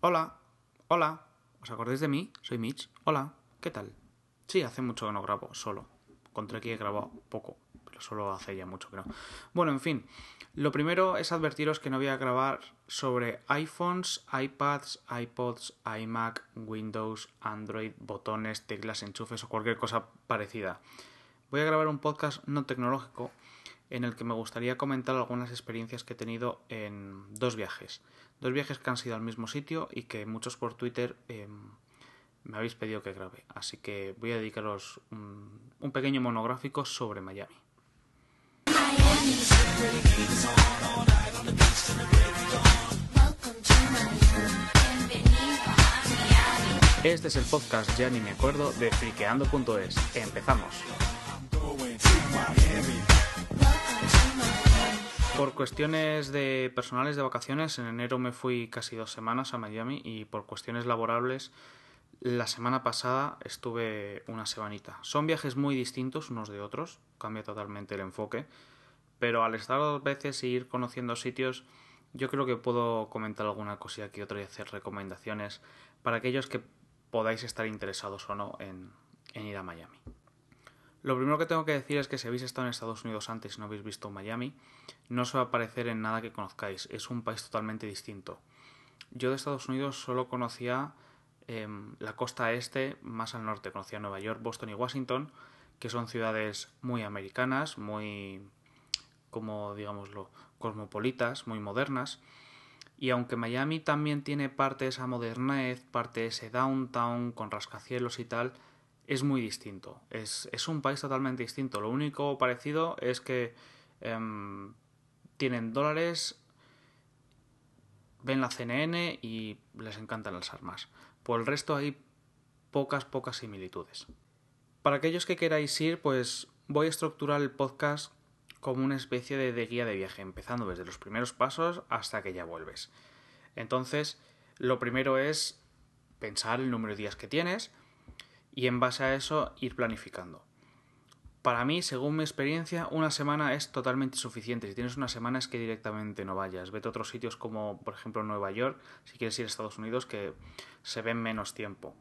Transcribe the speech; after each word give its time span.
Hola, 0.00 0.36
hola, 0.86 1.22
¿os 1.60 1.72
acordáis 1.72 1.98
de 1.98 2.06
mí? 2.06 2.32
Soy 2.42 2.56
Mitch. 2.56 2.88
Hola, 3.02 3.34
¿qué 3.60 3.72
tal? 3.72 3.92
Sí, 4.46 4.62
hace 4.62 4.80
mucho 4.80 5.06
que 5.06 5.12
no 5.12 5.22
grabo, 5.22 5.52
solo. 5.54 5.86
Contra 6.32 6.60
que 6.60 6.72
he 6.72 6.76
grabado 6.76 7.10
poco, 7.28 7.56
pero 7.84 8.00
solo 8.00 8.30
hace 8.30 8.54
ya 8.54 8.64
mucho 8.64 8.90
que 8.90 8.98
no. 8.98 9.04
Bueno, 9.54 9.72
en 9.72 9.80
fin, 9.80 10.06
lo 10.54 10.70
primero 10.70 11.16
es 11.16 11.32
advertiros 11.32 11.80
que 11.80 11.90
no 11.90 11.96
voy 11.96 12.06
a 12.06 12.16
grabar 12.16 12.60
sobre 12.86 13.40
iPhones, 13.48 14.24
iPads, 14.32 15.00
iPods, 15.10 15.74
iMac, 15.98 16.44
Windows, 16.54 17.28
Android, 17.40 17.90
botones, 17.98 18.68
teclas, 18.68 19.02
enchufes 19.02 19.42
o 19.42 19.48
cualquier 19.48 19.78
cosa 19.78 20.04
parecida. 20.28 20.78
Voy 21.50 21.62
a 21.62 21.64
grabar 21.64 21.88
un 21.88 21.98
podcast 21.98 22.44
no 22.46 22.66
tecnológico 22.66 23.32
en 23.90 24.04
el 24.04 24.16
que 24.16 24.24
me 24.24 24.34
gustaría 24.34 24.76
comentar 24.76 25.16
algunas 25.16 25.50
experiencias 25.50 26.04
que 26.04 26.12
he 26.12 26.16
tenido 26.16 26.60
en 26.68 27.22
dos 27.34 27.56
viajes. 27.56 28.02
Dos 28.40 28.52
viajes 28.52 28.78
que 28.78 28.90
han 28.90 28.96
sido 28.96 29.14
al 29.14 29.22
mismo 29.22 29.46
sitio 29.46 29.88
y 29.90 30.02
que 30.02 30.26
muchos 30.26 30.56
por 30.56 30.74
Twitter 30.74 31.16
em, 31.28 31.70
me 32.44 32.58
habéis 32.58 32.74
pedido 32.74 33.02
que 33.02 33.12
grabe. 33.12 33.44
Así 33.48 33.76
que 33.78 34.14
voy 34.18 34.32
a 34.32 34.36
dedicaros 34.36 35.00
un, 35.10 35.60
un 35.80 35.92
pequeño 35.92 36.20
monográfico 36.20 36.84
sobre 36.84 37.20
Miami. 37.20 37.54
Este 47.04 47.28
es 47.28 47.36
el 47.36 47.44
podcast, 47.44 47.96
ya 47.96 48.10
ni 48.10 48.20
me 48.20 48.30
acuerdo, 48.30 48.72
de 48.72 48.90
friqueando.es. 48.90 50.16
Empezamos. 50.16 50.84
Por 55.38 55.54
cuestiones 55.54 56.32
de 56.32 56.72
personales 56.74 57.14
de 57.14 57.22
vacaciones, 57.22 57.78
en 57.78 57.86
enero 57.86 58.18
me 58.18 58.32
fui 58.32 58.66
casi 58.66 58.96
dos 58.96 59.12
semanas 59.12 59.54
a 59.54 59.58
Miami 59.58 60.02
y 60.04 60.24
por 60.24 60.46
cuestiones 60.46 60.84
laborables 60.84 61.52
la 62.18 62.48
semana 62.48 62.82
pasada 62.82 63.38
estuve 63.44 64.24
una 64.26 64.46
semanita. 64.46 64.98
Son 65.02 65.28
viajes 65.28 65.54
muy 65.54 65.76
distintos 65.76 66.30
unos 66.30 66.48
de 66.48 66.60
otros, 66.60 66.98
cambia 67.18 67.44
totalmente 67.44 67.94
el 67.94 68.00
enfoque, 68.00 68.46
pero 69.20 69.44
al 69.44 69.54
estar 69.54 69.78
dos 69.78 70.02
veces 70.02 70.42
y 70.42 70.48
ir 70.48 70.66
conociendo 70.66 71.14
sitios, 71.14 71.62
yo 72.14 72.28
creo 72.28 72.44
que 72.44 72.56
puedo 72.56 73.08
comentar 73.08 73.46
alguna 73.46 73.76
cosilla 73.76 74.10
que 74.10 74.24
otra 74.24 74.40
y 74.40 74.42
hacer 74.42 74.72
recomendaciones 74.72 75.60
para 76.02 76.16
aquellos 76.16 76.48
que 76.48 76.62
podáis 77.12 77.44
estar 77.44 77.68
interesados 77.68 78.28
o 78.28 78.34
no 78.34 78.58
en 78.58 78.90
ir 79.36 79.56
a 79.56 79.62
Miami. 79.62 79.98
Lo 81.02 81.16
primero 81.16 81.38
que 81.38 81.46
tengo 81.46 81.64
que 81.64 81.72
decir 81.72 81.98
es 81.98 82.08
que 82.08 82.18
si 82.18 82.26
habéis 82.26 82.42
estado 82.42 82.66
en 82.66 82.70
Estados 82.70 83.04
Unidos 83.04 83.30
antes 83.30 83.56
y 83.56 83.60
no 83.60 83.66
habéis 83.66 83.84
visto 83.84 84.10
Miami, 84.10 84.54
no 85.08 85.22
os 85.22 85.34
va 85.34 85.42
a 85.42 85.50
parecer 85.50 85.86
en 85.88 86.02
nada 86.02 86.20
que 86.20 86.32
conozcáis. 86.32 86.88
Es 86.90 87.10
un 87.10 87.22
país 87.22 87.42
totalmente 87.44 87.86
distinto. 87.86 88.40
Yo 89.10 89.30
de 89.30 89.36
Estados 89.36 89.68
Unidos 89.68 90.00
solo 90.00 90.28
conocía 90.28 90.92
eh, 91.46 91.68
la 91.98 92.16
costa 92.16 92.52
este, 92.52 92.96
más 93.02 93.34
al 93.34 93.44
norte. 93.44 93.70
Conocía 93.70 94.00
Nueva 94.00 94.20
York, 94.20 94.40
Boston 94.42 94.70
y 94.70 94.74
Washington, 94.74 95.32
que 95.78 95.88
son 95.88 96.08
ciudades 96.08 96.72
muy 96.82 97.02
americanas, 97.02 97.78
muy, 97.78 98.42
como 99.30 99.74
digámoslo, 99.74 100.30
cosmopolitas, 100.58 101.46
muy 101.46 101.60
modernas. 101.60 102.20
Y 102.98 103.10
aunque 103.10 103.36
Miami 103.36 103.78
también 103.78 104.24
tiene 104.24 104.48
parte 104.48 104.84
de 104.84 104.88
esa 104.88 105.06
modernez, 105.06 105.84
parte 105.92 106.20
de 106.20 106.26
ese 106.26 106.50
downtown 106.50 107.30
con 107.30 107.52
rascacielos 107.52 108.18
y 108.18 108.24
tal, 108.24 108.52
es 109.08 109.22
muy 109.24 109.40
distinto. 109.40 110.00
Es, 110.10 110.48
es, 110.52 110.68
un 110.68 110.82
país 110.82 111.00
totalmente 111.00 111.42
distinto. 111.42 111.80
Lo 111.80 111.88
único 111.88 112.36
parecido 112.36 112.94
es 113.00 113.22
que 113.22 113.54
eh, 114.02 114.18
tienen 115.38 115.72
dólares, 115.72 116.38
ven 118.22 118.42
la 118.42 118.50
CNN 118.50 119.18
y 119.22 119.58
les 119.78 119.96
encantan 119.96 120.34
las 120.34 120.52
armas. 120.52 120.88
Por 121.22 121.40
el 121.40 121.46
resto 121.46 121.74
hay 121.74 121.96
pocas, 122.70 123.06
pocas 123.06 123.38
similitudes. 123.38 124.06
Para 124.82 124.96
aquellos 124.96 125.24
que 125.24 125.36
queráis 125.36 125.80
ir, 125.80 126.02
pues 126.02 126.48
voy 126.66 126.86
a 126.86 126.90
estructurar 126.90 127.40
el 127.40 127.50
podcast 127.50 128.12
como 128.60 128.84
una 128.84 128.96
especie 128.96 129.38
de, 129.38 129.54
de 129.54 129.66
guía 129.66 129.86
de 129.86 129.96
viaje, 129.96 130.20
empezando 130.20 130.68
desde 130.68 130.84
los 130.84 130.98
primeros 130.98 131.32
pasos 131.32 131.82
hasta 131.88 132.22
que 132.22 132.34
ya 132.34 132.44
vuelves. 132.44 132.90
Entonces, 133.56 134.20
lo 134.58 134.78
primero 134.78 135.16
es 135.16 135.62
pensar 136.18 136.60
el 136.60 136.70
número 136.70 136.92
de 136.92 136.98
días 136.98 137.16
que 137.16 137.26
tienes, 137.26 137.70
y 138.58 138.66
en 138.66 138.80
base 138.80 139.04
a 139.04 139.14
eso 139.14 139.54
ir 139.60 139.76
planificando. 139.76 140.42
Para 141.42 141.64
mí, 141.64 141.80
según 141.80 142.16
mi 142.16 142.24
experiencia, 142.24 142.88
una 142.90 143.12
semana 143.12 143.54
es 143.54 143.70
totalmente 143.70 144.18
suficiente. 144.18 144.66
Si 144.66 144.74
tienes 144.74 144.96
una 144.96 145.06
semana 145.06 145.38
es 145.38 145.46
que 145.46 145.60
directamente 145.60 146.24
no 146.24 146.34
vayas. 146.34 146.72
Vete 146.72 146.88
a 146.88 146.90
otros 146.90 147.08
sitios 147.08 147.36
como, 147.36 147.80
por 147.84 147.94
ejemplo, 147.94 148.24
Nueva 148.24 148.50
York, 148.50 148.80
si 149.04 149.16
quieres 149.16 149.38
ir 149.38 149.44
a 149.44 149.46
Estados 149.46 149.78
Unidos, 149.78 150.06
que 150.06 150.32
se 150.82 151.02
ven 151.02 151.18
menos 151.18 151.54
tiempo. 151.54 151.94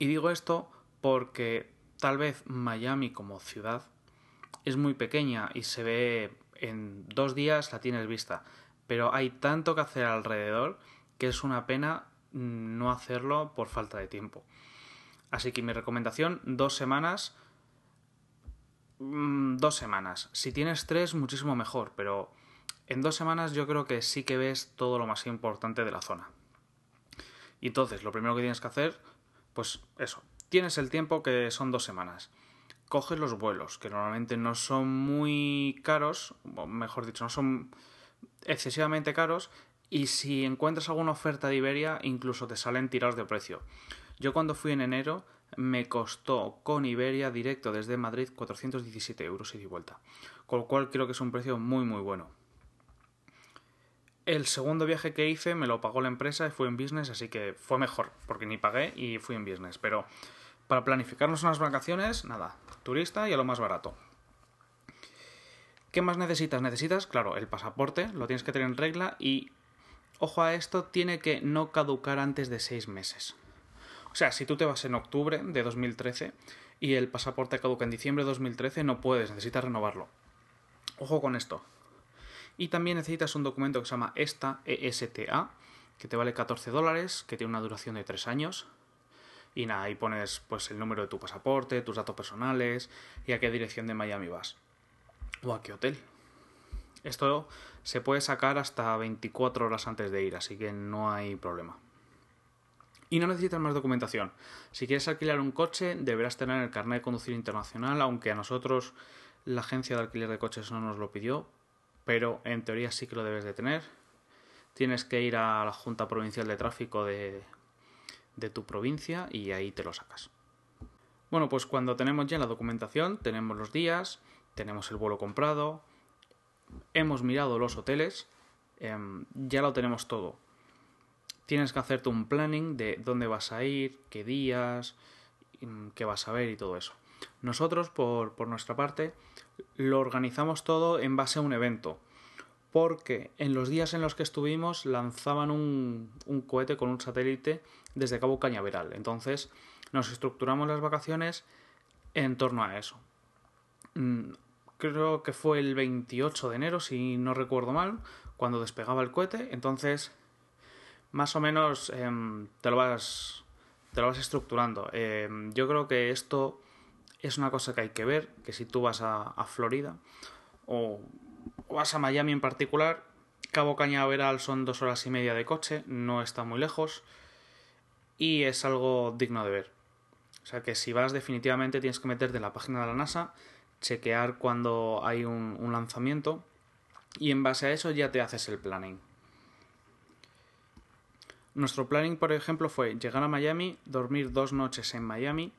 Y 0.00 0.08
digo 0.08 0.30
esto 0.30 0.68
porque 1.00 1.70
tal 2.00 2.18
vez 2.18 2.42
Miami 2.46 3.12
como 3.12 3.38
ciudad 3.38 3.86
es 4.64 4.76
muy 4.76 4.94
pequeña 4.94 5.50
y 5.54 5.62
se 5.62 5.84
ve 5.84 6.36
en 6.56 7.08
dos 7.08 7.36
días 7.36 7.72
la 7.72 7.80
tienes 7.80 8.08
vista. 8.08 8.42
Pero 8.88 9.14
hay 9.14 9.30
tanto 9.30 9.76
que 9.76 9.82
hacer 9.82 10.06
alrededor 10.06 10.80
que 11.18 11.28
es 11.28 11.44
una 11.44 11.66
pena 11.66 12.06
no 12.32 12.90
hacerlo 12.90 13.52
por 13.54 13.68
falta 13.68 13.98
de 13.98 14.08
tiempo. 14.08 14.44
Así 15.36 15.52
que 15.52 15.60
mi 15.60 15.74
recomendación, 15.74 16.40
dos 16.44 16.74
semanas. 16.74 17.36
Dos 18.98 19.74
semanas. 19.74 20.30
Si 20.32 20.50
tienes 20.50 20.86
tres, 20.86 21.14
muchísimo 21.14 21.54
mejor, 21.54 21.92
pero 21.94 22.32
en 22.86 23.02
dos 23.02 23.16
semanas 23.16 23.52
yo 23.52 23.66
creo 23.66 23.84
que 23.84 24.00
sí 24.00 24.24
que 24.24 24.38
ves 24.38 24.72
todo 24.76 24.98
lo 24.98 25.06
más 25.06 25.26
importante 25.26 25.84
de 25.84 25.90
la 25.90 26.00
zona. 26.00 26.30
Y 27.60 27.66
entonces, 27.66 28.02
lo 28.02 28.12
primero 28.12 28.34
que 28.34 28.40
tienes 28.40 28.62
que 28.62 28.68
hacer, 28.68 28.98
pues 29.52 29.82
eso, 29.98 30.22
tienes 30.48 30.78
el 30.78 30.88
tiempo 30.88 31.22
que 31.22 31.50
son 31.50 31.70
dos 31.70 31.84
semanas. 31.84 32.30
Coges 32.88 33.18
los 33.18 33.36
vuelos, 33.38 33.76
que 33.76 33.90
normalmente 33.90 34.38
no 34.38 34.54
son 34.54 34.88
muy 34.88 35.78
caros, 35.84 36.34
o 36.56 36.66
mejor 36.66 37.04
dicho, 37.04 37.24
no 37.24 37.28
son 37.28 37.74
excesivamente 38.46 39.12
caros, 39.12 39.50
y 39.90 40.06
si 40.06 40.46
encuentras 40.46 40.88
alguna 40.88 41.12
oferta 41.12 41.48
de 41.48 41.56
Iberia, 41.56 41.98
incluso 42.02 42.46
te 42.46 42.56
salen 42.56 42.88
tirados 42.88 43.16
de 43.16 43.26
precio. 43.26 43.60
Yo 44.18 44.32
cuando 44.32 44.54
fui 44.54 44.72
en 44.72 44.80
enero 44.80 45.24
me 45.56 45.88
costó 45.88 46.58
con 46.62 46.84
Iberia 46.84 47.30
directo 47.30 47.72
desde 47.72 47.96
Madrid 47.96 48.30
417 48.34 49.24
euros 49.24 49.54
y 49.54 49.58
de 49.58 49.66
vuelta, 49.66 49.98
con 50.46 50.60
lo 50.60 50.66
cual 50.66 50.90
creo 50.90 51.06
que 51.06 51.12
es 51.12 51.20
un 51.20 51.32
precio 51.32 51.58
muy 51.58 51.84
muy 51.84 52.00
bueno. 52.00 52.30
El 54.26 54.46
segundo 54.46 54.86
viaje 54.86 55.14
que 55.14 55.28
hice 55.28 55.54
me 55.54 55.68
lo 55.68 55.80
pagó 55.80 56.00
la 56.00 56.08
empresa 56.08 56.48
y 56.48 56.50
fue 56.50 56.66
en 56.66 56.76
business, 56.76 57.10
así 57.10 57.28
que 57.28 57.54
fue 57.56 57.78
mejor, 57.78 58.10
porque 58.26 58.44
ni 58.44 58.58
pagué 58.58 58.92
y 58.96 59.18
fui 59.18 59.36
en 59.36 59.44
business. 59.44 59.78
Pero 59.78 60.04
para 60.66 60.84
planificarnos 60.84 61.44
unas 61.44 61.60
vacaciones, 61.60 62.24
nada, 62.24 62.56
turista 62.82 63.28
y 63.28 63.32
a 63.32 63.36
lo 63.36 63.44
más 63.44 63.60
barato. 63.60 63.94
¿Qué 65.92 66.02
más 66.02 66.18
necesitas? 66.18 66.60
Necesitas, 66.60 67.06
claro, 67.06 67.36
el 67.36 67.46
pasaporte, 67.46 68.08
lo 68.14 68.26
tienes 68.26 68.42
que 68.42 68.50
tener 68.50 68.66
en 68.66 68.76
regla 68.76 69.16
y, 69.20 69.52
ojo 70.18 70.42
a 70.42 70.54
esto, 70.54 70.84
tiene 70.84 71.20
que 71.20 71.40
no 71.40 71.70
caducar 71.70 72.18
antes 72.18 72.48
de 72.48 72.58
seis 72.58 72.88
meses. 72.88 73.36
O 74.16 74.18
sea, 74.18 74.32
si 74.32 74.46
tú 74.46 74.56
te 74.56 74.64
vas 74.64 74.82
en 74.86 74.94
octubre 74.94 75.42
de 75.44 75.62
2013 75.62 76.32
y 76.80 76.94
el 76.94 77.06
pasaporte 77.06 77.58
caduca 77.58 77.84
en 77.84 77.90
diciembre 77.90 78.24
de 78.24 78.30
2013, 78.30 78.82
no 78.82 79.02
puedes, 79.02 79.28
necesitas 79.28 79.64
renovarlo. 79.64 80.08
Ojo 80.98 81.20
con 81.20 81.36
esto. 81.36 81.62
Y 82.56 82.68
también 82.68 82.96
necesitas 82.96 83.34
un 83.34 83.42
documento 83.42 83.78
que 83.78 83.84
se 83.84 83.90
llama 83.90 84.14
ESTA, 84.14 84.62
ESTA, 84.64 85.50
que 85.98 86.08
te 86.08 86.16
vale 86.16 86.32
14 86.32 86.70
dólares, 86.70 87.26
que 87.28 87.36
tiene 87.36 87.50
una 87.50 87.60
duración 87.60 87.96
de 87.96 88.04
3 88.04 88.26
años. 88.26 88.66
Y 89.54 89.66
nada, 89.66 89.82
ahí 89.82 89.96
pones 89.96 90.40
pues 90.48 90.70
el 90.70 90.78
número 90.78 91.02
de 91.02 91.08
tu 91.08 91.18
pasaporte, 91.18 91.82
tus 91.82 91.96
datos 91.96 92.16
personales 92.16 92.88
y 93.26 93.32
a 93.32 93.38
qué 93.38 93.50
dirección 93.50 93.86
de 93.86 93.92
Miami 93.92 94.28
vas. 94.28 94.56
O 95.42 95.52
a 95.52 95.62
qué 95.62 95.74
hotel. 95.74 95.98
Esto 97.04 97.46
se 97.82 98.00
puede 98.00 98.22
sacar 98.22 98.56
hasta 98.56 98.96
24 98.96 99.66
horas 99.66 99.86
antes 99.86 100.10
de 100.10 100.22
ir, 100.22 100.36
así 100.36 100.56
que 100.56 100.72
no 100.72 101.12
hay 101.12 101.36
problema. 101.36 101.76
Y 103.08 103.20
no 103.20 103.26
necesitas 103.26 103.60
más 103.60 103.74
documentación. 103.74 104.32
Si 104.72 104.86
quieres 104.86 105.06
alquilar 105.06 105.40
un 105.40 105.52
coche, 105.52 105.94
deberás 105.94 106.36
tener 106.36 106.62
el 106.62 106.70
carnet 106.70 106.98
de 106.98 107.02
conducir 107.02 107.34
internacional, 107.34 108.00
aunque 108.02 108.32
a 108.32 108.34
nosotros 108.34 108.94
la 109.44 109.60
agencia 109.60 109.96
de 109.96 110.02
alquiler 110.02 110.28
de 110.28 110.38
coches 110.38 110.72
no 110.72 110.80
nos 110.80 110.98
lo 110.98 111.12
pidió, 111.12 111.46
pero 112.04 112.40
en 112.44 112.64
teoría 112.64 112.90
sí 112.90 113.06
que 113.06 113.14
lo 113.14 113.22
debes 113.22 113.44
de 113.44 113.54
tener. 113.54 113.82
Tienes 114.74 115.04
que 115.04 115.22
ir 115.22 115.36
a 115.36 115.64
la 115.64 115.72
Junta 115.72 116.08
Provincial 116.08 116.48
de 116.48 116.56
Tráfico 116.56 117.04
de, 117.04 117.44
tu 118.52 118.64
provincia 118.64 119.28
y 119.30 119.52
ahí 119.52 119.70
te 119.70 119.84
lo 119.84 119.92
sacas. 119.92 120.30
Bueno, 121.30 121.48
pues 121.48 121.64
cuando 121.64 121.96
tenemos 121.96 122.26
ya 122.26 122.38
la 122.38 122.46
documentación, 122.46 123.18
tenemos 123.18 123.56
los 123.56 123.72
días, 123.72 124.20
tenemos 124.54 124.90
el 124.90 124.96
vuelo 124.96 125.16
comprado, 125.16 125.82
hemos 126.92 127.22
mirado 127.22 127.58
los 127.58 127.76
hoteles, 127.76 128.28
eh, 128.78 128.96
ya 129.34 129.62
lo 129.62 129.72
tenemos 129.72 130.08
todo 130.08 130.38
tienes 131.46 131.72
que 131.72 131.78
hacerte 131.78 132.08
un 132.08 132.28
planning 132.28 132.76
de 132.76 133.00
dónde 133.04 133.26
vas 133.26 133.52
a 133.52 133.64
ir, 133.64 133.98
qué 134.10 134.24
días, 134.24 134.94
mm, 135.60 135.88
qué 135.94 136.04
vas 136.04 136.28
a 136.28 136.32
ver 136.32 136.50
y 136.50 136.56
todo 136.56 136.76
eso. 136.76 136.92
Nosotros, 137.42 137.90
por, 137.90 138.34
por 138.34 138.48
nuestra 138.48 138.76
parte, 138.76 139.14
lo 139.76 140.00
organizamos 140.00 140.64
todo 140.64 140.98
en 140.98 141.16
base 141.16 141.38
a 141.38 141.42
un 141.42 141.52
evento. 141.52 141.98
porque 142.72 143.30
en 143.38 143.54
los 143.54 143.70
días 143.70 143.94
en 143.94 144.02
los 144.02 144.14
que 144.14 144.22
estuvimos 144.22 144.84
lanzaban 144.84 145.50
un, 145.50 146.10
un 146.26 146.42
cohete 146.42 146.76
con 146.76 146.90
un 146.90 147.00
satélite 147.00 147.62
desde 147.94 148.20
Cabo 148.20 148.38
Cañaveral. 148.38 148.92
Entonces 148.92 149.50
nos 149.92 150.12
estructuramos 150.12 150.68
las 150.68 150.80
vacaciones 150.80 151.44
en 152.12 152.36
torno 152.36 152.64
a 152.64 152.76
eso. 152.76 152.98
Mm, 153.94 154.32
creo 154.78 155.22
que 155.22 155.32
fue 155.32 155.58
el 155.58 155.74
28 155.74 156.50
de 156.50 156.56
enero, 156.56 156.80
si 156.80 157.16
no 157.16 157.34
recuerdo 157.34 157.72
mal, 157.72 157.98
cuando 158.36 158.60
despegaba 158.60 159.02
el 159.02 159.10
cohete. 159.10 159.48
Entonces, 159.52 160.12
más 161.12 161.36
o 161.36 161.40
menos 161.40 161.90
em, 161.90 162.48
te, 162.60 162.70
lo 162.70 162.76
vas, 162.76 163.44
te 163.92 164.00
lo 164.00 164.08
vas 164.08 164.18
estructurando. 164.18 164.90
Em, 164.92 165.52
yo 165.52 165.68
creo 165.68 165.88
que 165.88 166.10
esto 166.10 166.60
es 167.22 167.38
una 167.38 167.50
cosa 167.50 167.74
que 167.74 167.82
hay 167.82 167.88
que 167.90 168.04
ver, 168.04 168.28
que 168.44 168.52
si 168.52 168.64
tú 168.64 168.82
vas 168.82 169.00
a, 169.02 169.32
Florida 169.46 169.96
o, 170.66 171.00
vas 171.70 171.94
a 171.94 171.98
Miami 171.98 172.32
en 172.32 172.40
particular, 172.40 173.04
Cabo 173.50 173.76
Cañaveral 173.76 174.40
son 174.40 174.64
dos 174.64 174.82
horas 174.82 175.06
y 175.06 175.10
media 175.10 175.34
de 175.34 175.44
coche, 175.44 175.82
no 175.86 176.22
está 176.22 176.44
muy 176.44 176.58
lejos 176.58 177.02
y 178.18 178.42
es 178.42 178.64
algo 178.64 179.14
digno 179.16 179.44
de 179.44 179.50
ver. 179.50 179.70
O 180.42 180.46
sea 180.46 180.62
que 180.62 180.74
si 180.74 180.92
vas 180.92 181.12
definitivamente 181.12 181.80
tienes 181.80 181.98
que 181.98 182.08
meterte 182.08 182.36
en 182.36 182.42
la 182.42 182.52
página 182.52 182.80
de 182.80 182.86
la 182.86 182.94
NASA, 182.94 183.34
chequear 183.80 184.38
cuando 184.38 185.00
hay 185.04 185.24
un, 185.24 185.56
un 185.58 185.72
lanzamiento 185.72 186.44
y 187.18 187.30
en 187.30 187.42
base 187.42 187.66
a 187.66 187.72
eso 187.72 187.90
ya 187.90 188.12
te 188.12 188.20
haces 188.20 188.48
el 188.48 188.58
planning. 188.58 189.00
Nuestro 191.56 191.88
planning, 191.88 192.18
por 192.18 192.32
ejemplo, 192.32 192.68
fue 192.68 192.98
llegar 192.98 193.22
a 193.22 193.28
Miami, 193.28 193.78
dormir 193.86 194.30
dos 194.30 194.52
noches 194.52 194.94
en 194.94 195.02
Miami, 195.02 195.52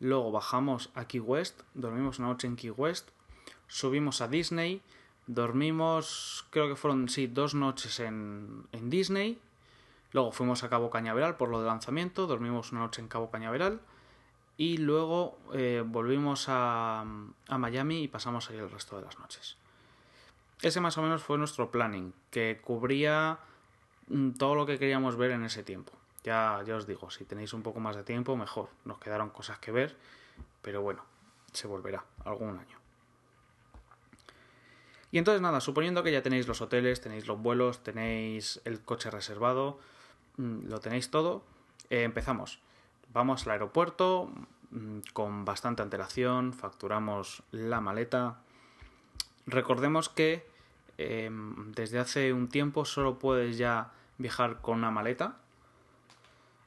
luego 0.00 0.32
bajamos 0.32 0.88
a 0.94 1.04
Key 1.04 1.20
West, 1.20 1.60
dormimos 1.74 2.18
una 2.18 2.28
noche 2.28 2.46
en 2.46 2.56
Key 2.56 2.70
West, 2.70 3.10
subimos 3.66 4.22
a 4.22 4.28
Disney, 4.28 4.80
dormimos, 5.26 6.46
creo 6.48 6.66
que 6.66 6.76
fueron, 6.76 7.10
sí, 7.10 7.26
dos 7.26 7.54
noches 7.54 8.00
en, 8.00 8.64
en 8.72 8.88
Disney, 8.88 9.38
luego 10.12 10.32
fuimos 10.32 10.64
a 10.64 10.70
Cabo 10.70 10.88
Cañaveral 10.88 11.36
por 11.36 11.50
lo 11.50 11.60
de 11.60 11.66
lanzamiento, 11.66 12.26
dormimos 12.26 12.72
una 12.72 12.80
noche 12.80 13.02
en 13.02 13.08
Cabo 13.08 13.30
Cañaveral, 13.30 13.82
y 14.56 14.78
luego 14.78 15.38
eh, 15.52 15.84
volvimos 15.84 16.46
a, 16.48 17.04
a 17.48 17.58
Miami 17.58 18.04
y 18.04 18.08
pasamos 18.08 18.48
ahí 18.48 18.56
el 18.56 18.70
resto 18.70 18.96
de 18.96 19.04
las 19.04 19.18
noches. 19.18 19.58
Ese 20.62 20.80
más 20.80 20.96
o 20.96 21.02
menos 21.02 21.22
fue 21.22 21.36
nuestro 21.36 21.70
planning, 21.70 22.14
que 22.30 22.60
cubría 22.64 23.40
todo 24.38 24.54
lo 24.54 24.66
que 24.66 24.78
queríamos 24.78 25.16
ver 25.16 25.32
en 25.32 25.44
ese 25.44 25.62
tiempo. 25.62 25.92
Ya, 26.24 26.62
ya 26.66 26.76
os 26.76 26.86
digo, 26.86 27.10
si 27.10 27.24
tenéis 27.24 27.52
un 27.52 27.62
poco 27.62 27.80
más 27.80 27.96
de 27.96 28.02
tiempo, 28.02 28.36
mejor. 28.36 28.68
Nos 28.84 28.98
quedaron 28.98 29.30
cosas 29.30 29.58
que 29.58 29.70
ver, 29.70 29.96
pero 30.62 30.82
bueno, 30.82 31.04
se 31.52 31.66
volverá 31.66 32.04
algún 32.24 32.58
año. 32.58 32.78
Y 35.10 35.18
entonces 35.18 35.40
nada, 35.40 35.60
suponiendo 35.60 36.02
que 36.02 36.12
ya 36.12 36.22
tenéis 36.22 36.46
los 36.46 36.60
hoteles, 36.60 37.00
tenéis 37.00 37.26
los 37.26 37.40
vuelos, 37.40 37.82
tenéis 37.82 38.60
el 38.64 38.82
coche 38.82 39.10
reservado, 39.10 39.78
mm, 40.36 40.68
lo 40.68 40.80
tenéis 40.80 41.10
todo, 41.10 41.44
eh, 41.88 42.02
empezamos. 42.02 42.60
Vamos 43.12 43.46
al 43.46 43.52
aeropuerto 43.52 44.30
mm, 44.70 44.98
con 45.14 45.46
bastante 45.46 45.82
antelación, 45.82 46.52
facturamos 46.52 47.42
la 47.52 47.80
maleta, 47.80 48.42
Recordemos 49.48 50.10
que 50.10 50.46
em, 50.98 51.72
desde 51.72 51.98
hace 51.98 52.32
un 52.32 52.48
tiempo 52.48 52.84
solo 52.84 53.18
puedes 53.18 53.56
ya 53.56 53.92
viajar 54.18 54.60
con 54.60 54.78
una 54.78 54.90
maleta. 54.90 55.38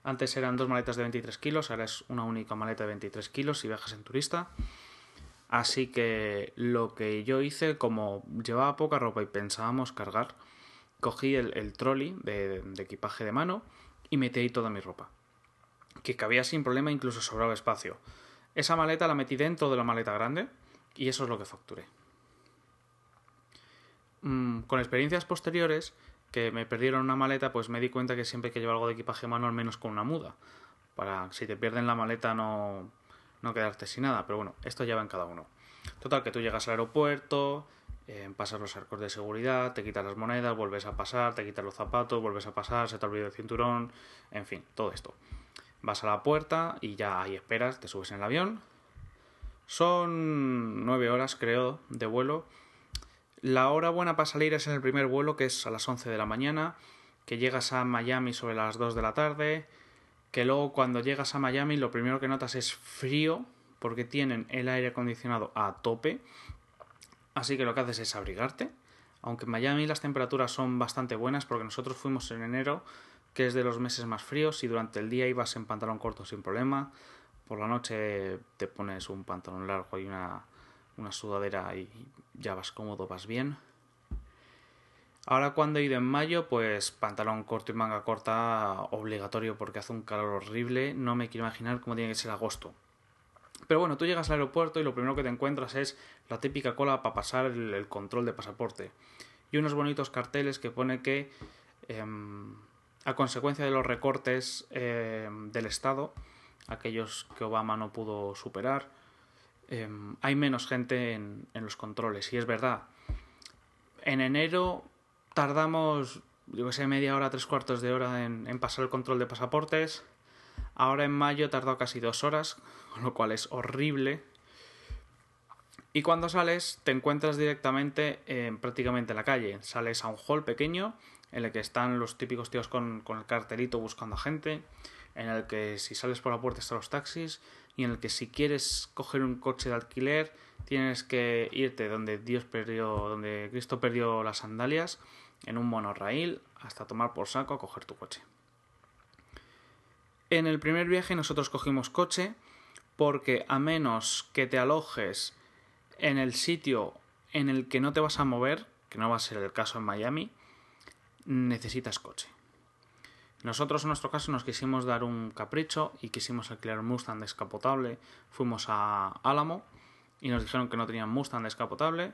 Antes 0.04 0.36
eran 0.36 0.58
dos 0.58 0.68
maletas 0.68 0.96
de 0.96 1.04
23 1.04 1.38
kilos, 1.38 1.70
ahora 1.70 1.84
es 1.84 2.04
una 2.08 2.24
única 2.24 2.56
maleta 2.56 2.84
de 2.84 2.88
23 2.88 3.30
kilos 3.30 3.60
si 3.60 3.68
viajas 3.68 3.94
en 3.94 4.04
turista. 4.04 4.50
Así 5.50 5.88
que 5.88 6.54
lo 6.56 6.96
que 6.96 7.24
yo 7.24 7.42
hice, 7.42 7.78
como 7.78 8.24
llevaba 8.44 8.78
poca 8.78 8.98
ropa 8.98 9.22
y 9.22 9.26
pensábamos 9.26 9.92
cargar, 9.92 10.34
cogí 11.02 11.36
el, 11.36 11.74
trolley 11.74 12.16
de, 12.24 12.62
de, 12.62 12.84
equipaje 12.84 13.26
de 13.26 13.34
mano 13.34 13.62
y 14.10 14.18
metí 14.18 14.40
ahí 14.40 14.50
toda 14.50 14.70
mi 14.70 14.80
ropa. 14.80 15.10
Que 16.04 16.16
cabía 16.16 16.46
sin 16.46 16.64
problema, 16.64 16.92
incluso 16.92 17.22
sobraba 17.22 17.54
espacio. 17.54 17.98
Esa 18.56 18.76
maleta 18.76 19.08
la 19.08 19.16
metí 19.16 19.36
dentro 19.36 19.70
de 19.70 19.78
la 19.78 19.84
maleta 19.84 20.14
grande 20.14 20.48
y 20.96 21.10
eso 21.10 21.24
es 21.24 21.30
lo 21.30 21.38
que 21.38 21.46
facturé. 21.46 21.86
Mm, 24.22 24.62
con 24.62 24.80
experiencias 24.80 25.26
posteriores 25.26 25.94
que 26.32 26.52
me 26.52 26.66
perdieron 26.66 27.02
una 27.02 27.16
maleta, 27.16 27.52
pues 27.52 27.70
me 27.70 27.80
di 27.80 27.90
cuenta 27.90 28.16
que 28.16 28.24
siempre 28.24 28.52
que 28.52 28.60
llevar 28.60 28.76
algo 28.76 28.88
de 28.88 28.94
equipaje 28.94 29.28
mano, 29.28 29.48
al 29.48 29.54
menos 29.54 29.78
con 29.78 29.92
una 29.92 30.04
muda. 30.04 30.36
Para 30.96 31.32
si 31.32 31.48
te 31.48 31.58
pierden 31.58 31.88
la 31.88 31.96
maleta 31.96 32.34
no, 32.34 32.90
no 33.42 33.54
quedarte 33.54 33.86
sin 33.86 34.04
nada. 34.04 34.26
Pero 34.26 34.38
bueno, 34.38 34.56
esto 34.64 34.84
ya 34.84 34.96
va 34.96 35.02
en 35.02 35.08
cada 35.08 35.26
uno. 35.26 35.46
Total, 36.00 36.24
que 36.24 36.32
tú 36.32 36.40
llegas 36.40 36.68
al 36.68 36.74
aeropuerto, 36.74 37.66
eh, 38.08 38.32
pasas 38.36 38.60
los 38.60 38.76
arcos 38.78 39.00
de 39.00 39.10
seguridad, 39.10 39.74
te 39.74 39.84
quitas 39.84 40.06
las 40.06 40.16
monedas, 40.16 40.56
vuelves 40.56 40.86
a 40.86 40.96
pasar, 40.96 41.34
te 41.34 41.44
quitas 41.44 41.66
los 41.66 41.74
zapatos, 41.74 42.22
vuelves 42.22 42.48
a 42.48 42.54
pasar, 42.54 42.88
se 42.88 42.98
te 42.98 43.06
olvida 43.06 43.26
el 43.26 43.32
cinturón, 43.32 43.92
en 44.32 44.46
fin, 44.46 44.64
todo 44.76 44.92
esto. 44.92 45.14
Vas 45.82 46.04
a 46.04 46.08
la 46.08 46.24
puerta 46.24 46.78
y 46.82 46.96
ya 46.96 47.22
ahí 47.22 47.36
esperas, 47.36 47.80
te 47.80 47.88
subes 47.88 48.12
en 48.12 48.18
el 48.18 48.24
avión. 48.24 48.62
Son 49.66 50.86
nueve 50.86 51.10
horas, 51.10 51.36
creo, 51.36 51.80
de 51.90 52.06
vuelo 52.06 52.46
la 53.42 53.70
hora 53.70 53.90
buena 53.90 54.16
para 54.16 54.26
salir 54.26 54.54
es 54.54 54.68
en 54.68 54.74
el 54.74 54.82
primer 54.82 55.08
vuelo, 55.08 55.36
que 55.36 55.46
es 55.46 55.66
a 55.66 55.72
las 55.72 55.88
11 55.88 56.10
de 56.10 56.18
la 56.18 56.26
mañana, 56.26 56.76
que 57.26 57.38
llegas 57.38 57.74
a 57.74 57.84
Miami 57.86 58.34
sobre 58.34 58.56
las 58.56 58.78
2 58.78 58.96
de 58.96 59.02
la 59.02 59.14
tarde, 59.14 59.68
que 60.32 60.46
luego 60.46 60.74
cuando 60.74 61.00
llegas 61.02 61.36
a 61.36 61.40
Miami 61.40 61.78
lo 61.78 61.92
primero 61.92 62.20
que 62.20 62.28
notas 62.28 62.56
es 62.56 62.74
frío, 62.74 63.46
porque 63.80 64.06
tienen 64.06 64.46
el 64.50 64.70
aire 64.70 64.88
acondicionado 64.88 65.52
a 65.56 65.78
tope, 65.82 66.22
así 67.34 67.58
que 67.58 67.66
lo 67.66 67.74
que 67.74 67.82
haces 67.82 68.00
es 68.00 68.16
abrigarte, 68.16 68.70
aunque 69.24 69.46
en 69.46 69.52
Miami 69.52 69.88
las 69.88 70.02
temperaturas 70.02 70.52
son 70.52 70.78
bastante 70.78 71.16
buenas, 71.16 71.46
porque 71.46 71.64
nosotros 71.64 71.98
fuimos 71.98 72.30
en 72.32 72.44
enero, 72.44 72.84
que 73.34 73.48
es 73.48 73.54
de 73.54 73.64
los 73.64 73.80
meses 73.80 74.06
más 74.06 74.22
fríos, 74.22 74.64
y 74.64 74.68
durante 74.68 75.00
el 75.00 75.10
día 75.10 75.28
ibas 75.28 75.56
en 75.56 75.66
pantalón 75.66 75.98
corto 75.98 76.26
sin 76.26 76.44
problema, 76.44 76.92
por 77.48 77.60
la 77.60 77.68
noche 77.68 78.40
te 78.58 78.68
pones 78.68 79.10
un 79.10 79.24
pantalón 79.24 79.68
largo 79.68 79.98
y 79.98 80.06
una 80.06 80.46
una 80.98 81.12
sudadera 81.12 81.76
y 81.76 81.90
ya 82.34 82.56
vas 82.56 82.72
cómodo, 82.72 83.08
vas 83.08 83.28
bien. 83.28 83.58
Ahora 85.26 85.54
cuando 85.54 85.80
he 85.80 85.84
ido 85.84 85.98
en 85.98 86.04
mayo, 86.04 86.50
pues 86.50 86.92
pantalón 86.92 87.44
corto 87.44 87.72
y 87.72 87.76
manga 87.76 88.04
corta 88.04 88.82
obligatorio 88.92 89.56
porque 89.56 89.80
hace 89.80 89.94
un 89.94 90.02
calor 90.02 90.44
horrible. 90.44 90.94
No 90.94 91.16
me 91.16 91.30
quiero 91.30 91.46
imaginar 91.46 91.80
cómo 91.80 91.96
tiene 91.96 92.12
que 92.12 92.16
ser 92.16 92.32
agosto. 92.32 92.74
Pero 93.68 93.80
bueno, 93.80 93.98
tú 93.98 94.06
llegas 94.06 94.30
al 94.30 94.40
aeropuerto 94.40 94.80
y 94.80 94.84
lo 94.84 94.94
primero 94.94 95.16
que 95.16 95.24
te 95.24 95.30
encuentras 95.30 95.76
es 95.76 95.98
la 96.30 96.40
típica 96.40 96.76
cola 96.76 97.04
para 97.04 97.14
pasar 97.14 97.46
el, 97.46 97.88
control 97.88 98.26
de 98.26 98.34
pasaporte. 98.34 98.92
Y 99.52 99.58
unos 99.58 99.74
bonitos 99.74 100.10
carteles 100.10 100.58
que 100.58 100.72
pone 100.72 101.02
que 101.02 101.32
em, 101.88 102.56
a 103.06 103.16
consecuencia 103.16 103.64
de 103.64 103.72
los 103.72 103.86
recortes 103.86 104.68
em, 104.72 105.52
del 105.52 105.68
Estado, 105.68 106.14
aquellos 106.68 107.28
que 107.38 107.44
Obama 107.44 107.78
no 107.78 107.94
pudo 107.94 108.34
superar, 108.36 108.90
Em, 109.72 110.18
hay 110.22 110.36
menos 110.36 110.68
gente 110.68 111.14
en, 111.14 111.48
los 111.54 111.78
controles. 111.78 112.32
Y 112.34 112.38
es 112.38 112.46
verdad. 112.46 112.84
En 114.02 114.20
enero 114.20 114.84
tardamos, 115.34 116.20
yo 116.48 116.66
que 116.68 116.74
sé, 116.74 116.88
media 116.88 117.16
hora, 117.16 117.30
tres 117.30 117.46
cuartos 117.46 117.82
de 117.82 117.94
hora 117.94 118.26
en, 118.26 118.60
pasar 118.60 118.84
el 118.84 118.90
control 118.90 119.18
de 119.18 119.28
pasaportes. 119.28 120.04
Ahora 120.76 121.06
en 121.06 121.12
mayo 121.12 121.50
tardó 121.50 121.78
casi 121.78 122.02
dos 122.02 122.26
horas, 122.26 122.58
con 122.94 123.04
lo 123.06 123.14
cual 123.14 123.32
es 123.32 123.48
horrible. 123.50 124.22
Y 125.94 126.02
cuando 126.02 126.28
sales 126.28 126.82
te 126.84 126.92
encuentras 126.92 127.38
directamente 127.38 128.20
prácticamente 128.60 129.14
en 129.14 129.18
la 129.18 129.24
calle. 129.24 129.58
Sales 129.62 130.04
a 130.04 130.10
un 130.10 130.18
hall 130.28 130.44
pequeño 130.44 130.96
en 131.32 131.46
el 131.46 131.52
que 131.54 131.60
están 131.60 131.98
los 131.98 132.18
típicos 132.18 132.50
tíos 132.50 132.68
con, 132.68 133.00
con 133.02 133.20
el 133.20 133.26
cartelito 133.26 133.80
buscando 133.80 134.16
a 134.16 134.20
gente, 134.20 134.64
en 135.16 135.30
el 135.30 135.48
que 135.48 135.80
si 135.80 135.96
sales 135.96 136.20
por 136.20 136.34
la 136.34 136.42
puerta 136.42 136.60
están 136.60 136.78
los 136.78 136.90
taxis, 136.90 137.40
y 137.76 137.84
en 137.84 137.92
el 137.92 138.00
que 138.00 138.10
si 138.10 138.28
quieres 138.28 138.90
coger 138.94 139.22
un 139.24 139.36
coche 139.36 139.70
de 139.70 139.76
alquiler 139.76 140.34
tienes 140.66 141.04
que 141.04 141.50
irte 141.52 141.90
donde 141.90 142.18
Dios 142.18 142.46
perdió, 142.46 142.88
donde 142.88 143.50
Cristo 143.52 143.80
perdió 143.80 144.24
las 144.24 144.40
sandalias, 144.40 145.00
en 145.46 145.58
un 145.58 145.68
monorraíl, 145.68 146.42
hasta 146.62 146.86
tomar 146.86 147.14
por 147.14 147.28
saco 147.28 147.54
a 147.54 147.60
coger 147.60 147.86
tu 147.86 147.96
coche. 147.96 148.22
En 150.30 150.48
el 150.48 150.60
primer 150.60 150.88
viaje 150.88 151.16
nosotros 151.16 151.50
cogimos 151.50 151.90
coche 151.90 152.36
porque 152.96 153.46
a 153.48 153.60
menos 153.60 154.30
que 154.34 154.48
te 154.48 154.60
alojes 154.60 155.34
en 155.98 156.18
el 156.18 156.34
sitio 156.34 156.94
en 157.34 157.50
el 157.50 157.68
que 157.68 157.82
no 157.82 157.94
te 157.94 158.00
vas 158.00 158.20
a 158.20 158.26
mover, 158.26 158.66
que 158.90 158.98
no 158.98 159.10
va 159.10 159.16
a 159.16 159.20
ser 159.20 159.40
el 159.40 159.52
caso 159.52 159.80
en 159.80 159.86
Miami, 159.86 160.32
necesitas 161.26 162.00
coche. 162.00 162.28
Nosotros 163.44 163.84
en 163.84 163.88
nuestro 163.90 164.12
caso 164.12 164.32
nos 164.32 164.44
quisimos 164.44 164.86
dar 164.86 165.04
un 165.04 165.32
capricho 165.32 165.94
y 166.02 166.10
quisimos 166.10 166.52
alquilar 166.52 166.80
un 166.80 166.86
Mustang 166.86 167.20
descapotable. 167.20 167.98
Fuimos 168.30 168.66
a 168.70 169.20
Álamo 169.24 169.64
y 170.20 170.30
nos 170.30 170.44
dijeron 170.44 170.70
que 170.70 170.78
no 170.78 170.86
tenían 170.86 171.10
Mustang 171.10 171.44
descapotable, 171.44 172.14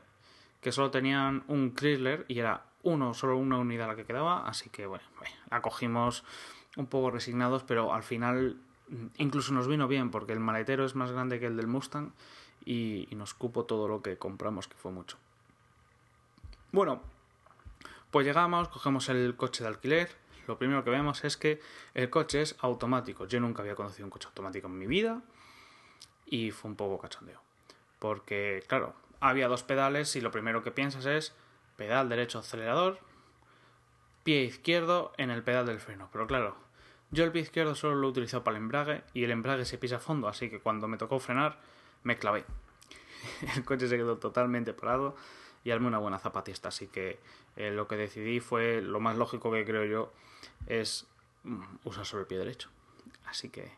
que 0.62 0.72
solo 0.72 0.90
tenían 0.92 1.44
un 1.48 1.74
Chrysler 1.76 2.26
y 2.28 2.40
era 2.40 2.64
uno, 2.84 3.14
solo 3.14 3.38
una 3.38 3.58
unidad 3.58 3.88
la 3.88 3.96
que 3.96 4.06
quedaba, 4.06 4.48
así 4.48 4.70
que 4.70 4.86
bueno, 4.86 5.04
la 5.52 5.62
cogimos 5.62 6.24
un 6.78 6.86
poco 6.86 7.12
resignados, 7.12 7.64
pero 7.64 7.94
al 7.94 8.04
final 8.04 8.58
incluso 9.18 9.54
nos 9.54 9.68
vino 9.68 9.88
bien 9.88 10.12
porque 10.12 10.32
el 10.32 10.40
maletero 10.40 10.86
es 10.86 10.96
más 10.96 11.12
grande 11.12 11.40
que 11.40 11.48
el 11.48 11.58
del 11.58 11.68
Mustang 11.68 12.14
y, 12.64 13.08
y 13.12 13.16
nos 13.16 13.34
cupo 13.34 13.66
todo 13.66 13.88
lo 13.88 14.02
que 14.02 14.18
compramos, 14.18 14.68
que 14.68 14.76
fue 14.76 14.92
mucho. 14.92 15.18
Bueno, 16.72 17.02
Pues 18.12 18.26
llegamos, 18.26 18.70
cogemos 18.70 19.10
el 19.10 19.36
coche 19.36 19.64
de 19.64 19.70
alquiler. 19.70 20.10
Lo 20.48 20.58
primero 20.58 20.84
que 20.84 20.90
vemos 20.90 21.24
es 21.24 21.38
que 21.38 21.60
el 21.94 22.10
coche 22.10 22.42
es 22.42 22.56
automático. 22.60 23.26
Yo 23.26 23.40
nunca 23.40 23.62
había 23.62 23.76
conocido 23.76 24.06
un 24.06 24.12
coche 24.12 24.28
automático 24.28 24.68
en 24.68 24.78
mi 24.78 24.88
vida 24.88 25.22
y 26.26 26.52
fue 26.52 26.72
un 26.72 26.78
poco 26.78 27.00
cachondeo. 27.00 27.42
Porque, 28.00 28.64
claro, 28.68 28.94
había 29.20 29.48
dos 29.48 29.64
pedales 29.64 30.16
y 30.16 30.22
lo 30.22 30.32
primero 30.32 30.64
que 30.64 30.72
piensas 30.72 31.06
es 31.06 31.34
pedal 31.76 32.10
derecho 32.10 32.40
acelerador, 32.40 33.00
pie 34.24 34.44
izquierdo 34.44 35.14
en 35.18 35.30
el 35.30 35.44
pedal 35.44 35.66
del 35.66 35.80
freno. 35.80 36.10
Pero 36.12 36.28
claro, 36.28 36.56
yo 37.12 37.24
el 37.24 37.32
pie 37.32 37.44
izquierdo 37.44 37.76
solo 37.76 37.96
lo 37.96 38.08
he 38.08 38.12
utilizado 38.12 38.44
para 38.44 38.58
el 38.58 38.64
embrague 38.64 39.04
y 39.14 39.24
el 39.24 39.32
embrague 39.32 39.66
se 39.66 39.78
pisa 39.78 39.98
a 39.98 40.00
fondo, 40.00 40.28
así 40.28 40.50
que 40.50 40.60
cuando 40.60 40.88
me 40.88 40.98
tocó 40.98 41.20
frenar 41.20 41.60
me 42.04 42.18
clavé. 42.18 42.46
el 43.56 43.64
coche 43.64 43.88
se 43.88 43.98
quedó 43.98 44.18
totalmente 44.18 44.74
parado 44.74 45.16
y 45.64 45.72
hazme 45.72 45.88
una 45.88 45.98
buena 45.98 46.20
zapatista. 46.20 46.70
Así 46.70 46.88
que 46.88 47.20
eh, 47.56 47.72
lo 47.72 47.88
que 47.88 47.96
decidí 47.96 48.40
fue 48.40 48.82
lo 48.82 49.00
más 49.00 49.18
lógico 49.18 49.52
que 49.52 49.66
creo 49.66 49.86
yo 49.86 50.12
es 50.66 51.08
mm, 51.44 51.62
usar 51.84 52.06
solo 52.06 52.22
el 52.22 52.28
pie 52.28 52.38
derecho. 52.38 52.70
Así 53.26 53.50
que, 53.50 53.72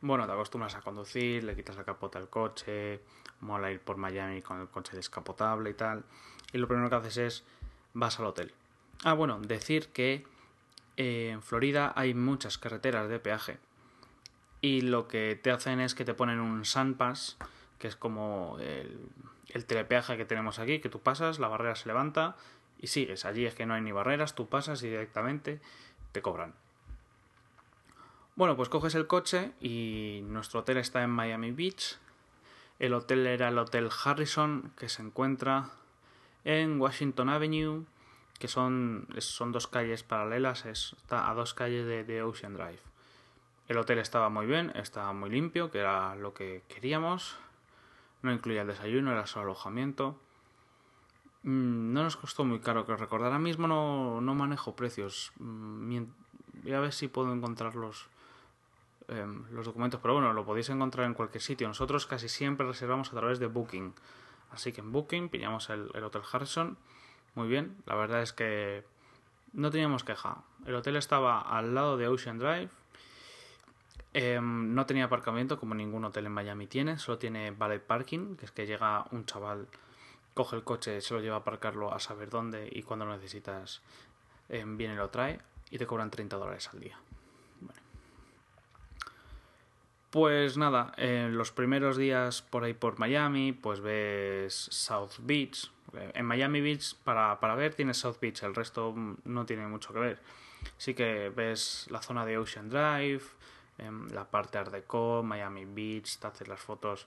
bueno, 0.00 0.26
te 0.26 0.32
acostumbras 0.32 0.74
a 0.74 0.80
conducir, 0.80 1.44
le 1.44 1.56
quitas 1.56 1.76
la 1.76 1.84
capota 1.84 2.18
al 2.18 2.28
coche, 2.28 3.00
mola 3.40 3.70
ir 3.70 3.80
por 3.80 3.96
Miami 3.96 4.42
con 4.42 4.60
el 4.60 4.68
coche 4.68 4.96
descapotable 4.96 5.70
y 5.70 5.74
tal. 5.74 6.04
Y 6.52 6.58
lo 6.58 6.68
primero 6.68 6.88
que 6.88 6.96
haces 6.96 7.16
es 7.16 7.44
vas 7.94 8.18
al 8.18 8.26
hotel. 8.26 8.52
Ah, 9.04 9.14
bueno, 9.14 9.40
decir 9.40 9.88
que 9.88 10.26
eh, 10.96 11.30
en 11.32 11.42
Florida 11.42 11.92
hay 11.96 12.14
muchas 12.14 12.58
carreteras 12.58 13.08
de 13.08 13.18
peaje. 13.18 13.58
Y 14.60 14.82
lo 14.82 15.08
que 15.08 15.38
te 15.42 15.50
hacen 15.50 15.80
es 15.80 15.94
que 15.94 16.04
te 16.04 16.14
ponen 16.14 16.38
un 16.38 16.64
Pass 16.96 17.38
que 17.78 17.88
es 17.88 17.96
como 17.96 18.58
el 18.60 19.64
telepeaje 19.64 20.18
que 20.18 20.26
tenemos 20.26 20.58
aquí, 20.58 20.80
que 20.80 20.90
tú 20.90 21.00
pasas, 21.00 21.38
la 21.38 21.48
barrera 21.48 21.74
se 21.74 21.88
levanta 21.88 22.36
y 22.80 22.86
sigues. 22.86 23.24
Allí 23.24 23.46
es 23.46 23.54
que 23.54 23.66
no 23.66 23.74
hay 23.74 23.82
ni 23.82 23.92
barreras, 23.92 24.34
tú 24.34 24.48
pasas 24.48 24.82
y 24.82 24.88
directamente 24.88 25.60
te 26.12 26.22
cobran. 26.22 26.54
Bueno, 28.36 28.56
pues 28.56 28.68
coges 28.68 28.94
el 28.94 29.06
coche 29.06 29.52
y 29.60 30.22
nuestro 30.24 30.60
hotel 30.60 30.78
está 30.78 31.02
en 31.02 31.10
Miami 31.10 31.50
Beach. 31.50 31.98
El 32.78 32.94
hotel 32.94 33.26
era 33.26 33.48
el 33.48 33.58
Hotel 33.58 33.90
Harrison, 34.04 34.72
que 34.78 34.88
se 34.88 35.02
encuentra 35.02 35.68
en 36.44 36.80
Washington 36.80 37.28
Avenue, 37.28 37.84
que 38.38 38.48
son, 38.48 39.06
son 39.18 39.52
dos 39.52 39.66
calles 39.66 40.02
paralelas, 40.02 40.64
está 40.64 41.30
a 41.30 41.34
dos 41.34 41.52
calles 41.52 41.84
de, 41.84 42.04
de 42.04 42.22
Ocean 42.22 42.54
Drive. 42.54 42.80
El 43.68 43.76
hotel 43.76 43.98
estaba 43.98 44.30
muy 44.30 44.46
bien, 44.46 44.72
estaba 44.74 45.12
muy 45.12 45.28
limpio, 45.28 45.70
que 45.70 45.80
era 45.80 46.14
lo 46.16 46.32
que 46.32 46.62
queríamos. 46.68 47.36
No 48.22 48.32
incluía 48.32 48.62
el 48.62 48.68
desayuno, 48.68 49.12
era 49.12 49.26
solo 49.26 49.44
alojamiento. 49.44 50.18
Mm, 51.42 51.92
no 51.92 52.02
nos 52.02 52.16
costó 52.16 52.44
muy 52.44 52.60
caro, 52.60 52.86
que 52.86 52.96
recordar. 52.96 53.28
Ahora 53.28 53.38
mismo 53.38 53.66
no, 53.66 54.20
no 54.20 54.34
manejo 54.34 54.76
precios. 54.76 55.32
Mm, 55.38 56.04
voy 56.62 56.72
a 56.72 56.80
ver 56.80 56.92
si 56.92 57.08
puedo 57.08 57.32
encontrar 57.32 57.74
los, 57.76 58.08
em, 59.08 59.44
los 59.50 59.66
documentos, 59.66 60.00
pero 60.00 60.14
bueno, 60.14 60.32
lo 60.32 60.44
podéis 60.44 60.68
encontrar 60.70 61.06
en 61.06 61.14
cualquier 61.14 61.42
sitio. 61.42 61.68
Nosotros 61.68 62.06
casi 62.06 62.28
siempre 62.28 62.66
reservamos 62.66 63.12
a 63.12 63.16
través 63.16 63.38
de 63.38 63.46
Booking. 63.46 63.94
Así 64.50 64.72
que 64.72 64.80
en 64.80 64.92
Booking 64.92 65.28
pillamos 65.28 65.70
el, 65.70 65.90
el 65.94 66.04
Hotel 66.04 66.22
Harrison. 66.30 66.76
Muy 67.34 67.48
bien, 67.48 67.76
la 67.86 67.94
verdad 67.94 68.22
es 68.22 68.32
que 68.32 68.84
no 69.52 69.70
teníamos 69.70 70.04
queja. 70.04 70.42
El 70.66 70.74
hotel 70.74 70.96
estaba 70.96 71.40
al 71.40 71.74
lado 71.74 71.96
de 71.96 72.08
Ocean 72.08 72.38
Drive 72.38 72.70
Em, 74.12 74.74
no 74.74 74.86
tenía 74.86 75.04
aparcamiento 75.04 75.58
como 75.58 75.74
ningún 75.74 76.04
hotel 76.04 76.26
en 76.26 76.32
Miami 76.32 76.66
tiene, 76.66 76.98
solo 76.98 77.18
tiene 77.18 77.52
valet 77.52 77.82
parking, 77.82 78.34
que 78.34 78.44
es 78.44 78.50
que 78.50 78.66
llega 78.66 79.06
un 79.12 79.24
chaval, 79.24 79.68
coge 80.34 80.56
el 80.56 80.64
coche, 80.64 81.00
se 81.00 81.14
lo 81.14 81.20
lleva 81.20 81.36
a 81.36 81.38
aparcarlo 81.40 81.92
a 81.92 82.00
saber 82.00 82.30
dónde 82.30 82.68
y 82.70 82.82
cuando 82.82 83.04
lo 83.04 83.12
necesitas 83.12 83.82
em, 84.48 84.76
viene 84.76 84.94
y 84.94 84.96
lo 84.96 85.10
trae 85.10 85.40
y 85.70 85.78
te 85.78 85.86
cobran 85.86 86.10
30 86.10 86.36
dólares 86.36 86.68
al 86.72 86.80
día. 86.80 86.98
Pues 90.10 90.56
nada, 90.56 90.92
en 90.96 91.38
los 91.38 91.52
primeros 91.52 91.96
días 91.96 92.42
por 92.42 92.64
ahí 92.64 92.74
por 92.74 92.98
Miami, 92.98 93.52
pues 93.52 93.80
ves 93.80 94.54
South 94.54 95.12
Beach. 95.20 95.70
En 96.14 96.26
Miami 96.26 96.60
Beach, 96.60 96.96
para, 97.04 97.38
para 97.38 97.54
ver, 97.54 97.74
tienes 97.74 97.98
South 97.98 98.16
Beach, 98.20 98.42
el 98.42 98.54
resto 98.54 98.92
no 99.24 99.46
tiene 99.46 99.68
mucho 99.68 99.92
que 99.92 100.00
ver. 100.00 100.18
Sí 100.78 100.94
que 100.94 101.30
ves 101.34 101.86
la 101.90 102.02
zona 102.02 102.26
de 102.26 102.38
Ocean 102.38 102.68
Drive, 102.68 103.22
la 104.10 104.28
parte 104.28 104.58
Art 104.58 104.72
Deco, 104.72 105.22
Miami 105.22 105.64
Beach, 105.64 106.18
te 106.18 106.26
haces 106.26 106.48
las 106.48 106.60
fotos 106.60 107.06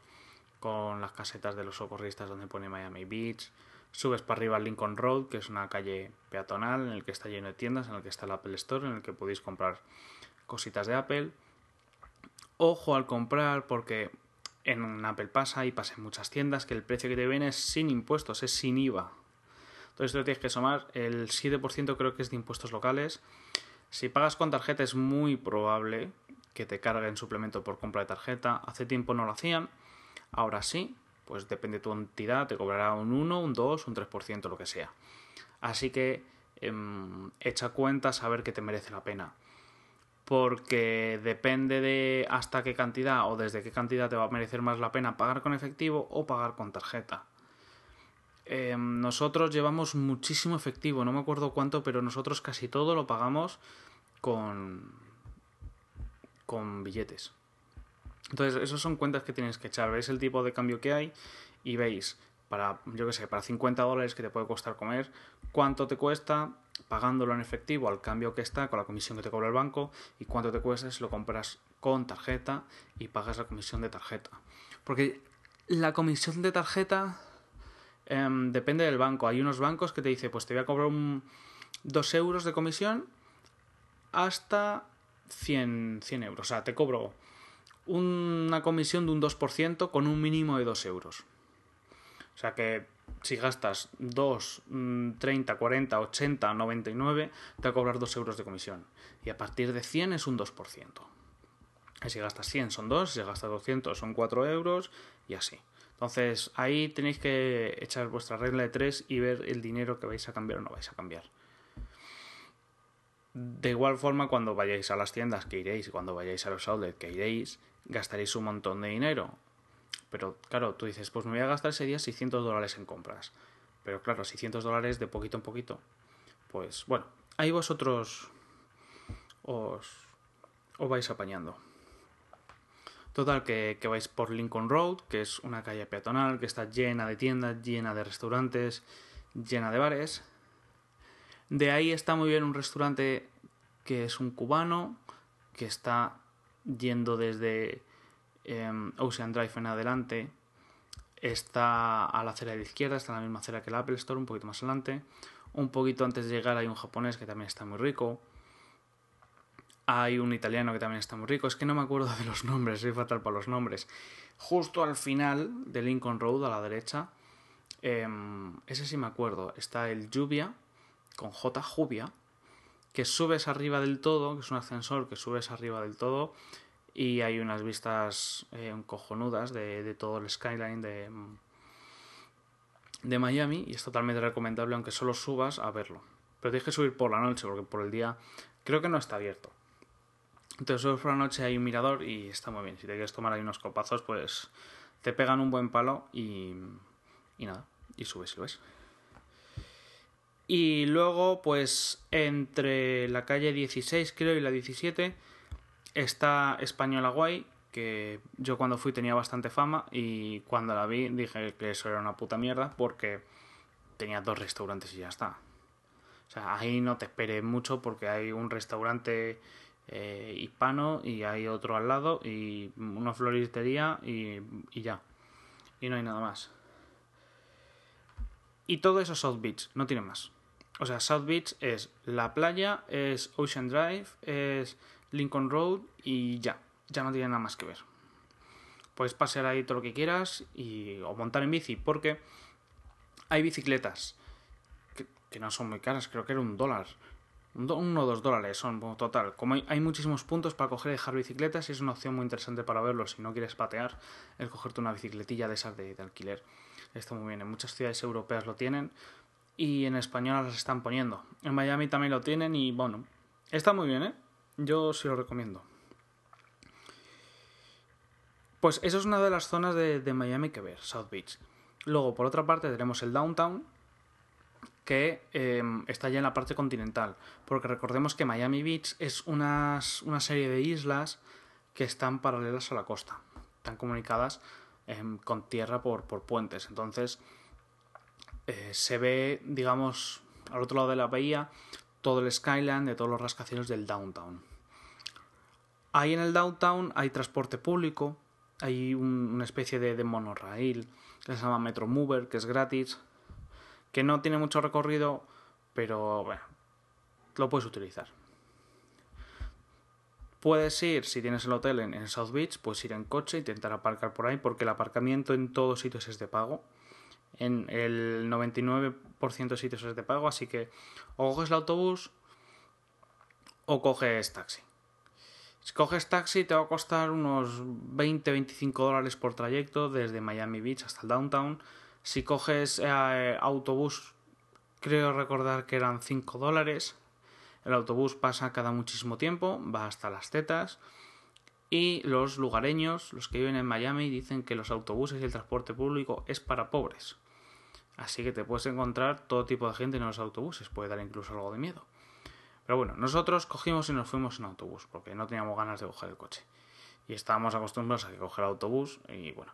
con 0.63 1.01
las 1.01 1.11
casetas 1.11 1.57
de 1.57 1.65
los 1.65 1.75
socorristas 1.75 2.29
donde 2.29 2.47
pone 2.47 2.69
Miami 2.69 3.03
Beach. 3.03 3.51
Subes 3.91 4.21
para 4.21 4.37
arriba 4.37 4.59
Lincoln 4.59 4.95
Road, 4.95 5.27
que 5.27 5.35
es 5.35 5.49
una 5.49 5.67
calle 5.67 6.13
peatonal 6.29 6.87
en 6.87 6.93
el 6.93 7.03
que 7.03 7.11
está 7.11 7.27
lleno 7.27 7.47
de 7.47 7.53
tiendas, 7.53 7.89
en 7.89 7.95
el 7.95 8.01
que 8.01 8.07
está 8.07 8.27
el 8.27 8.31
Apple 8.31 8.55
Store, 8.55 8.87
en 8.87 8.93
el 8.93 9.01
que 9.01 9.11
podéis 9.11 9.41
comprar 9.41 9.81
cositas 10.47 10.87
de 10.87 10.93
Apple. 10.93 11.31
Ojo 12.55 12.95
al 12.95 13.05
comprar 13.07 13.67
porque 13.67 14.09
en 14.63 15.03
Apple 15.03 15.27
pasa 15.27 15.65
y 15.65 15.73
pasa 15.73 15.95
en 15.97 16.03
muchas 16.03 16.29
tiendas 16.29 16.65
que 16.65 16.75
el 16.75 16.81
precio 16.81 17.09
que 17.09 17.17
te 17.17 17.27
viene 17.27 17.49
es 17.49 17.57
sin 17.57 17.89
impuestos, 17.89 18.41
es 18.41 18.51
sin 18.51 18.77
IVA. 18.77 19.11
Entonces 19.89 20.13
tú 20.13 20.23
tienes 20.23 20.39
que 20.39 20.47
sumar 20.47 20.87
el 20.93 21.27
7% 21.27 21.97
creo 21.97 22.15
que 22.15 22.21
es 22.21 22.29
de 22.29 22.37
impuestos 22.37 22.71
locales. 22.71 23.21
Si 23.89 24.07
pagas 24.07 24.37
con 24.37 24.49
tarjeta 24.49 24.81
es 24.81 24.95
muy 24.95 25.35
probable 25.35 26.09
que 26.53 26.65
te 26.65 26.79
carguen 26.79 27.17
suplemento 27.17 27.65
por 27.65 27.79
compra 27.79 28.03
de 28.03 28.07
tarjeta. 28.07 28.61
Hace 28.65 28.85
tiempo 28.85 29.13
no 29.13 29.25
lo 29.25 29.33
hacían, 29.33 29.67
ahora 30.33 30.61
sí, 30.61 30.95
pues 31.25 31.47
depende 31.47 31.77
de 31.77 31.83
tu 31.83 31.91
entidad, 31.91 32.47
te 32.47 32.57
cobrará 32.57 32.93
un 32.93 33.11
1, 33.11 33.39
un 33.39 33.53
2, 33.53 33.87
un 33.87 33.95
3%, 33.95 34.49
lo 34.49 34.57
que 34.57 34.65
sea. 34.65 34.91
Así 35.61 35.89
que 35.89 36.23
em, 36.61 37.31
echa 37.39 37.69
cuenta, 37.69 38.13
saber 38.13 38.43
que 38.43 38.51
te 38.51 38.61
merece 38.61 38.91
la 38.91 39.03
pena. 39.03 39.33
Porque 40.25 41.19
depende 41.23 41.81
de 41.81 42.27
hasta 42.29 42.63
qué 42.63 42.73
cantidad 42.73 43.29
o 43.29 43.35
desde 43.37 43.61
qué 43.61 43.71
cantidad 43.71 44.09
te 44.09 44.15
va 44.15 44.25
a 44.25 44.29
merecer 44.29 44.61
más 44.61 44.79
la 44.79 44.91
pena 44.91 45.17
pagar 45.17 45.41
con 45.41 45.53
efectivo 45.53 46.07
o 46.11 46.25
pagar 46.25 46.55
con 46.55 46.71
tarjeta. 46.71 47.25
Em, 48.45 48.99
nosotros 48.99 49.51
llevamos 49.51 49.95
muchísimo 49.95 50.55
efectivo, 50.55 51.05
no 51.05 51.13
me 51.13 51.19
acuerdo 51.19 51.53
cuánto, 51.53 51.83
pero 51.83 52.01
nosotros 52.01 52.41
casi 52.41 52.67
todo 52.67 52.93
lo 52.95 53.07
pagamos 53.07 53.59
con, 54.21 54.91
con 56.45 56.83
billetes. 56.83 57.31
Entonces, 58.29 58.61
esas 58.61 58.79
son 58.79 58.95
cuentas 58.95 59.23
que 59.23 59.33
tienes 59.33 59.57
que 59.57 59.67
echar. 59.67 59.91
Veis 59.91 60.09
el 60.09 60.19
tipo 60.19 60.43
de 60.43 60.53
cambio 60.53 60.79
que 60.79 60.93
hay 60.93 61.13
y 61.63 61.75
veis 61.75 62.17
para, 62.49 62.79
yo 62.85 63.05
que 63.05 63.13
sé, 63.13 63.27
para 63.27 63.41
50 63.41 63.83
dólares 63.83 64.15
que 64.15 64.23
te 64.23 64.29
puede 64.29 64.45
costar 64.45 64.75
comer, 64.75 65.11
cuánto 65.51 65.87
te 65.87 65.97
cuesta 65.97 66.51
pagándolo 66.87 67.33
en 67.33 67.41
efectivo 67.41 67.89
al 67.89 68.01
cambio 68.01 68.35
que 68.35 68.41
está, 68.41 68.67
con 68.67 68.77
la 68.77 68.85
comisión 68.85 69.17
que 69.17 69.23
te 69.23 69.31
cobra 69.31 69.47
el 69.47 69.53
banco, 69.53 69.91
y 70.19 70.25
cuánto 70.25 70.51
te 70.51 70.59
cuesta 70.59 70.91
si 70.91 71.01
lo 71.01 71.09
compras 71.09 71.59
con 71.79 72.05
tarjeta 72.05 72.63
y 72.99 73.07
pagas 73.07 73.37
la 73.37 73.45
comisión 73.45 73.81
de 73.81 73.89
tarjeta. 73.89 74.29
Porque 74.83 75.21
la 75.67 75.93
comisión 75.93 76.41
de 76.41 76.51
tarjeta 76.51 77.17
em, 78.05 78.51
depende 78.51 78.83
del 78.83 78.97
banco. 78.97 79.27
Hay 79.27 79.41
unos 79.41 79.59
bancos 79.59 79.93
que 79.93 80.01
te 80.01 80.09
dicen, 80.09 80.29
pues 80.29 80.45
te 80.45 80.53
voy 80.53 80.61
a 80.61 80.65
cobrar 80.65 80.87
un, 80.87 81.23
2 81.83 82.13
euros 82.13 82.43
de 82.43 82.53
comisión 82.53 83.05
hasta 84.11 84.85
100, 85.29 86.01
100 86.03 86.23
euros. 86.23 86.47
O 86.47 86.47
sea, 86.47 86.63
te 86.63 86.75
cobro 86.75 87.13
una 87.85 88.61
comisión 88.61 89.05
de 89.05 89.11
un 89.11 89.21
2% 89.21 89.91
con 89.91 90.07
un 90.07 90.21
mínimo 90.21 90.57
de 90.57 90.65
2 90.65 90.85
euros. 90.85 91.25
O 92.35 92.37
sea 92.37 92.55
que 92.55 92.85
si 93.21 93.35
gastas 93.35 93.89
2, 93.99 94.63
30, 95.19 95.55
40, 95.57 95.99
80, 95.99 96.53
99, 96.53 97.31
te 97.57 97.63
va 97.63 97.69
a 97.69 97.73
cobrar 97.73 97.99
2 97.99 98.17
euros 98.17 98.37
de 98.37 98.43
comisión. 98.43 98.85
Y 99.23 99.29
a 99.29 99.37
partir 99.37 99.73
de 99.73 99.81
100 99.81 100.13
es 100.13 100.27
un 100.27 100.37
2%. 100.37 100.85
Y 102.05 102.09
si 102.09 102.19
gastas 102.19 102.47
100 102.47 102.71
son 102.71 102.89
2, 102.89 103.11
si 103.11 103.21
gastas 103.21 103.49
200 103.49 103.97
son 103.97 104.13
4 104.13 104.49
euros 104.49 104.91
y 105.27 105.35
así. 105.35 105.59
Entonces 105.93 106.51
ahí 106.55 106.89
tenéis 106.89 107.19
que 107.19 107.77
echar 107.79 108.07
vuestra 108.07 108.35
regla 108.35 108.63
de 108.63 108.69
3 108.69 109.05
y 109.07 109.19
ver 109.19 109.45
el 109.47 109.61
dinero 109.61 109.99
que 109.99 110.07
vais 110.07 110.27
a 110.27 110.33
cambiar 110.33 110.59
o 110.59 110.61
no 110.63 110.69
vais 110.71 110.89
a 110.89 110.95
cambiar. 110.95 111.23
De 113.33 113.69
igual 113.69 113.97
forma, 113.97 114.27
cuando 114.27 114.53
vayáis 114.53 114.91
a 114.91 114.95
las 114.95 115.11
tiendas 115.11 115.45
que 115.45 115.59
iréis, 115.59 115.89
cuando 115.89 116.13
vayáis 116.13 116.45
a 116.45 116.51
los 116.51 116.67
outlets 116.67 116.97
que 116.99 117.11
iréis, 117.11 117.57
gastaréis 117.85 118.35
un 118.35 118.45
montón 118.45 118.81
de 118.81 118.89
dinero. 118.89 119.31
Pero 120.09 120.37
claro, 120.49 120.75
tú 120.75 120.85
dices, 120.85 121.09
pues 121.09 121.25
me 121.25 121.31
voy 121.31 121.41
a 121.41 121.47
gastar 121.47 121.69
ese 121.69 121.85
día 121.85 121.99
600 121.99 122.43
dólares 122.43 122.77
en 122.77 122.85
compras. 122.85 123.31
Pero 123.83 124.01
claro, 124.01 124.23
600 124.23 124.63
dólares 124.63 124.99
de 124.99 125.07
poquito 125.07 125.37
en 125.37 125.43
poquito. 125.43 125.79
Pues 126.51 126.85
bueno, 126.85 127.05
ahí 127.37 127.51
vosotros 127.51 128.29
os, 129.43 129.89
os 130.77 130.89
vais 130.89 131.09
apañando. 131.09 131.57
Total, 133.13 133.43
que, 133.43 133.77
que, 133.79 133.87
vais 133.87 134.07
por 134.07 134.31
Lincoln 134.31 134.69
Road, 134.69 134.97
que 135.09 135.21
es 135.21 135.39
una 135.39 135.63
calle 135.63 135.85
peatonal 135.85 136.39
que 136.39 136.47
está 136.47 136.65
llena 136.65 137.05
de 137.05 137.15
tiendas, 137.15 137.61
llena 137.61 137.93
de 137.93 138.03
restaurantes, 138.03 138.83
llena 139.35 139.69
de 139.69 139.77
bares. 139.77 140.23
De 141.49 141.71
ahí 141.71 141.91
está 141.91 142.15
muy 142.15 142.29
bien 142.29 142.43
un 142.43 142.55
restaurante 142.55 143.27
que 143.83 144.05
es 144.05 144.19
un 144.19 144.31
cubano, 144.31 144.95
que 145.55 145.65
está 145.65 146.17
yendo 146.65 147.17
desde 147.17 147.81
em, 148.43 148.91
Ocean 148.97 149.33
Drive 149.33 149.51
en 149.55 149.65
adelante. 149.65 150.29
Está 151.17 152.05
a 152.05 152.23
la 152.23 152.31
acera 152.31 152.51
de 152.51 152.57
la 152.57 152.63
izquierda, 152.63 152.97
está 152.97 153.13
en 153.13 153.17
la 153.17 153.21
misma 153.21 153.39
acera 153.39 153.61
que 153.61 153.69
el 153.69 153.75
Apple 153.75 153.95
Store, 153.95 154.19
un 154.19 154.25
poquito 154.25 154.47
más 154.47 154.61
adelante. 154.61 155.01
Un 155.53 155.69
poquito 155.69 156.03
antes 156.03 156.25
de 156.25 156.35
llegar 156.35 156.57
hay 156.57 156.67
un 156.67 156.75
japonés 156.75 157.17
que 157.17 157.25
también 157.25 157.47
está 157.47 157.65
muy 157.65 157.77
rico. 157.77 158.19
Hay 159.85 160.17
un 160.19 160.33
italiano 160.33 160.73
que 160.73 160.79
también 160.79 160.99
está 160.99 161.15
muy 161.15 161.27
rico. 161.27 161.47
Es 161.47 161.55
que 161.55 161.65
no 161.65 161.75
me 161.75 161.81
acuerdo 161.81 162.13
de 162.17 162.25
los 162.25 162.43
nombres, 162.43 162.81
soy 162.81 162.91
fatal 162.91 163.21
para 163.21 163.35
los 163.35 163.47
nombres. 163.47 163.87
Justo 164.37 164.83
al 164.83 164.95
final 164.95 165.71
de 165.71 165.81
Lincoln 165.81 166.19
Road, 166.19 166.45
a 166.45 166.49
la 166.49 166.61
derecha, 166.61 167.09
em, 167.81 168.57
ese 168.67 168.85
sí 168.85 168.97
me 168.97 169.07
acuerdo, 169.07 169.53
está 169.55 169.89
el 169.89 170.09
Lluvia, 170.09 170.53
con 171.15 171.31
J, 171.31 171.61
Jubia, 171.61 172.11
que 172.93 173.05
subes 173.05 173.47
arriba 173.47 173.79
del 173.79 173.99
todo, 173.99 174.35
que 174.35 174.41
es 174.41 174.51
un 174.51 174.57
ascensor 174.57 175.09
que 175.09 175.15
subes 175.15 175.51
arriba 175.51 175.81
del 175.81 175.97
todo, 175.97 176.33
y 176.93 177.21
hay 177.21 177.39
unas 177.39 177.63
vistas 177.63 178.45
eh, 178.51 178.75
cojonudas 178.85 179.51
de, 179.51 179.83
de, 179.83 179.95
todo 179.95 180.19
el 180.19 180.29
skyline 180.29 180.81
de, 180.81 181.09
de 183.01 183.19
Miami, 183.19 183.65
y 183.67 183.73
es 183.73 183.83
totalmente 183.83 184.21
recomendable, 184.21 184.75
aunque 184.75 184.91
solo 184.91 185.13
subas 185.15 185.57
a 185.57 185.71
verlo. 185.71 186.01
Pero 186.39 186.51
tienes 186.51 186.63
que 186.65 186.71
subir 186.71 186.95
por 186.95 187.09
la 187.09 187.19
noche, 187.19 187.47
porque 187.47 187.63
por 187.63 187.81
el 187.81 187.89
día 187.89 188.15
creo 188.63 188.81
que 188.81 188.89
no 188.89 188.97
está 188.97 189.15
abierto. 189.15 189.51
Entonces, 190.59 190.83
solo 190.83 190.97
por 190.97 191.11
la 191.11 191.17
noche 191.17 191.43
hay 191.43 191.57
un 191.57 191.63
mirador 191.63 192.03
y 192.03 192.29
está 192.29 192.51
muy 192.51 192.63
bien. 192.63 192.77
Si 192.77 192.85
te 192.85 192.93
quieres 192.93 193.11
tomar 193.11 193.33
ahí 193.33 193.41
unos 193.41 193.57
copazos, 193.57 194.03
pues 194.03 194.51
te 195.01 195.13
pegan 195.13 195.39
un 195.39 195.49
buen 195.49 195.69
palo 195.69 196.07
y, 196.13 196.53
y 197.39 197.45
nada, 197.47 197.65
y 197.97 198.05
subes 198.05 198.33
y 198.33 198.35
lo 198.35 198.43
ves. 198.43 198.59
Y 200.47 200.85
luego, 200.87 201.41
pues 201.41 202.03
entre 202.11 203.07
la 203.09 203.25
calle 203.25 203.53
16, 203.53 204.13
creo, 204.15 204.35
y 204.35 204.41
la 204.41 204.51
17, 204.51 205.15
está 205.93 206.57
Española 206.59 207.09
Guay, 207.09 207.45
que 207.71 208.19
yo 208.37 208.57
cuando 208.57 208.77
fui 208.77 208.93
tenía 208.93 209.15
bastante 209.15 209.49
fama 209.49 209.85
y 209.91 210.41
cuando 210.41 210.75
la 210.75 210.85
vi 210.85 211.09
dije 211.09 211.55
que 211.55 211.71
eso 211.71 211.89
era 211.89 211.99
una 211.99 212.15
puta 212.15 212.37
mierda 212.37 212.73
porque 212.77 213.21
tenía 213.97 214.21
dos 214.21 214.37
restaurantes 214.37 214.93
y 214.93 214.99
ya 214.99 215.09
está. 215.09 215.37
O 216.27 216.31
sea, 216.31 216.55
ahí 216.55 216.81
no 216.81 216.97
te 216.97 217.05
esperes 217.05 217.43
mucho 217.43 217.81
porque 217.81 218.09
hay 218.09 218.31
un 218.31 218.49
restaurante 218.49 219.39
eh, 219.87 220.35
hispano 220.37 221.01
y 221.03 221.23
hay 221.23 221.47
otro 221.47 221.75
al 221.75 221.87
lado 221.87 222.19
y 222.23 222.71
una 222.77 223.13
floristería 223.13 223.99
y, 224.03 224.39
y 224.71 224.81
ya. 224.81 225.01
Y 225.81 225.89
no 225.89 225.95
hay 225.95 226.03
nada 226.03 226.19
más. 226.19 226.51
Y 228.67 228.77
todo 228.77 229.01
eso 229.01 229.13
es 229.13 229.19
South 229.19 229.39
Beach, 229.41 229.69
no 229.73 229.87
tiene 229.87 230.01
más. 230.01 230.31
O 230.79 230.85
sea, 230.85 230.99
South 230.99 231.25
Beach 231.25 231.55
es 231.59 231.89
la 232.05 232.33
playa, 232.33 232.83
es 232.87 233.31
Ocean 233.35 233.67
Drive, 233.69 234.07
es 234.21 234.77
Lincoln 235.11 235.49
Road 235.49 235.81
y 236.03 236.39
ya. 236.39 236.59
Ya 236.89 237.03
no 237.03 237.11
tiene 237.11 237.27
nada 237.27 237.39
más 237.39 237.55
que 237.55 237.65
ver. 237.65 237.77
Puedes 238.95 239.13
pasear 239.13 239.45
ahí 239.45 239.63
todo 239.63 239.75
lo 239.75 239.81
que 239.81 239.93
quieras 239.93 240.43
y, 240.53 240.99
o 241.01 241.15
montar 241.15 241.43
en 241.43 241.51
bici, 241.51 241.75
porque 241.75 242.19
hay 243.29 243.41
bicicletas 243.41 244.15
que, 245.29 245.39
no 245.39 245.49
son 245.49 245.69
muy 245.69 245.79
caras, 245.79 246.07
creo 246.07 246.25
que 246.25 246.33
era 246.33 246.41
un 246.41 246.57
dólar. 246.57 246.85
uno 247.55 248.03
o 248.03 248.05
dos 248.05 248.21
dólares 248.21 248.57
son 248.57 248.79
total. 248.97 249.35
Como 249.35 249.55
hay, 249.55 249.79
muchísimos 249.79 250.23
puntos 250.23 250.53
para 250.53 250.69
coger 250.69 250.91
y 250.91 250.93
dejar 250.93 251.15
bicicletas, 251.15 251.69
y 251.69 251.71
es 251.71 251.81
una 251.81 251.93
opción 251.93 252.15
muy 252.15 252.23
interesante 252.23 252.63
para 252.63 252.81
verlo 252.81 253.07
si 253.07 253.21
no 253.21 253.33
quieres 253.33 253.55
patear, 253.55 253.97
el 254.37 254.49
cogerte 254.49 254.81
una 254.81 254.93
bicicletilla 254.93 255.47
de 255.47 255.55
esas 255.55 255.75
de 255.75 255.95
alquiler. 255.97 256.43
Está 256.93 257.15
muy 257.15 257.27
bien. 257.27 257.41
En 257.41 257.49
muchas 257.49 257.73
ciudades 257.73 258.01
europeas 258.03 258.45
lo 258.45 258.55
tienen 258.55 258.91
y 259.57 259.85
en 259.85 259.95
español 259.95 260.45
las 260.45 260.55
están 260.55 260.81
poniendo. 260.81 261.23
En 261.43 261.53
Miami 261.53 261.87
también 261.87 262.11
lo 262.11 262.21
tienen 262.21 262.55
y 262.55 262.71
bueno, 262.71 263.05
está 263.51 263.73
muy 263.73 263.87
bien, 263.87 264.03
¿eh? 264.03 264.13
Yo 264.57 264.93
sí 264.93 265.07
lo 265.07 265.15
recomiendo. 265.15 265.63
Pues 268.59 268.79
eso 268.83 268.97
es 268.97 269.05
una 269.05 269.19
de 269.19 269.29
las 269.29 269.47
zonas 269.47 269.75
de, 269.75 270.13
Miami 270.13 270.49
que 270.49 270.61
ver, 270.61 270.79
South 270.79 271.09
Beach. 271.11 271.37
Luego, 271.85 272.15
por 272.15 272.25
otra 272.25 272.45
parte, 272.45 272.71
tenemos 272.71 273.03
el 273.03 273.11
downtown, 273.11 273.65
que 274.85 275.21
eh, 275.33 275.61
está 275.87 276.07
ya 276.07 276.19
en 276.19 276.23
la 276.23 276.33
parte 276.33 276.55
continental. 276.55 277.17
Porque 277.45 277.67
recordemos 277.67 278.15
que 278.15 278.23
Miami 278.23 278.63
Beach 278.63 278.95
es 278.99 279.27
unas, 279.27 280.01
una 280.03 280.21
serie 280.21 280.47
de 280.47 280.61
islas 280.61 281.19
que 281.73 281.83
están 281.83 282.19
paralelas 282.19 282.71
a 282.71 282.75
la 282.75 282.83
costa. 282.83 283.19
Están 283.57 283.75
comunicadas 283.75 284.39
eh, 284.87 285.01
con 285.23 285.49
tierra 285.49 285.81
por, 285.81 286.03
por 286.03 286.23
puentes. 286.23 286.67
Entonces, 286.69 287.19
eh, 288.47 288.69
se 288.73 288.97
ve, 288.97 289.41
digamos, 289.45 290.21
al 290.51 290.61
otro 290.61 290.77
lado 290.77 290.89
de 290.89 290.95
la 290.95 291.07
bahía, 291.07 291.49
todo 292.01 292.19
el 292.19 292.31
skyline 292.31 292.85
de 292.85 292.95
todos 292.95 293.09
los 293.09 293.21
rascacielos 293.21 293.67
del 293.67 293.87
downtown. 293.87 294.43
Ahí 295.93 296.13
en 296.13 296.19
el 296.19 296.33
downtown 296.33 296.91
hay 296.95 297.09
transporte 297.09 297.57
público, 297.57 298.17
hay 298.61 298.93
un, 298.93 299.31
una 299.33 299.43
especie 299.43 299.79
de, 299.79 299.95
de 299.95 300.03
monorail 300.03 300.87
que 301.25 301.35
se 301.35 301.41
llama 301.41 301.59
Metro 301.59 301.87
Mover, 301.87 302.27
que 302.27 302.37
es 302.37 302.45
gratis, 302.45 302.99
que 303.91 304.03
no 304.03 304.21
tiene 304.21 304.37
mucho 304.37 304.59
recorrido, 304.59 305.23
pero 305.73 306.23
bueno, 306.23 306.41
lo 307.35 307.47
puedes 307.47 307.65
utilizar. 307.65 308.22
Puedes 310.43 310.83
ir, 310.83 311.05
si 311.05 311.21
tienes 311.21 311.45
el 311.45 311.53
hotel 311.53 311.79
en, 311.79 312.07
South 312.09 312.33
Beach, 312.33 312.59
puedes 312.59 312.83
ir 312.83 312.91
en 312.91 313.05
coche, 313.05 313.37
intentar 313.37 313.71
aparcar 313.71 314.13
por 314.13 314.27
ahí, 314.27 314.35
porque 314.35 314.65
el 314.65 314.69
aparcamiento 314.69 315.33
en 315.33 315.53
todos 315.53 315.79
sitios 315.79 316.09
es 316.09 316.19
de 316.19 316.27
pago 316.27 316.61
en 317.37 317.65
el 317.69 318.29
99% 318.29 319.47
de 319.47 319.57
sitios 319.57 319.83
es 319.83 319.95
de 319.95 320.03
pago, 320.03 320.27
así 320.27 320.47
que 320.47 320.69
o 321.15 321.33
coges 321.33 321.49
el 321.49 321.55
autobús 321.55 322.11
o 323.65 323.81
coges 323.81 324.33
taxi. 324.33 324.61
Si 325.61 325.71
coges 325.73 326.09
taxi 326.09 326.43
te 326.43 326.53
va 326.53 326.63
a 326.63 326.67
costar 326.67 327.09
unos 327.09 327.63
20-25 327.63 328.73
dólares 328.73 329.15
por 329.15 329.33
trayecto 329.33 329.89
desde 329.89 330.19
Miami 330.19 330.59
Beach 330.59 330.83
hasta 330.83 331.03
el 331.03 331.07
downtown. 331.07 331.63
Si 332.03 332.23
coges 332.23 332.81
eh, 332.83 333.37
autobús, 333.39 334.13
creo 334.81 335.13
recordar 335.13 335.65
que 335.65 335.77
eran 335.77 336.01
5 336.01 336.37
dólares. 336.37 336.95
El 337.65 337.73
autobús 337.73 338.15
pasa 338.15 338.51
cada 338.51 338.71
muchísimo 338.71 339.17
tiempo, 339.17 339.61
va 339.73 339.85
hasta 339.85 340.09
las 340.09 340.29
tetas. 340.29 340.79
Y 341.69 342.01
los 342.03 342.37
lugareños, 342.37 343.13
los 343.13 343.29
que 343.29 343.39
viven 343.39 343.55
en 343.55 343.65
Miami, 343.65 344.09
dicen 344.09 344.43
que 344.43 344.55
los 344.55 344.69
autobuses 344.69 345.21
y 345.21 345.25
el 345.25 345.31
transporte 345.31 345.73
público 345.73 346.23
es 346.27 346.39
para 346.39 346.69
pobres. 346.69 347.17
Así 347.97 348.23
que 348.23 348.31
te 348.31 348.43
puedes 348.43 348.65
encontrar 348.65 349.21
todo 349.27 349.45
tipo 349.45 349.67
de 349.67 349.73
gente 349.73 349.97
en 349.97 350.05
los 350.05 350.19
autobuses, 350.19 350.69
puede 350.69 350.89
dar 350.89 350.99
incluso 350.99 351.33
algo 351.33 351.51
de 351.51 351.57
miedo. 351.57 351.85
Pero 352.65 352.77
bueno, 352.77 352.95
nosotros 352.95 353.45
cogimos 353.45 353.89
y 353.89 353.93
nos 353.93 354.09
fuimos 354.09 354.39
en 354.39 354.45
autobús, 354.45 354.87
porque 354.91 355.15
no 355.15 355.27
teníamos 355.27 355.57
ganas 355.57 355.81
de 355.81 355.87
coger 355.87 356.09
el 356.09 356.17
coche. 356.17 356.43
Y 357.07 357.13
estábamos 357.13 357.55
acostumbrados 357.55 358.05
a 358.05 358.11
que 358.11 358.17
coger 358.17 358.45
autobús 358.45 358.99
y 359.09 359.31
bueno. 359.31 359.51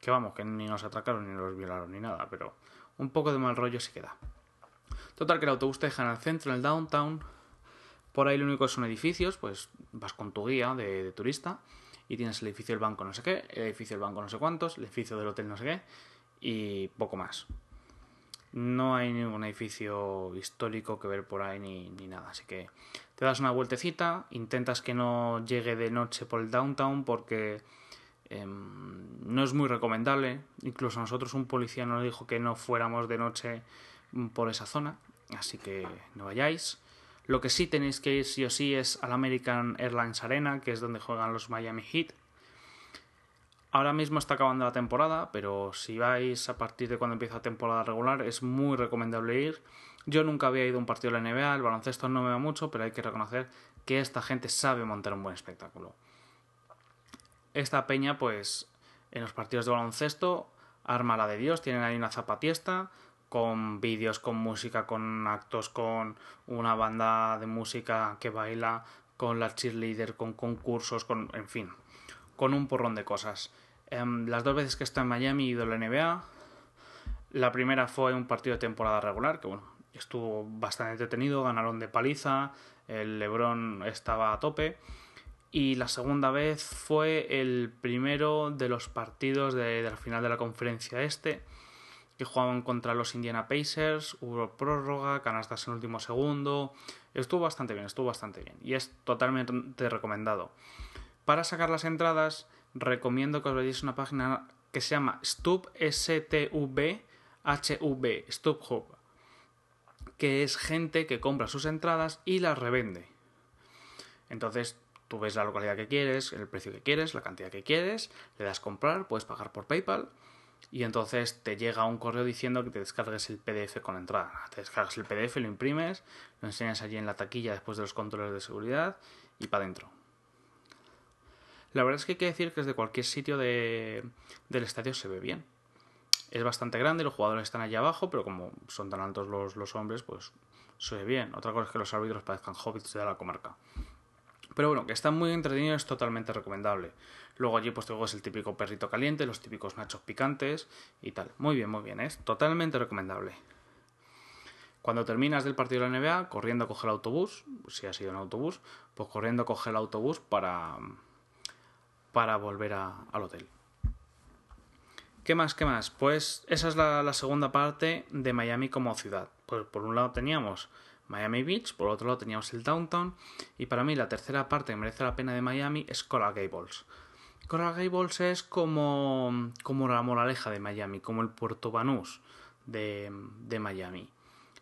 Que 0.00 0.10
vamos, 0.10 0.34
que 0.34 0.44
ni 0.44 0.66
nos 0.66 0.84
atracaron 0.84 1.28
ni 1.28 1.34
nos 1.34 1.56
violaron 1.56 1.90
ni 1.92 2.00
nada, 2.00 2.28
pero 2.30 2.54
un 2.98 3.10
poco 3.10 3.32
de 3.32 3.38
mal 3.38 3.56
rollo 3.56 3.80
sí 3.80 3.92
queda. 3.92 4.16
Total, 5.14 5.38
que 5.38 5.44
el 5.44 5.50
autobús 5.50 5.78
te 5.78 5.86
deja 5.86 6.02
en 6.02 6.10
el 6.10 6.16
centro, 6.16 6.50
en 6.50 6.56
el 6.56 6.62
downtown. 6.62 7.20
Por 8.12 8.28
ahí 8.28 8.38
lo 8.38 8.44
único 8.44 8.66
son 8.68 8.84
edificios, 8.84 9.36
pues 9.36 9.68
vas 9.92 10.12
con 10.12 10.32
tu 10.32 10.46
guía 10.46 10.74
de, 10.74 11.12
turista 11.12 11.60
y 12.08 12.16
tienes 12.16 12.42
el 12.42 12.48
edificio 12.48 12.72
del 12.74 12.80
banco 12.80 13.04
no 13.04 13.12
sé 13.12 13.22
qué, 13.22 13.44
el 13.50 13.62
edificio 13.64 13.96
del 13.96 14.02
banco 14.02 14.20
no 14.20 14.28
sé 14.28 14.36
cuántos, 14.38 14.78
el 14.78 14.84
edificio 14.84 15.16
del 15.16 15.28
hotel 15.28 15.48
no 15.48 15.56
sé 15.56 15.64
qué 15.64 15.80
y 16.40 16.88
poco 16.88 17.16
más. 17.16 17.46
No 18.52 18.96
hay 18.96 19.12
ningún 19.12 19.44
edificio 19.44 20.34
histórico 20.34 20.98
que 20.98 21.06
ver 21.06 21.24
por 21.24 21.42
ahí 21.42 21.60
ni, 21.60 21.88
ni, 21.90 22.08
nada. 22.08 22.30
Así 22.30 22.44
que 22.46 22.68
te 23.14 23.24
das 23.24 23.38
una 23.38 23.52
vueltecita, 23.52 24.26
intentas 24.30 24.82
que 24.82 24.92
no 24.92 25.44
llegue 25.44 25.76
de 25.76 25.90
noche 25.90 26.26
por 26.26 26.40
el 26.40 26.50
downtown 26.50 27.04
porque 27.04 27.62
eh, 28.28 28.44
no 28.46 29.44
es 29.44 29.52
muy 29.52 29.68
recomendable. 29.68 30.40
Incluso 30.62 30.98
a 30.98 31.02
nosotros 31.02 31.34
un 31.34 31.46
policía 31.46 31.86
nos 31.86 32.02
dijo 32.02 32.26
que 32.26 32.40
no 32.40 32.56
fuéramos 32.56 33.08
de 33.08 33.18
noche 33.18 33.62
por 34.32 34.50
esa 34.50 34.66
zona. 34.66 34.98
Así 35.36 35.58
que 35.58 35.86
no 36.14 36.26
vayáis. 36.26 36.78
Lo 37.26 37.40
que 37.40 37.48
sí 37.48 37.66
tenéis 37.66 38.00
que 38.00 38.14
ir 38.14 38.24
sí 38.24 38.44
o 38.44 38.50
sí 38.50 38.74
es 38.74 38.98
al 39.02 39.12
American 39.12 39.76
Airlines 39.78 40.24
Arena, 40.24 40.60
que 40.60 40.72
es 40.72 40.80
donde 40.80 41.00
juegan 41.00 41.32
los 41.32 41.50
Miami 41.50 41.82
Heat. 41.82 42.12
Ahora 43.72 43.92
mismo 43.92 44.18
está 44.18 44.34
acabando 44.34 44.64
la 44.64 44.72
temporada, 44.72 45.30
pero 45.30 45.72
si 45.72 45.96
vais 45.96 46.48
a 46.48 46.58
partir 46.58 46.88
de 46.88 46.98
cuando 46.98 47.12
empieza 47.12 47.34
la 47.34 47.42
temporada 47.42 47.84
regular 47.84 48.22
es 48.22 48.42
muy 48.42 48.76
recomendable 48.76 49.40
ir. 49.40 49.62
Yo 50.06 50.24
nunca 50.24 50.48
había 50.48 50.66
ido 50.66 50.76
a 50.76 50.80
un 50.80 50.86
partido 50.86 51.12
de 51.12 51.20
la 51.20 51.30
NBA, 51.30 51.54
el 51.54 51.62
baloncesto 51.62 52.08
no 52.08 52.22
me 52.22 52.30
va 52.30 52.38
mucho, 52.38 52.70
pero 52.70 52.82
hay 52.82 52.90
que 52.90 53.02
reconocer 53.02 53.48
que 53.84 54.00
esta 54.00 54.22
gente 54.22 54.48
sabe 54.48 54.84
montar 54.84 55.12
un 55.12 55.22
buen 55.22 55.34
espectáculo. 55.34 55.94
Esta 57.54 57.86
peña, 57.86 58.18
pues, 58.18 58.68
en 59.12 59.22
los 59.22 59.32
partidos 59.32 59.66
de 59.66 59.72
baloncesto, 59.72 60.50
arma 60.84 61.16
la 61.16 61.28
de 61.28 61.36
Dios, 61.36 61.62
tienen 61.62 61.82
ahí 61.82 61.94
una 61.94 62.10
zapatiesta, 62.10 62.90
con 63.30 63.80
vídeos, 63.80 64.18
con 64.18 64.36
música, 64.36 64.86
con 64.86 65.26
actos, 65.28 65.70
con 65.70 66.16
una 66.48 66.74
banda 66.74 67.38
de 67.38 67.46
música 67.46 68.16
que 68.18 68.28
baila, 68.28 68.84
con 69.16 69.38
la 69.38 69.54
cheerleader, 69.54 70.16
con 70.16 70.32
concursos, 70.32 71.04
con, 71.04 71.30
en 71.32 71.48
fin, 71.48 71.70
con 72.36 72.52
un 72.52 72.66
porrón 72.66 72.96
de 72.96 73.04
cosas. 73.04 73.52
Um, 73.92 74.26
las 74.26 74.42
dos 74.42 74.56
veces 74.56 74.74
que 74.74 74.82
está 74.82 75.02
en 75.02 75.08
Miami 75.08 75.44
he 75.44 75.50
ido 75.50 75.64
la 75.64 75.78
NBA. 75.78 76.24
La 77.30 77.52
primera 77.52 77.86
fue 77.86 78.12
un 78.14 78.26
partido 78.26 78.56
de 78.56 78.60
temporada 78.60 79.00
regular, 79.00 79.38
que 79.38 79.46
bueno, 79.46 79.62
estuvo 79.94 80.44
bastante 80.44 80.92
entretenido, 80.92 81.44
ganaron 81.44 81.78
de 81.78 81.86
paliza, 81.86 82.50
el 82.88 83.20
Lebron 83.20 83.84
estaba 83.86 84.32
a 84.32 84.40
tope. 84.40 84.76
Y 85.52 85.76
la 85.76 85.86
segunda 85.86 86.32
vez 86.32 86.64
fue 86.64 87.40
el 87.40 87.72
primero 87.80 88.50
de 88.50 88.68
los 88.68 88.88
partidos 88.88 89.54
de, 89.54 89.82
de 89.82 89.90
la 89.90 89.96
final 89.96 90.22
de 90.22 90.28
la 90.28 90.36
conferencia 90.36 91.00
este, 91.02 91.42
que 92.20 92.26
jugaban 92.26 92.60
contra 92.60 92.94
los 92.94 93.14
Indiana 93.14 93.48
Pacers, 93.48 94.18
hubo 94.20 94.50
prórroga, 94.58 95.22
canastas 95.22 95.66
en 95.66 95.72
último 95.72 96.00
segundo. 96.00 96.74
Estuvo 97.14 97.40
bastante 97.40 97.72
bien, 97.72 97.86
estuvo 97.86 98.08
bastante 98.08 98.42
bien. 98.42 98.58
Y 98.62 98.74
es 98.74 98.92
totalmente 99.04 99.88
recomendado. 99.88 100.52
Para 101.24 101.44
sacar 101.44 101.70
las 101.70 101.84
entradas, 101.84 102.46
recomiendo 102.74 103.42
que 103.42 103.48
os 103.48 103.54
veáis 103.54 103.82
una 103.82 103.94
página 103.94 104.48
que 104.70 104.82
se 104.82 104.90
llama 104.90 105.18
Stub, 105.24 105.70
H-V, 105.80 107.04
StubHub, 108.30 108.84
que 110.18 110.42
es 110.42 110.58
gente 110.58 111.06
que 111.06 111.20
compra 111.20 111.46
sus 111.46 111.64
entradas 111.64 112.20
y 112.26 112.40
las 112.40 112.58
revende. 112.58 113.08
Entonces, 114.28 114.76
tú 115.08 115.18
ves 115.20 115.36
la 115.36 115.44
localidad 115.44 115.74
que 115.74 115.88
quieres, 115.88 116.34
el 116.34 116.46
precio 116.48 116.70
que 116.70 116.82
quieres, 116.82 117.14
la 117.14 117.22
cantidad 117.22 117.50
que 117.50 117.62
quieres, 117.62 118.10
le 118.38 118.44
das 118.44 118.60
comprar, 118.60 119.08
puedes 119.08 119.24
pagar 119.24 119.52
por 119.52 119.64
PayPal 119.64 120.10
y 120.72 120.84
entonces 120.84 121.42
te 121.42 121.56
llega 121.56 121.84
un 121.84 121.98
correo 121.98 122.24
diciendo 122.24 122.62
que 122.62 122.70
te 122.70 122.78
descargues 122.78 123.28
el 123.30 123.38
PDF 123.38 123.80
con 123.80 123.96
entrada. 123.96 124.32
Te 124.54 124.60
descargas 124.60 124.96
el 124.98 125.04
PDF, 125.04 125.36
lo 125.36 125.48
imprimes, 125.48 126.04
lo 126.40 126.48
enseñas 126.48 126.82
allí 126.82 126.96
en 126.96 127.06
la 127.06 127.14
taquilla 127.14 127.52
después 127.52 127.76
de 127.76 127.82
los 127.82 127.94
controles 127.94 128.32
de 128.32 128.40
seguridad 128.40 128.96
y 129.38 129.48
para 129.48 129.64
adentro. 129.64 129.90
La 131.72 131.84
verdad 131.84 132.00
es 132.00 132.04
que 132.04 132.12
hay 132.12 132.18
que 132.18 132.26
decir 132.26 132.52
que 132.52 132.60
desde 132.60 132.74
cualquier 132.74 133.06
sitio 133.06 133.36
de, 133.36 134.04
del 134.48 134.64
estadio 134.64 134.94
se 134.94 135.08
ve 135.08 135.20
bien. 135.20 135.44
Es 136.30 136.44
bastante 136.44 136.78
grande, 136.78 137.02
los 137.02 137.14
jugadores 137.14 137.44
están 137.44 137.60
allí 137.60 137.74
abajo, 137.74 138.10
pero 138.10 138.22
como 138.22 138.52
son 138.68 138.90
tan 138.90 139.00
altos 139.00 139.28
los, 139.28 139.56
los 139.56 139.74
hombres, 139.74 140.02
pues 140.02 140.32
se 140.78 140.96
ve 140.96 141.04
bien. 141.04 141.34
Otra 141.34 141.52
cosa 141.52 141.66
es 141.66 141.72
que 141.72 141.78
los 141.78 141.92
árbitros 141.94 142.22
parezcan 142.22 142.54
hobbits 142.54 142.92
de 142.94 143.04
la 143.04 143.16
comarca. 143.16 143.56
Pero 144.54 144.68
bueno, 144.68 144.86
que 144.86 144.92
está 144.92 145.10
muy 145.10 145.32
entretenido, 145.32 145.76
es 145.76 145.86
totalmente 145.86 146.32
recomendable. 146.32 146.92
Luego 147.36 147.56
allí 147.56 147.70
pues 147.70 147.88
es 147.88 148.14
el 148.14 148.22
típico 148.22 148.56
perrito 148.56 148.90
caliente, 148.90 149.26
los 149.26 149.40
típicos 149.40 149.76
nachos 149.76 150.00
picantes 150.02 150.68
y 151.00 151.12
tal. 151.12 151.30
Muy 151.38 151.56
bien, 151.56 151.70
muy 151.70 151.82
bien, 151.82 152.00
es 152.00 152.18
totalmente 152.18 152.78
recomendable. 152.78 153.34
Cuando 154.82 155.04
terminas 155.04 155.44
del 155.44 155.54
partido 155.54 155.82
de 155.82 155.90
la 155.90 156.00
NBA, 156.00 156.28
corriendo 156.30 156.64
a 156.64 156.68
coger 156.68 156.88
el 156.88 156.92
autobús, 156.92 157.44
si 157.68 157.86
ha 157.86 157.92
sido 157.92 158.10
un 158.10 158.16
autobús, 158.16 158.60
pues 158.94 159.08
corriendo 159.08 159.42
a 159.42 159.46
coger 159.46 159.72
el 159.72 159.76
autobús 159.76 160.20
para, 160.20 160.76
para 162.12 162.36
volver 162.36 162.72
al 162.72 163.22
hotel. 163.22 163.46
¿Qué 165.22 165.34
más? 165.34 165.54
¿Qué 165.54 165.66
más? 165.66 165.90
Pues 165.90 166.44
esa 166.48 166.68
es 166.68 166.76
la, 166.76 167.02
la 167.02 167.12
segunda 167.12 167.52
parte 167.52 168.06
de 168.10 168.32
Miami 168.32 168.70
como 168.70 168.94
ciudad. 168.94 169.28
Pues 169.44 169.64
por 169.66 169.84
un 169.84 169.94
lado 169.94 170.12
teníamos 170.12 170.70
Miami 171.10 171.42
Beach, 171.42 171.74
por 171.74 171.88
otro 171.88 172.06
lado 172.06 172.18
teníamos 172.18 172.54
el 172.54 172.62
Downtown 172.62 173.16
y 173.58 173.66
para 173.66 173.82
mí 173.82 173.96
la 173.96 174.08
tercera 174.08 174.48
parte 174.48 174.72
que 174.72 174.76
merece 174.76 175.02
la 175.02 175.16
pena 175.16 175.34
de 175.34 175.42
Miami 175.42 175.84
es 175.88 176.04
Coral 176.04 176.34
Gables. 176.34 176.84
Coral 177.48 177.74
Gables 177.74 178.20
es 178.20 178.44
como, 178.44 179.50
como 179.64 179.88
la 179.88 180.02
moraleja 180.02 180.50
de 180.50 180.60
Miami, 180.60 181.00
como 181.00 181.22
el 181.22 181.28
Puerto 181.28 181.72
Banús 181.72 182.20
de, 182.66 183.12
de 183.40 183.58
Miami. 183.58 184.08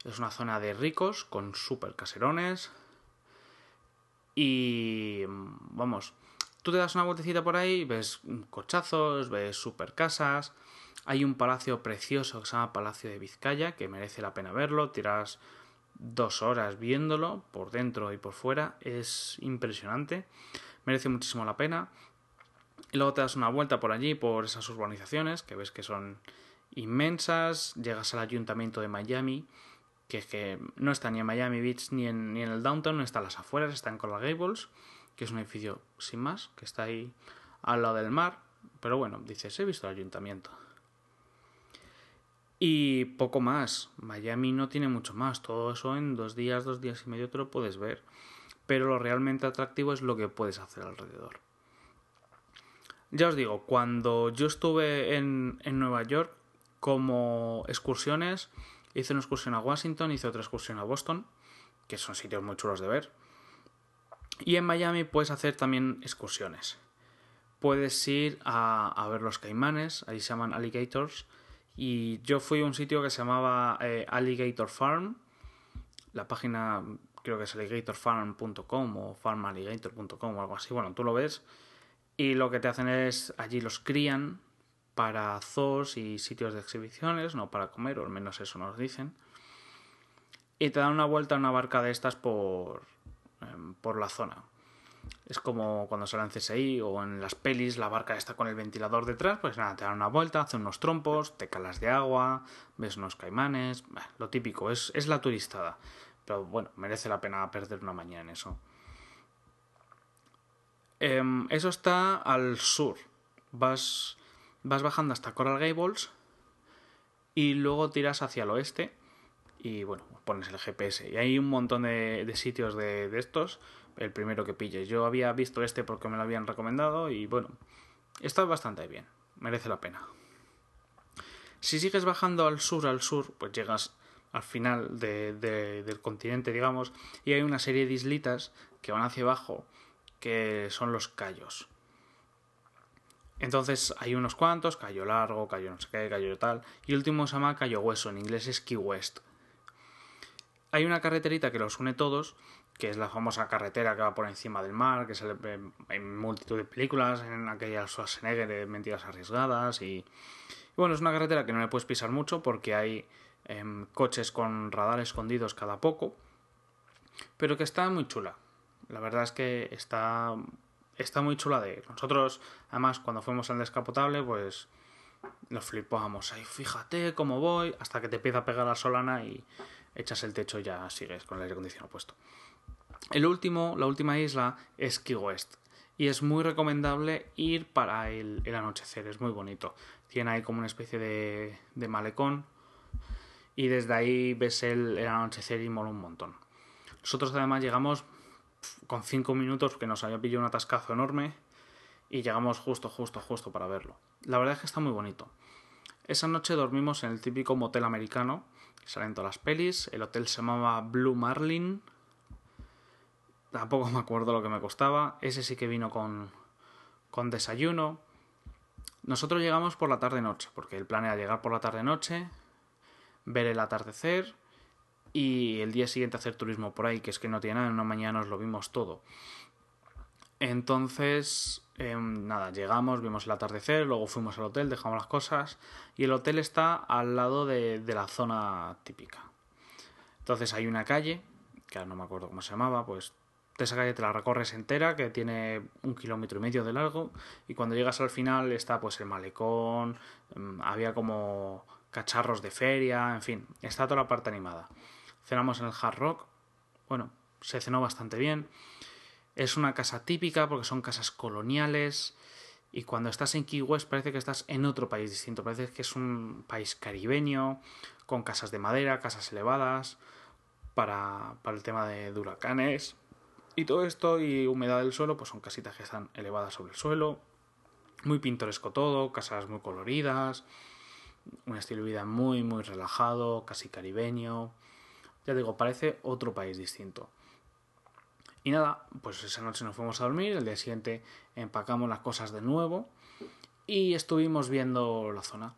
Es 0.04 0.18
una 0.18 0.30
zona 0.30 0.58
de 0.58 0.72
ricos 0.72 1.24
con 1.24 1.54
super 1.54 1.94
caserones 1.94 2.70
y 4.34 5.24
vamos, 5.26 6.14
tú 6.62 6.72
te 6.72 6.78
das 6.78 6.94
una 6.94 7.04
vueltecita 7.04 7.44
por 7.44 7.56
ahí, 7.56 7.84
ves 7.84 8.20
cochazos, 8.48 9.28
ves 9.28 9.54
super 9.54 9.94
casas. 9.94 10.54
Hay 11.04 11.24
un 11.24 11.34
palacio 11.34 11.82
precioso 11.82 12.40
que 12.40 12.46
se 12.46 12.52
llama 12.56 12.72
Palacio 12.72 13.10
de 13.10 13.18
Vizcaya, 13.18 13.72
que 13.76 13.88
merece 13.88 14.22
la 14.22 14.32
pena 14.32 14.52
verlo. 14.52 14.90
Tiras 14.90 15.38
dos 15.98 16.42
horas 16.42 16.78
viéndolo 16.78 17.42
por 17.50 17.70
dentro 17.70 18.12
y 18.12 18.18
por 18.18 18.32
fuera. 18.32 18.76
Es 18.80 19.36
impresionante. 19.40 20.24
Merece 20.84 21.08
muchísimo 21.08 21.44
la 21.44 21.56
pena. 21.56 21.88
Y 22.92 22.96
luego 22.96 23.14
te 23.14 23.20
das 23.20 23.36
una 23.36 23.48
vuelta 23.48 23.80
por 23.80 23.92
allí, 23.92 24.14
por 24.14 24.44
esas 24.44 24.68
urbanizaciones, 24.68 25.42
que 25.42 25.56
ves 25.56 25.70
que 25.70 25.82
son 25.82 26.18
inmensas. 26.74 27.74
Llegas 27.74 28.14
al 28.14 28.20
ayuntamiento 28.20 28.80
de 28.80 28.88
Miami, 28.88 29.44
que 30.08 30.18
es 30.18 30.26
que 30.26 30.58
no 30.76 30.90
está 30.90 31.10
ni 31.10 31.20
en 31.20 31.26
Miami 31.26 31.60
Beach 31.60 31.90
ni 31.90 32.06
en, 32.06 32.32
ni 32.32 32.42
en 32.42 32.50
el 32.50 32.62
downtown, 32.62 32.96
no 32.96 33.02
está 33.02 33.18
en 33.18 33.26
las 33.26 33.38
afueras, 33.38 33.74
está 33.74 33.90
en 33.90 33.98
Coral 33.98 34.22
Gables, 34.22 34.68
que 35.16 35.24
es 35.24 35.30
un 35.30 35.38
edificio 35.38 35.80
sin 35.98 36.20
más, 36.20 36.50
que 36.56 36.64
está 36.64 36.84
ahí 36.84 37.12
al 37.62 37.82
lado 37.82 37.96
del 37.96 38.10
mar. 38.10 38.38
Pero 38.80 38.96
bueno, 38.96 39.20
dices, 39.26 39.58
he 39.60 39.64
visto 39.64 39.88
el 39.88 39.96
ayuntamiento. 39.96 40.50
Y 42.58 43.04
poco 43.04 43.40
más. 43.40 43.90
Miami 43.98 44.52
no 44.52 44.68
tiene 44.68 44.88
mucho 44.88 45.14
más. 45.14 45.42
Todo 45.42 45.72
eso 45.72 45.96
en 45.96 46.16
dos 46.16 46.34
días, 46.34 46.64
dos 46.64 46.80
días 46.80 47.04
y 47.06 47.10
medio 47.10 47.30
te 47.30 47.38
lo 47.38 47.50
puedes 47.50 47.78
ver. 47.78 48.02
Pero 48.66 48.86
lo 48.86 48.98
realmente 48.98 49.46
atractivo 49.46 49.92
es 49.92 50.02
lo 50.02 50.16
que 50.16 50.28
puedes 50.28 50.58
hacer 50.58 50.84
alrededor. 50.84 51.40
Ya 53.10 53.28
os 53.28 53.36
digo, 53.36 53.64
cuando 53.64 54.28
yo 54.30 54.46
estuve 54.46 55.16
en, 55.16 55.58
en 55.64 55.78
Nueva 55.78 56.02
York 56.02 56.30
como 56.80 57.64
excursiones, 57.68 58.50
hice 58.94 59.14
una 59.14 59.20
excursión 59.20 59.54
a 59.54 59.60
Washington, 59.60 60.12
hice 60.12 60.28
otra 60.28 60.42
excursión 60.42 60.78
a 60.78 60.84
Boston, 60.84 61.26
que 61.86 61.96
son 61.96 62.14
sitios 62.14 62.42
muy 62.42 62.56
chulos 62.56 62.80
de 62.80 62.88
ver. 62.88 63.10
Y 64.40 64.56
en 64.56 64.64
Miami 64.64 65.04
puedes 65.04 65.30
hacer 65.30 65.56
también 65.56 66.00
excursiones. 66.02 66.78
Puedes 67.60 68.06
ir 68.06 68.38
a, 68.44 68.88
a 68.88 69.08
ver 69.08 69.22
los 69.22 69.38
caimanes, 69.38 70.04
ahí 70.06 70.20
se 70.20 70.28
llaman 70.28 70.52
alligators, 70.52 71.26
y 71.80 72.20
yo 72.22 72.40
fui 72.40 72.60
a 72.60 72.64
un 72.64 72.74
sitio 72.74 73.00
que 73.04 73.08
se 73.08 73.18
llamaba 73.18 73.78
eh, 73.80 74.04
Alligator 74.08 74.68
Farm. 74.68 75.16
La 76.12 76.26
página 76.26 76.82
creo 77.22 77.38
que 77.38 77.44
es 77.44 77.54
alligatorfarm.com 77.54 78.96
o 78.96 79.14
farmalligator.com 79.14 80.36
o 80.36 80.40
algo 80.40 80.56
así. 80.56 80.74
Bueno, 80.74 80.92
tú 80.92 81.04
lo 81.04 81.14
ves. 81.14 81.40
Y 82.16 82.34
lo 82.34 82.50
que 82.50 82.58
te 82.58 82.66
hacen 82.66 82.88
es, 82.88 83.32
allí 83.38 83.60
los 83.60 83.78
crían 83.78 84.40
para 84.96 85.40
zoos 85.40 85.96
y 85.96 86.18
sitios 86.18 86.52
de 86.52 86.58
exhibiciones, 86.58 87.36
no 87.36 87.48
para 87.52 87.68
comer, 87.68 88.00
o 88.00 88.02
al 88.02 88.10
menos 88.10 88.40
eso 88.40 88.58
nos 88.58 88.76
dicen. 88.76 89.14
Y 90.58 90.70
te 90.70 90.80
dan 90.80 90.90
una 90.90 91.04
vuelta 91.04 91.36
a 91.36 91.38
una 91.38 91.52
barca 91.52 91.80
de 91.80 91.92
estas 91.92 92.16
por, 92.16 92.82
em, 93.40 93.74
por 93.74 94.00
la 94.00 94.08
zona. 94.08 94.42
Es 95.26 95.38
como 95.38 95.86
cuando 95.88 96.06
sale 96.06 96.22
en 96.22 96.30
CSI 96.30 96.80
o 96.80 97.02
en 97.02 97.20
las 97.20 97.34
pelis, 97.34 97.76
la 97.76 97.88
barca 97.88 98.16
está 98.16 98.34
con 98.34 98.48
el 98.48 98.54
ventilador 98.54 99.04
detrás, 99.04 99.38
pues 99.40 99.58
nada, 99.58 99.76
te 99.76 99.84
dan 99.84 99.94
una 99.94 100.06
vuelta, 100.06 100.40
hacen 100.40 100.62
unos 100.62 100.80
trompos, 100.80 101.36
te 101.36 101.48
calas 101.48 101.80
de 101.80 101.90
agua, 101.90 102.44
ves 102.78 102.96
unos 102.96 103.14
caimanes, 103.14 103.84
lo 104.18 104.30
típico, 104.30 104.70
es, 104.70 104.90
es 104.94 105.06
la 105.06 105.20
turistada. 105.20 105.76
Pero 106.24 106.44
bueno, 106.44 106.70
merece 106.76 107.08
la 107.08 107.20
pena 107.20 107.50
perder 107.50 107.80
una 107.82 107.92
mañana 107.92 108.22
en 108.22 108.30
eso. 108.30 108.56
Em, 111.00 111.46
eso 111.50 111.68
está 111.68 112.16
al 112.16 112.56
sur. 112.56 112.96
Vas, 113.52 114.16
vas 114.62 114.82
bajando 114.82 115.12
hasta 115.12 115.32
Coral 115.32 115.58
Gables 115.58 116.10
y 117.34 117.54
luego 117.54 117.90
tiras 117.90 118.22
hacia 118.22 118.42
el 118.42 118.50
oeste 118.50 118.92
y 119.58 119.84
bueno, 119.84 120.04
pones 120.24 120.48
el 120.48 120.58
GPS. 120.58 121.08
Y 121.08 121.16
hay 121.16 121.38
un 121.38 121.48
montón 121.48 121.82
de, 121.82 122.24
de 122.26 122.36
sitios 122.36 122.76
de, 122.76 123.08
de, 123.08 123.18
estos 123.18 123.60
el 123.98 124.12
primero 124.12 124.44
que 124.44 124.54
pilles. 124.54 124.88
Yo 124.88 125.04
había 125.04 125.32
visto 125.32 125.62
este 125.62 125.84
porque 125.84 126.08
me 126.08 126.16
lo 126.16 126.22
habían 126.22 126.46
recomendado 126.46 127.10
y 127.10 127.26
bueno, 127.26 127.50
está 128.20 128.44
bastante 128.44 128.86
bien, 128.86 129.06
merece 129.38 129.68
la 129.68 129.80
pena. 129.80 130.02
Si 131.60 131.80
sigues 131.80 132.04
bajando 132.04 132.46
al 132.46 132.60
sur, 132.60 132.86
al 132.86 133.02
sur, 133.02 133.32
pues 133.36 133.52
llegas 133.52 133.94
al 134.32 134.42
final 134.42 134.98
de, 134.98 135.32
de, 135.34 135.82
del 135.82 136.00
continente, 136.00 136.52
digamos, 136.52 136.92
y 137.24 137.32
hay 137.32 137.42
una 137.42 137.58
serie 137.58 137.86
de 137.86 137.94
islitas 137.94 138.52
que 138.80 138.92
van 138.92 139.02
hacia 139.02 139.24
abajo, 139.24 139.66
que 140.20 140.68
son 140.70 140.92
los 140.92 141.08
callos. 141.08 141.68
Entonces 143.40 143.94
hay 143.98 144.14
unos 144.14 144.34
cuantos, 144.34 144.76
Cayo 144.76 145.04
Largo, 145.04 145.48
Cayo 145.48 145.70
no 145.70 145.80
sé 145.80 145.88
qué, 145.90 146.08
Cayo 146.08 146.38
tal, 146.38 146.62
y 146.86 146.92
el 146.92 146.98
último 146.98 147.26
se 147.26 147.34
llama 147.34 147.56
Cayo 147.56 147.80
Hueso, 147.80 148.10
en 148.10 148.18
inglés 148.18 148.46
es 148.46 148.60
Key 148.60 148.76
West. 148.76 149.20
Hay 150.70 150.84
una 150.84 151.00
carreterita 151.00 151.50
que 151.50 151.58
los 151.58 151.78
une 151.78 151.94
todos, 151.94 152.36
que 152.78 152.88
es 152.88 152.96
la 152.96 153.08
famosa 153.08 153.48
carretera 153.48 153.96
que 153.96 154.02
va 154.02 154.14
por 154.14 154.28
encima 154.28 154.62
del 154.62 154.72
mar, 154.72 155.06
que 155.06 155.14
sale 155.14 155.34
en 155.88 156.18
multitud 156.18 156.56
de 156.56 156.64
películas, 156.64 157.22
en 157.22 157.48
aquellas 157.48 157.90
Schwarzenegger 157.90 158.46
de 158.46 158.66
Mentiras 158.66 159.04
Arriesgadas 159.04 159.82
y... 159.82 160.04
Bueno, 160.76 160.94
es 160.94 161.00
una 161.00 161.10
carretera 161.10 161.44
que 161.44 161.52
no 161.52 161.58
le 161.58 161.66
puedes 161.66 161.84
pisar 161.84 162.12
mucho 162.12 162.40
porque 162.40 162.76
hay 162.76 163.04
eh, 163.46 163.64
coches 163.94 164.30
con 164.30 164.70
radar 164.70 165.00
escondidos 165.00 165.54
cada 165.54 165.80
poco, 165.80 166.14
pero 167.36 167.56
que 167.56 167.64
está 167.64 167.90
muy 167.90 168.06
chula. 168.06 168.36
La 168.88 169.00
verdad 169.00 169.24
es 169.24 169.32
que 169.32 169.68
está, 169.72 170.36
está 170.96 171.20
muy 171.20 171.36
chula 171.36 171.60
de. 171.60 171.82
Nosotros, 171.88 172.40
además, 172.70 173.00
cuando 173.00 173.22
fuimos 173.22 173.50
al 173.50 173.58
descapotable, 173.58 174.22
pues 174.22 174.68
nos 175.50 175.64
flipábamos. 175.64 176.32
Ahí, 176.32 176.44
fíjate 176.44 177.12
cómo 177.14 177.40
voy, 177.40 177.74
hasta 177.80 178.00
que 178.00 178.08
te 178.08 178.16
empieza 178.16 178.38
a 178.38 178.44
pegar 178.44 178.64
la 178.64 178.76
solana 178.76 179.24
y 179.24 179.44
echas 179.94 180.22
el 180.22 180.32
techo 180.32 180.58
y 180.58 180.62
ya 180.62 180.88
sigues 180.90 181.24
con 181.24 181.38
el 181.38 181.42
aire 181.42 181.52
acondicionado 181.52 181.90
puesto. 181.90 182.14
El 183.10 183.26
último, 183.26 183.74
la 183.78 183.86
última 183.86 184.18
isla 184.18 184.56
es 184.76 184.98
Key 184.98 185.16
West. 185.16 185.54
Y 185.96 186.06
es 186.06 186.22
muy 186.22 186.44
recomendable 186.44 187.26
ir 187.34 187.66
para 187.66 188.10
el, 188.10 188.42
anochecer, 188.54 189.08
es 189.08 189.20
muy 189.20 189.32
bonito. 189.32 189.74
Tiene 190.08 190.30
ahí 190.30 190.42
como 190.42 190.58
una 190.58 190.66
especie 190.66 190.98
de, 190.98 191.88
malecón. 191.88 192.44
Y 193.56 193.66
desde 193.66 193.94
ahí 193.94 194.34
ves 194.34 194.62
el, 194.62 195.06
anochecer 195.06 195.60
y 195.60 195.68
mola 195.68 195.90
un 195.90 196.00
montón. 196.00 196.34
Nosotros 197.00 197.34
además 197.34 197.62
llegamos 197.62 198.04
con 198.86 199.02
5 199.02 199.34
minutos, 199.34 199.76
que 199.76 199.88
nos 199.88 200.04
había 200.04 200.20
pillado 200.20 200.40
un 200.40 200.46
atascazo 200.46 200.92
enorme. 200.92 201.32
Y 202.10 202.22
llegamos 202.22 202.60
justo, 202.60 202.88
justo, 202.88 203.20
justo 203.20 203.50
para 203.50 203.66
verlo. 203.66 203.96
La 204.22 204.38
verdad 204.38 204.54
es 204.54 204.60
que 204.60 204.66
está 204.66 204.80
muy 204.80 204.92
bonito. 204.92 205.28
Esa 206.06 206.28
noche 206.28 206.54
dormimos 206.54 207.02
en 207.02 207.10
el 207.10 207.20
típico 207.20 207.56
motel 207.56 207.84
americano, 207.84 208.44
que 208.80 208.88
salen 208.88 209.14
todas 209.14 209.36
las 209.36 209.38
pelis. 209.38 209.90
El 209.92 210.02
hotel 210.02 210.28
se 210.28 210.36
llamaba 210.36 210.80
Blue 210.80 211.14
Marlin. 211.14 211.82
Tampoco 213.52 213.88
me 213.90 213.98
acuerdo 213.98 214.32
lo 214.32 214.42
que 214.42 214.48
me 214.48 214.60
costaba. 214.60 215.18
Ese 215.20 215.42
sí 215.42 215.56
que 215.56 215.66
vino 215.66 215.90
con, 215.90 216.30
con 217.10 217.30
desayuno. 217.30 217.98
Nosotros 219.04 219.40
llegamos 219.40 219.76
por 219.76 219.88
la 219.88 220.00
tarde-noche, 220.00 220.50
porque 220.54 220.76
el 220.76 220.86
plan 220.86 221.04
era 221.04 221.16
llegar 221.16 221.40
por 221.40 221.52
la 221.52 221.60
tarde-noche, 221.60 222.28
ver 223.24 223.46
el 223.46 223.58
atardecer 223.58 224.34
y 225.12 225.60
el 225.60 225.72
día 225.72 225.86
siguiente 225.86 226.18
hacer 226.18 226.34
turismo 226.34 226.74
por 226.74 226.86
ahí, 226.86 227.00
que 227.00 227.10
es 227.10 227.18
que 227.18 227.28
no 227.28 227.40
tiene 227.40 227.54
nada, 227.54 227.68
en 227.68 227.72
una 227.72 227.84
mañana 227.84 228.18
nos 228.18 228.28
lo 228.28 228.36
vimos 228.36 228.70
todo. 228.70 229.00
Entonces, 230.40 231.62
em, 231.78 232.26
nada, 232.26 232.50
llegamos, 232.50 233.00
vimos 233.00 233.24
el 233.24 233.32
atardecer, 233.32 233.86
luego 233.86 234.06
fuimos 234.06 234.38
al 234.38 234.44
hotel, 234.44 234.68
dejamos 234.68 234.98
las 234.98 235.06
cosas 235.06 235.58
y 235.96 236.04
el 236.04 236.12
hotel 236.12 236.38
está 236.38 236.74
al 236.74 237.16
lado 237.16 237.46
de, 237.46 237.80
de 237.80 237.94
la 237.94 238.06
zona 238.06 238.76
típica. 238.84 239.18
Entonces 240.20 240.52
hay 240.52 240.66
una 240.66 240.84
calle, 240.84 241.22
que 241.66 241.78
ahora 241.78 241.88
no 241.88 241.96
me 241.96 242.04
acuerdo 242.04 242.28
cómo 242.28 242.42
se 242.42 242.50
llamaba, 242.50 242.84
pues 242.86 243.12
esa 243.64 243.76
calle 243.76 243.94
te 243.94 244.02
la 244.02 244.12
recorres 244.12 244.52
entera, 244.54 244.96
que 244.96 245.10
tiene 245.10 245.62
un 245.82 245.94
kilómetro 245.94 246.38
y 246.38 246.42
medio 246.42 246.64
de 246.64 246.72
largo, 246.72 247.10
y 247.48 247.54
cuando 247.54 247.74
llegas 247.74 248.00
al 248.00 248.10
final 248.10 248.52
está 248.52 248.80
pues 248.80 249.00
el 249.00 249.06
malecón, 249.06 249.96
em, 250.34 250.60
había 250.62 250.94
como 250.94 251.64
cacharros 251.90 252.42
de 252.42 252.50
feria, 252.50 253.14
en 253.14 253.22
fin, 253.22 253.46
está 253.62 253.86
toda 253.86 254.02
la 254.02 254.08
parte 254.08 254.30
animada. 254.30 254.68
Cenamos 255.24 255.60
en 255.60 255.66
el 255.66 255.72
Hard 255.80 255.98
Rock, 255.98 256.26
bueno, 256.88 257.10
se 257.40 257.60
cenó 257.60 257.80
bastante 257.80 258.18
bien. 258.18 258.48
Es 259.36 259.56
una 259.56 259.74
casa 259.74 260.04
típica 260.04 260.48
porque 260.48 260.64
son 260.64 260.82
casas 260.82 261.10
coloniales 261.10 262.16
y 262.72 262.82
cuando 262.84 263.08
estás 263.08 263.34
en 263.34 263.44
Key 263.44 263.62
West 263.62 263.88
parece 263.88 264.12
que 264.12 264.18
estás 264.18 264.44
en 264.48 264.64
otro 264.64 264.88
país 264.88 265.10
distinto, 265.10 265.42
parece 265.42 265.72
que 265.72 265.82
es 265.82 265.96
un 265.96 266.44
país 266.46 266.74
caribeño, 266.74 267.60
con 268.06 268.22
casas 268.22 268.50
de 268.50 268.58
madera, 268.58 269.00
casas 269.00 269.30
elevadas, 269.32 269.98
para, 270.74 271.34
para 271.42 271.56
el 271.56 271.62
tema 271.62 271.86
de 271.86 272.12
huracanes. 272.12 272.96
Y 273.58 273.64
todo 273.64 273.84
esto 273.84 274.20
y 274.20 274.46
humedad 274.46 274.78
del 274.78 274.92
suelo, 274.92 275.16
pues 275.16 275.30
son 275.30 275.40
casitas 275.40 275.76
que 275.76 275.82
están 275.82 276.10
elevadas 276.14 276.54
sobre 276.54 276.70
el 276.70 276.76
suelo. 276.76 277.18
Muy 278.04 278.20
pintoresco 278.20 278.70
todo, 278.70 279.10
casas 279.10 279.48
muy 279.48 279.58
coloridas, 279.58 280.44
un 281.44 281.56
estilo 281.56 281.82
de 281.82 281.90
vida 281.90 282.04
muy, 282.04 282.44
muy 282.44 282.62
relajado, 282.62 283.44
casi 283.44 283.68
caribeño. 283.68 284.52
Ya 285.26 285.34
digo, 285.34 285.56
parece 285.56 285.98
otro 286.04 286.34
país 286.34 286.56
distinto. 286.56 287.08
Y 288.44 288.52
nada, 288.52 288.86
pues 289.02 289.24
esa 289.24 289.42
noche 289.42 289.64
nos 289.64 289.74
fuimos 289.74 290.00
a 290.00 290.04
dormir, 290.04 290.34
el 290.34 290.44
día 290.44 290.54
siguiente 290.54 291.02
empacamos 291.34 291.88
las 291.88 291.98
cosas 291.98 292.30
de 292.30 292.40
nuevo 292.40 292.88
y 293.66 293.94
estuvimos 293.94 294.50
viendo 294.50 295.10
la 295.10 295.22
zona. 295.22 295.56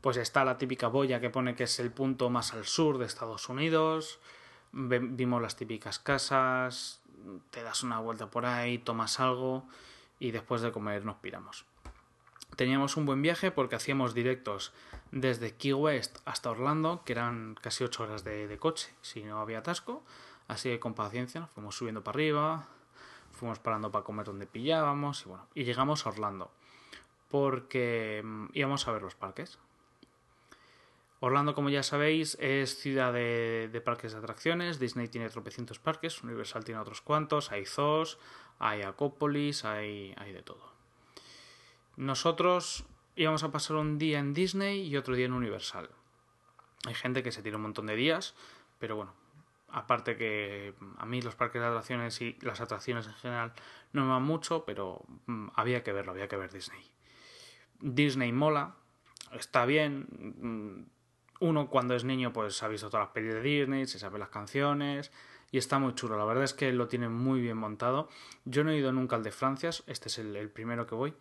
Pues 0.00 0.16
está 0.18 0.44
la 0.44 0.56
típica 0.56 0.86
boya 0.86 1.20
que 1.20 1.30
pone 1.30 1.56
que 1.56 1.64
es 1.64 1.80
el 1.80 1.90
punto 1.90 2.30
más 2.30 2.54
al 2.54 2.64
sur 2.64 2.98
de 2.98 3.06
Estados 3.06 3.48
Unidos. 3.48 4.20
Vimos 4.72 5.42
las 5.42 5.56
típicas 5.56 5.98
casas, 5.98 7.00
te 7.50 7.62
das 7.62 7.82
una 7.82 7.98
vuelta 7.98 8.30
por 8.30 8.46
ahí, 8.46 8.78
tomas 8.78 9.20
algo 9.20 9.64
y 10.18 10.30
después 10.30 10.62
de 10.62 10.72
comer 10.72 11.04
nos 11.04 11.16
piramos. 11.16 11.64
Teníamos 12.56 12.96
un 12.96 13.06
buen 13.06 13.22
viaje 13.22 13.50
porque 13.50 13.76
hacíamos 13.76 14.14
directos 14.14 14.72
desde 15.12 15.54
Key 15.54 15.72
West 15.72 16.18
hasta 16.24 16.50
Orlando, 16.50 17.02
que 17.04 17.12
eran 17.12 17.56
casi 17.60 17.84
8 17.84 18.02
horas 18.02 18.24
de, 18.24 18.56
coche, 18.58 18.92
si 19.02 19.22
no 19.22 19.40
había 19.40 19.58
atasco. 19.58 20.02
Así 20.48 20.68
que 20.68 20.80
con 20.80 20.94
paciencia 20.94 21.40
nos 21.40 21.50
fuimos 21.50 21.76
subiendo 21.76 22.02
para 22.02 22.16
arriba, 22.16 22.68
fuimos 23.32 23.58
parando 23.60 23.90
para 23.90 24.04
comer 24.04 24.26
donde 24.26 24.46
pillábamos 24.46 25.24
y 25.24 25.28
bueno, 25.28 25.46
y 25.54 25.64
llegamos 25.64 26.06
a 26.06 26.10
Orlando 26.10 26.50
porque 27.30 28.20
mm, 28.24 28.46
íbamos 28.52 28.86
a 28.86 28.92
ver 28.92 29.02
los 29.02 29.14
parques. 29.14 29.58
Orlando, 31.20 31.54
como 31.54 31.68
ya 31.68 31.82
sabéis, 31.82 32.36
es 32.40 32.78
ciudad 32.78 33.12
de, 33.12 33.82
parques 33.84 34.12
de 34.12 34.18
atracciones. 34.18 34.78
Disney 34.78 35.08
tiene 35.08 35.28
tropecientos 35.28 35.78
parques, 35.78 36.22
Universal 36.22 36.64
tiene 36.64 36.80
otros 36.80 37.02
cuantos, 37.02 37.52
hay 37.52 37.66
zoos, 37.66 38.18
hay 38.58 38.82
Acópolis, 38.82 39.66
hay, 39.66 40.14
hay 40.16 40.32
de 40.32 40.42
todo. 40.42 40.72
Nosotros 41.96 42.84
íbamos 43.16 43.44
a 43.44 43.52
pasar 43.52 43.76
un 43.76 43.98
día 43.98 44.18
en 44.18 44.32
Disney 44.32 44.80
y 44.86 44.96
otro 44.96 45.14
día 45.14 45.26
en 45.26 45.34
Universal. 45.34 45.90
Hay 46.86 46.94
gente 46.94 47.22
que 47.22 47.32
se 47.32 47.42
tira 47.42 47.56
un 47.56 47.62
montón 47.62 47.86
de 47.86 47.96
días, 47.96 48.34
pero 48.78 48.96
bueno, 48.96 49.12
aparte 49.68 50.16
que 50.16 50.74
a 50.96 51.04
mí 51.04 51.20
los 51.20 51.34
parques 51.34 51.60
de 51.60 51.68
atracciones 51.68 52.18
y 52.22 52.38
las 52.40 52.62
atracciones 52.62 53.06
en 53.06 53.14
general 53.14 53.52
no 53.92 54.04
me 54.04 54.10
van 54.12 54.22
mucho, 54.22 54.64
pero 54.64 55.04
mm, 55.26 55.48
había 55.54 55.82
que 55.82 55.92
verlo, 55.92 56.12
había 56.12 56.28
que 56.28 56.36
ver 56.36 56.50
Disney. 56.50 56.82
Disney 57.80 58.32
mola, 58.32 58.74
está 59.32 59.66
bien. 59.66 60.88
Uno 61.40 61.68
cuando 61.68 61.94
es 61.94 62.04
niño 62.04 62.32
pues 62.32 62.62
ha 62.62 62.68
visto 62.68 62.88
todas 62.88 63.06
las 63.06 63.12
pelis 63.12 63.34
de 63.34 63.42
Disney, 63.42 63.86
se 63.86 63.98
sabe 63.98 64.18
las 64.18 64.28
canciones 64.28 65.10
y 65.50 65.58
está 65.58 65.78
muy 65.78 65.94
chulo. 65.94 66.16
La 66.16 66.24
verdad 66.24 66.44
es 66.44 66.54
que 66.54 66.72
lo 66.72 66.86
tiene 66.86 67.08
muy 67.08 67.40
bien 67.40 67.56
montado. 67.56 68.08
Yo 68.44 68.62
no 68.62 68.70
he 68.70 68.76
ido 68.76 68.92
nunca 68.92 69.16
al 69.16 69.22
de 69.22 69.32
Francia, 69.32 69.70
este 69.86 70.08
es 70.08 70.18
el 70.18 70.48
primero 70.50 70.86
que 70.86 70.94
voy 70.94 71.14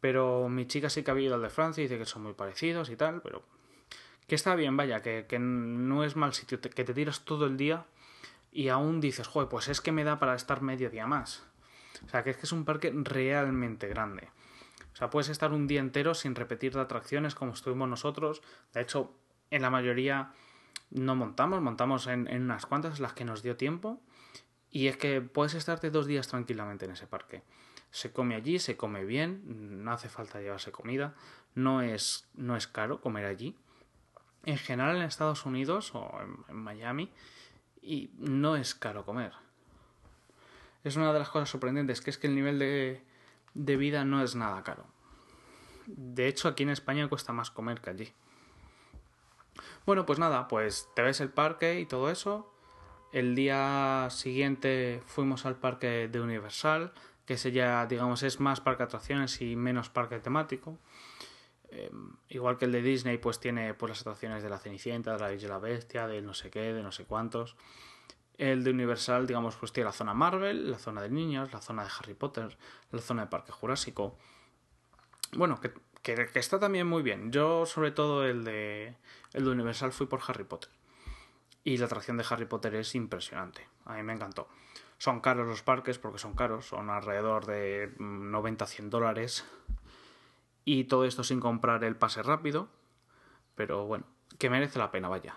pero 0.00 0.48
mi 0.48 0.66
chica 0.66 0.90
sí 0.90 1.02
que 1.02 1.10
ha 1.10 1.18
ido 1.18 1.34
al 1.34 1.42
de 1.42 1.50
Francia 1.50 1.82
y 1.82 1.84
dice 1.84 1.98
que 1.98 2.04
son 2.04 2.22
muy 2.22 2.34
parecidos 2.34 2.90
y 2.90 2.96
tal, 2.96 3.20
pero 3.22 3.42
que 4.26 4.34
está 4.34 4.54
bien, 4.54 4.76
vaya, 4.76 5.02
que, 5.02 5.26
que 5.28 5.38
no 5.38 6.04
es 6.04 6.16
mal 6.16 6.34
sitio, 6.34 6.60
que 6.60 6.84
te 6.84 6.94
tiras 6.94 7.24
todo 7.24 7.46
el 7.46 7.56
día 7.56 7.86
y 8.52 8.68
aún 8.68 9.00
dices, 9.00 9.26
joder, 9.26 9.48
pues 9.48 9.68
es 9.68 9.80
que 9.80 9.92
me 9.92 10.04
da 10.04 10.18
para 10.18 10.34
estar 10.34 10.62
medio 10.62 10.90
día 10.90 11.06
más. 11.06 11.44
O 12.06 12.08
sea, 12.08 12.22
que 12.22 12.30
es 12.30 12.36
que 12.36 12.46
es 12.46 12.52
un 12.52 12.64
parque 12.64 12.92
realmente 12.94 13.88
grande. 13.88 14.28
O 14.92 14.96
sea, 14.96 15.10
puedes 15.10 15.28
estar 15.28 15.52
un 15.52 15.66
día 15.66 15.80
entero 15.80 16.14
sin 16.14 16.34
repetir 16.34 16.74
de 16.74 16.80
atracciones 16.80 17.34
como 17.34 17.52
estuvimos 17.52 17.88
nosotros. 17.88 18.42
De 18.72 18.82
hecho, 18.82 19.12
en 19.50 19.62
la 19.62 19.70
mayoría 19.70 20.32
no 20.90 21.16
montamos, 21.16 21.60
montamos 21.60 22.06
en, 22.06 22.28
en 22.28 22.42
unas 22.42 22.66
cuantas 22.66 23.00
las 23.00 23.12
que 23.12 23.24
nos 23.24 23.42
dio 23.42 23.56
tiempo. 23.56 24.00
Y 24.70 24.88
es 24.88 24.96
que 24.96 25.20
puedes 25.20 25.54
estarte 25.54 25.90
dos 25.90 26.06
días 26.06 26.28
tranquilamente 26.28 26.84
en 26.84 26.92
ese 26.92 27.06
parque 27.06 27.42
se 27.90 28.12
come 28.12 28.34
allí, 28.34 28.58
se 28.58 28.76
come 28.76 29.04
bien, 29.04 29.84
no 29.84 29.92
hace 29.92 30.08
falta 30.08 30.40
llevarse 30.40 30.72
comida, 30.72 31.14
no 31.54 31.82
es, 31.82 32.28
no 32.34 32.56
es 32.56 32.66
caro 32.66 33.00
comer 33.00 33.24
allí. 33.24 33.56
En 34.44 34.58
general 34.58 34.96
en 34.96 35.02
Estados 35.02 35.46
Unidos 35.46 35.94
o 35.94 36.10
en, 36.48 36.56
Miami 36.56 37.10
y 37.82 38.10
no 38.18 38.56
es 38.56 38.74
caro 38.74 39.04
comer. 39.04 39.32
Es 40.84 40.96
una 40.96 41.12
de 41.12 41.18
las 41.18 41.28
cosas 41.28 41.50
sorprendentes, 41.50 42.00
que 42.00 42.10
es 42.10 42.18
que 42.18 42.28
el 42.28 42.34
nivel 42.34 42.58
de, 42.58 43.02
de 43.54 43.76
vida 43.76 44.04
no 44.04 44.22
es 44.22 44.34
nada 44.34 44.62
caro. 44.62 44.86
De 45.86 46.28
hecho, 46.28 46.48
aquí 46.48 46.62
en 46.62 46.70
España 46.70 47.08
cuesta 47.08 47.32
más 47.32 47.50
comer 47.50 47.80
que 47.80 47.90
allí. 47.90 48.12
Bueno, 49.88 50.04
pues 50.04 50.18
nada, 50.18 50.48
pues 50.48 50.90
te 50.94 51.00
ves 51.00 51.22
el 51.22 51.30
parque 51.30 51.80
y 51.80 51.86
todo 51.86 52.10
eso. 52.10 52.52
El 53.10 53.34
día 53.34 54.08
siguiente 54.10 55.00
fuimos 55.06 55.46
al 55.46 55.56
parque 55.56 56.08
de 56.08 56.20
Universal, 56.20 56.92
que 57.24 57.32
ese 57.32 57.52
ya, 57.52 57.86
digamos, 57.86 58.22
es 58.22 58.38
más 58.38 58.60
parque 58.60 58.82
de 58.82 58.88
atracciones 58.88 59.40
y 59.40 59.56
menos 59.56 59.88
parque 59.88 60.18
temático. 60.18 60.78
Eh, 61.70 61.90
igual 62.28 62.58
que 62.58 62.66
el 62.66 62.72
de 62.72 62.82
Disney, 62.82 63.16
pues 63.16 63.40
tiene 63.40 63.72
pues, 63.72 63.88
las 63.88 64.02
atracciones 64.02 64.42
de 64.42 64.50
la 64.50 64.58
Cenicienta, 64.58 65.14
de 65.14 65.20
la 65.20 65.28
Bella 65.28 65.46
y 65.46 65.48
la 65.48 65.58
Bestia, 65.58 66.06
de 66.06 66.20
no 66.20 66.34
sé 66.34 66.50
qué, 66.50 66.74
de 66.74 66.82
no 66.82 66.92
sé 66.92 67.06
cuántos. 67.06 67.56
El 68.36 68.64
de 68.64 68.72
Universal, 68.72 69.26
digamos, 69.26 69.56
pues 69.56 69.72
tiene 69.72 69.86
la 69.86 69.94
zona 69.94 70.12
Marvel, 70.12 70.70
la 70.70 70.78
zona 70.78 71.00
de 71.00 71.08
niños, 71.08 71.50
la 71.50 71.62
zona 71.62 71.84
de 71.84 71.88
Harry 71.98 72.12
Potter, 72.12 72.58
la 72.90 73.00
zona 73.00 73.22
de 73.22 73.28
Parque 73.28 73.52
Jurásico. 73.52 74.18
Bueno, 75.32 75.58
que, 75.60 75.72
que, 76.02 76.28
está 76.34 76.58
también 76.58 76.86
muy 76.86 77.02
bien. 77.02 77.32
Yo, 77.32 77.66
sobre 77.66 77.90
todo, 77.90 78.24
el 78.24 78.44
de, 78.44 78.94
el 79.32 79.44
de 79.44 79.50
Universal 79.50 79.92
fui 79.92 80.06
por 80.06 80.20
Harry 80.26 80.44
Potter. 80.44 80.70
Y 81.64 81.76
la 81.76 81.86
atracción 81.86 82.16
de 82.16 82.24
Harry 82.28 82.46
Potter 82.46 82.74
es 82.74 82.94
impresionante. 82.94 83.66
A 83.84 83.94
mí 83.94 84.02
me 84.02 84.12
encantó. 84.12 84.48
Son 84.98 85.20
caros 85.20 85.46
los 85.46 85.62
parques 85.62 85.98
porque 85.98 86.18
son 86.18 86.34
caros, 86.34 86.66
son 86.66 86.90
alrededor 86.90 87.46
de 87.46 87.94
90-100 87.98 88.82
mm, 88.82 88.90
dólares. 88.90 89.44
Y 90.64 90.84
todo 90.84 91.04
esto 91.04 91.24
sin 91.24 91.40
comprar 91.40 91.84
el 91.84 91.96
pase 91.96 92.22
rápido. 92.22 92.68
Pero 93.54 93.86
bueno, 93.86 94.06
que 94.38 94.50
merece 94.50 94.78
la 94.78 94.90
pena, 94.90 95.08
vaya. 95.08 95.36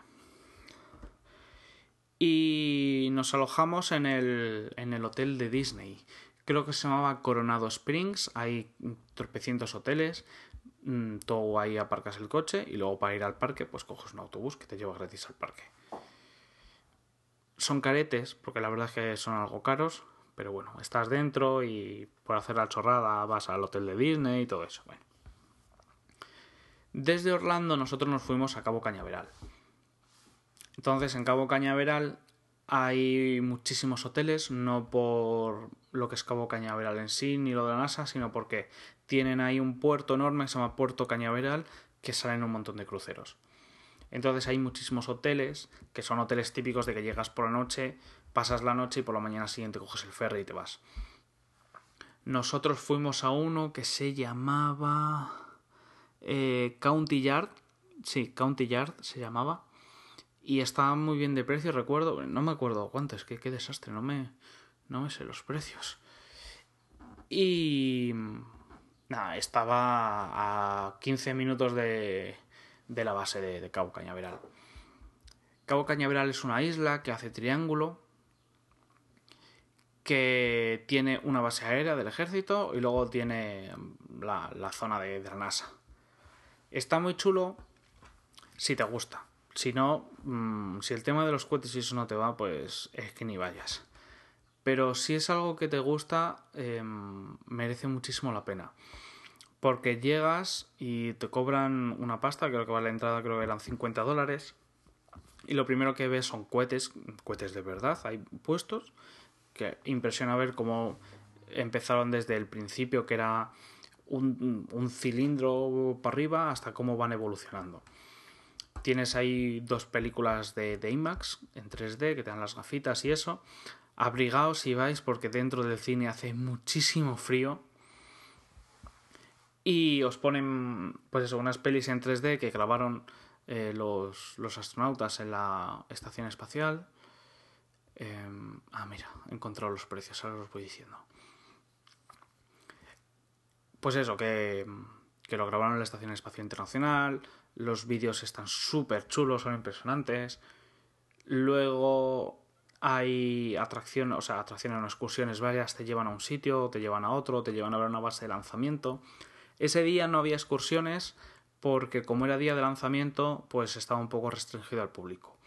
Y 2.18 3.10
nos 3.12 3.34
alojamos 3.34 3.92
en 3.92 4.06
el, 4.06 4.74
en 4.78 4.94
el 4.94 5.04
hotel 5.06 5.38
de 5.38 5.50
Disney. 5.50 6.06
Creo 6.46 6.66
que 6.66 6.74
se 6.74 6.88
llamaba 6.88 7.22
Coronado 7.22 7.68
Springs. 7.68 8.32
Hay 8.34 8.72
tropecientos 9.14 9.74
hoteles. 9.76 10.26
Mm, 10.84 11.20
todo 11.20 11.60
ahí 11.60 11.78
aparcas 11.78 12.18
el 12.18 12.28
coche 12.28 12.66
y 12.68 12.76
luego 12.78 12.98
para 12.98 13.16
ir 13.16 13.24
al 13.24 13.36
parque 13.36 13.66
pues 13.66 13.84
coges 13.84 14.14
un 14.14 14.20
autobús 14.20 14.58
que 14.58 14.66
te 14.66 14.78
lleva 14.78 14.94
gratis 14.98 15.28
al 15.28 15.36
parque. 15.36 15.64
Son 17.58 17.82
caretes, 17.82 18.34
porque 18.34 18.60
la 18.60 18.70
verdad 18.70 18.88
es 18.88 18.94
que 18.94 19.18
son 19.18 19.36
algo 19.36 19.62
caros, 19.62 20.04
pero 20.36 20.52
bueno, 20.52 20.74
estás 20.82 21.10
dentro 21.10 21.62
y 21.64 22.10
por 22.24 22.36
hacer 22.36 22.56
la 22.56 22.68
chorrada 22.68 23.26
vas 23.26 23.50
al 23.50 23.64
hotel 23.64 23.86
de 23.86 23.96
Disney 23.96 24.42
y 24.44 24.48
todo 24.48 24.64
eso. 24.64 24.82
Bueno. 24.86 25.02
Desde 26.94 27.32
Orlando 27.32 27.78
nosotros 27.78 28.10
nos 28.10 28.24
fuimos 28.24 28.58
a 28.58 28.64
Cabo 28.64 28.82
Cañaveral. 28.82 29.30
Entonces 30.78 31.14
en 31.14 31.24
Cabo 31.24 31.48
Cañaveral 31.48 32.18
Hay 32.74 33.42
muchísimos 33.42 34.06
hoteles, 34.06 34.50
no 34.50 34.90
por 34.90 35.72
lo 35.92 36.08
que 36.08 36.16
es 36.16 36.24
Cabo 36.24 36.48
Cañaveral 36.48 37.00
en 37.00 37.10
sí, 37.10 37.38
ni 37.38 37.52
lo 37.52 37.68
de 37.68 37.74
la 37.74 37.80
NASA, 37.80 38.08
sino 38.08 38.32
porque 38.32 38.70
tienen 39.08 39.42
ahí 39.42 39.60
un 39.60 39.82
puerto 39.82 40.14
enorme 40.16 40.46
que 40.46 40.48
se 40.48 40.58
llama 40.58 40.78
Puerto 40.78 41.06
Cañaveral, 41.06 41.66
que 42.02 42.14
salen 42.14 42.44
un 42.44 42.52
montón 42.54 42.78
de 42.78 42.86
cruceros. 42.86 43.36
Entonces 44.10 44.48
hay 44.48 44.58
muchísimos 44.58 45.10
hoteles, 45.10 45.68
que 45.92 46.02
son 46.02 46.20
hoteles 46.20 46.54
típicos 46.54 46.86
de 46.86 46.94
que 46.94 47.04
llegas 47.04 47.30
por 47.30 47.44
la 47.44 47.52
noche, 47.52 47.98
pasas 48.32 48.64
la 48.64 48.74
noche 48.74 49.02
y 49.02 49.04
por 49.04 49.16
la 49.16 49.20
mañana 49.20 49.50
siguiente 49.50 49.78
coges 49.78 50.06
el 50.06 50.14
ferry 50.14 50.40
y 50.40 50.46
te 50.46 50.54
vas. 50.54 50.80
Nosotros 52.24 52.80
fuimos 52.80 53.26
a 53.26 53.32
uno 53.32 53.74
que 53.74 53.84
se 53.84 54.14
llamaba 54.14 55.60
eh, 56.22 56.78
County 56.80 57.22
Yard, 57.22 57.50
sí, 58.06 58.32
County 58.32 58.68
Yard 58.68 58.94
se 59.02 59.20
llamaba, 59.20 59.66
y 60.42 60.62
estaba 60.62 60.96
muy 60.96 61.18
bien 61.18 61.36
de 61.36 61.44
precio, 61.44 61.72
recuerdo, 61.72 62.26
no 62.26 62.42
me 62.42 62.52
acuerdo 62.52 62.90
cuánto, 62.90 63.16
es 63.16 63.26
que 63.26 63.40
qué 63.40 63.52
desastre, 63.52 63.92
no 63.94 64.02
me, 64.02 64.30
no 64.90 65.02
me 65.02 65.10
sé 65.10 65.24
los 65.24 65.44
precios. 65.44 66.00
Y... 67.30 68.14
Nada, 69.12 69.36
estaba 69.36 70.88
a 70.88 71.00
15 71.02 71.34
minutos 71.34 71.74
de, 71.74 72.38
de 72.88 73.04
la 73.04 73.12
base 73.12 73.42
de, 73.42 73.70
Cabo 73.70 73.92
Cañaveral. 73.92 74.40
Cabo 75.66 75.86
Cañaveral 75.86 76.30
es 76.30 76.46
una 76.46 76.62
isla 76.62 77.04
que 77.04 77.12
hace 77.12 77.30
triángulo, 77.30 78.00
que 80.06 80.86
tiene 80.88 81.20
una 81.24 81.42
base 81.42 81.66
aérea 81.66 81.98
del 81.98 82.08
ejército 82.08 82.72
y 82.74 82.80
luego 82.80 83.10
tiene 83.10 83.74
la, 84.22 84.50
la 84.56 84.72
zona 84.72 84.98
de, 84.98 85.22
de, 85.22 85.30
la 85.30 85.36
NASA. 85.36 85.70
Está 86.72 87.02
muy 87.02 87.18
chulo 87.18 87.58
si 88.56 88.78
te 88.78 88.84
gusta. 88.86 89.26
Si 89.54 89.74
no, 89.74 90.10
mmm, 90.24 90.80
si 90.82 90.94
el 90.94 91.04
tema 91.04 91.26
de 91.26 91.32
los 91.32 91.46
cohetes 91.46 91.76
y 91.76 91.80
eso 91.80 91.96
no 91.96 92.08
te 92.08 92.16
va, 92.16 92.38
pues 92.38 92.90
es 92.94 93.12
que 93.14 93.26
ni 93.26 93.38
vayas. 93.38 93.84
Pero 94.64 94.96
si 94.96 95.16
es 95.16 95.30
algo 95.30 95.56
que 95.56 95.68
te 95.68 95.80
gusta, 95.80 96.46
eh, 96.54 96.82
merece 97.46 97.88
muchísimo 97.88 98.32
la 98.32 98.46
pena. 98.46 98.72
Porque 99.60 100.00
llegas 100.00 100.72
y 100.80 101.14
te 101.14 101.30
cobran 101.30 101.96
una 102.00 102.22
pasta, 102.22 102.48
creo 102.50 102.66
que 102.66 102.72
vale 102.72 102.86
la 102.86 102.92
entrada, 102.92 103.22
creo 103.22 103.38
que 103.38 103.44
eran 103.44 103.60
50 103.60 104.02
dólares. 104.02 104.56
Y 105.48 105.56
lo 105.56 105.66
primero 105.66 105.96
que 105.96 106.08
ves 106.08 106.26
son 106.26 106.46
cohetes, 106.46 106.92
cohetes 107.24 107.54
de 107.54 107.62
verdad, 107.62 108.00
hay 108.04 108.20
puestos, 108.20 108.94
que 109.54 109.78
impresiona 109.86 110.36
ver 110.36 110.54
cómo 110.54 111.00
empezaron 111.50 112.12
desde 112.12 112.38
el 112.38 112.48
principio, 112.48 113.06
que 113.06 113.16
era 113.16 113.52
un 114.08 114.90
cilindro 114.90 115.98
para 116.02 116.14
arriba, 116.14 116.52
hasta 116.52 116.74
cómo 116.74 116.98
van 116.98 117.14
evolucionando. 117.14 117.82
Tienes 118.82 119.16
ahí 119.16 119.60
dos 119.60 119.86
películas 119.86 120.56
de, 120.56 120.78
de 120.78 120.90
IMAX 120.90 121.40
en 121.56 121.70
3D 121.70 122.16
que 122.16 122.24
te 122.24 122.30
dan 122.30 122.40
las 122.40 122.56
gafitas 122.56 123.06
y 123.06 123.12
eso. 123.12 123.44
Abrigaos 123.96 124.60
si 124.60 124.74
vais 124.74 125.02
porque 125.02 125.30
dentro 125.30 125.64
del 125.64 125.78
cine 125.78 126.08
hace 126.08 126.34
muchísimo 126.34 127.18
frío. 127.18 127.62
Y 129.64 130.02
os 130.02 130.18
ponen, 130.18 131.00
pues 131.12 131.26
eso, 131.26 131.38
unas 131.38 131.60
pelis 131.60 131.88
en 131.88 132.02
3D 132.02 132.40
que 132.40 132.50
grabaron 132.50 133.04
eh, 133.46 133.74
los, 133.76 134.38
los, 134.40 134.58
astronautas 134.58 135.20
en 135.20 135.30
la 135.30 135.86
estación 135.90 136.26
espacial. 136.26 136.88
Eh, 137.96 138.28
ah, 138.72 138.88
mira, 138.88 139.08
he 139.30 139.36
encontrado 139.36 139.72
los 139.72 139.86
precios, 139.86 140.24
ahora 140.24 140.42
os 140.42 140.52
voy 140.52 140.64
diciendo. 140.64 140.98
Pues 143.80 143.96
eso, 143.96 144.18
que, 144.18 144.66
que 145.24 145.38
lo 145.38 145.46
grabaron 145.48 145.74
en 145.74 145.80
la 145.80 145.84
Estación 145.84 146.12
Espacial 146.12 146.46
Internacional. 146.46 147.22
Los 147.56 147.88
vídeos 147.88 148.24
están 148.24 148.48
súper 148.48 149.08
chulos, 149.08 149.44
son 149.44 149.54
impresionantes. 149.54 150.40
Luego 151.26 152.42
hay 152.82 153.56
atracciones, 153.56 154.18
o 154.18 154.22
sea, 154.22 154.40
atracciones 154.40 154.82
o 154.82 154.86
excursiones 154.86 155.40
varias, 155.40 155.76
te 155.76 155.86
llevan 155.86 156.08
a 156.08 156.10
un 156.10 156.20
sitio, 156.20 156.70
te 156.70 156.80
llevan 156.80 157.06
a 157.06 157.12
otro, 157.12 157.44
te 157.44 157.54
llevan 157.54 157.74
a 157.74 157.78
ver 157.78 157.88
una 157.88 158.00
base 158.00 158.26
de 158.26 158.30
lanzamiento. 158.30 159.02
Ese 159.60 159.84
día 159.84 160.08
no 160.08 160.18
había 160.18 160.34
excursiones 160.34 161.16
porque 161.60 162.02
como 162.02 162.26
era 162.26 162.40
día 162.40 162.56
de 162.56 162.62
lanzamiento, 162.62 163.46
pues 163.50 163.78
estaba 163.78 164.02
un 164.02 164.10
poco 164.10 164.32
restringido 164.32 164.82
al 164.82 164.90
público. 164.90 165.38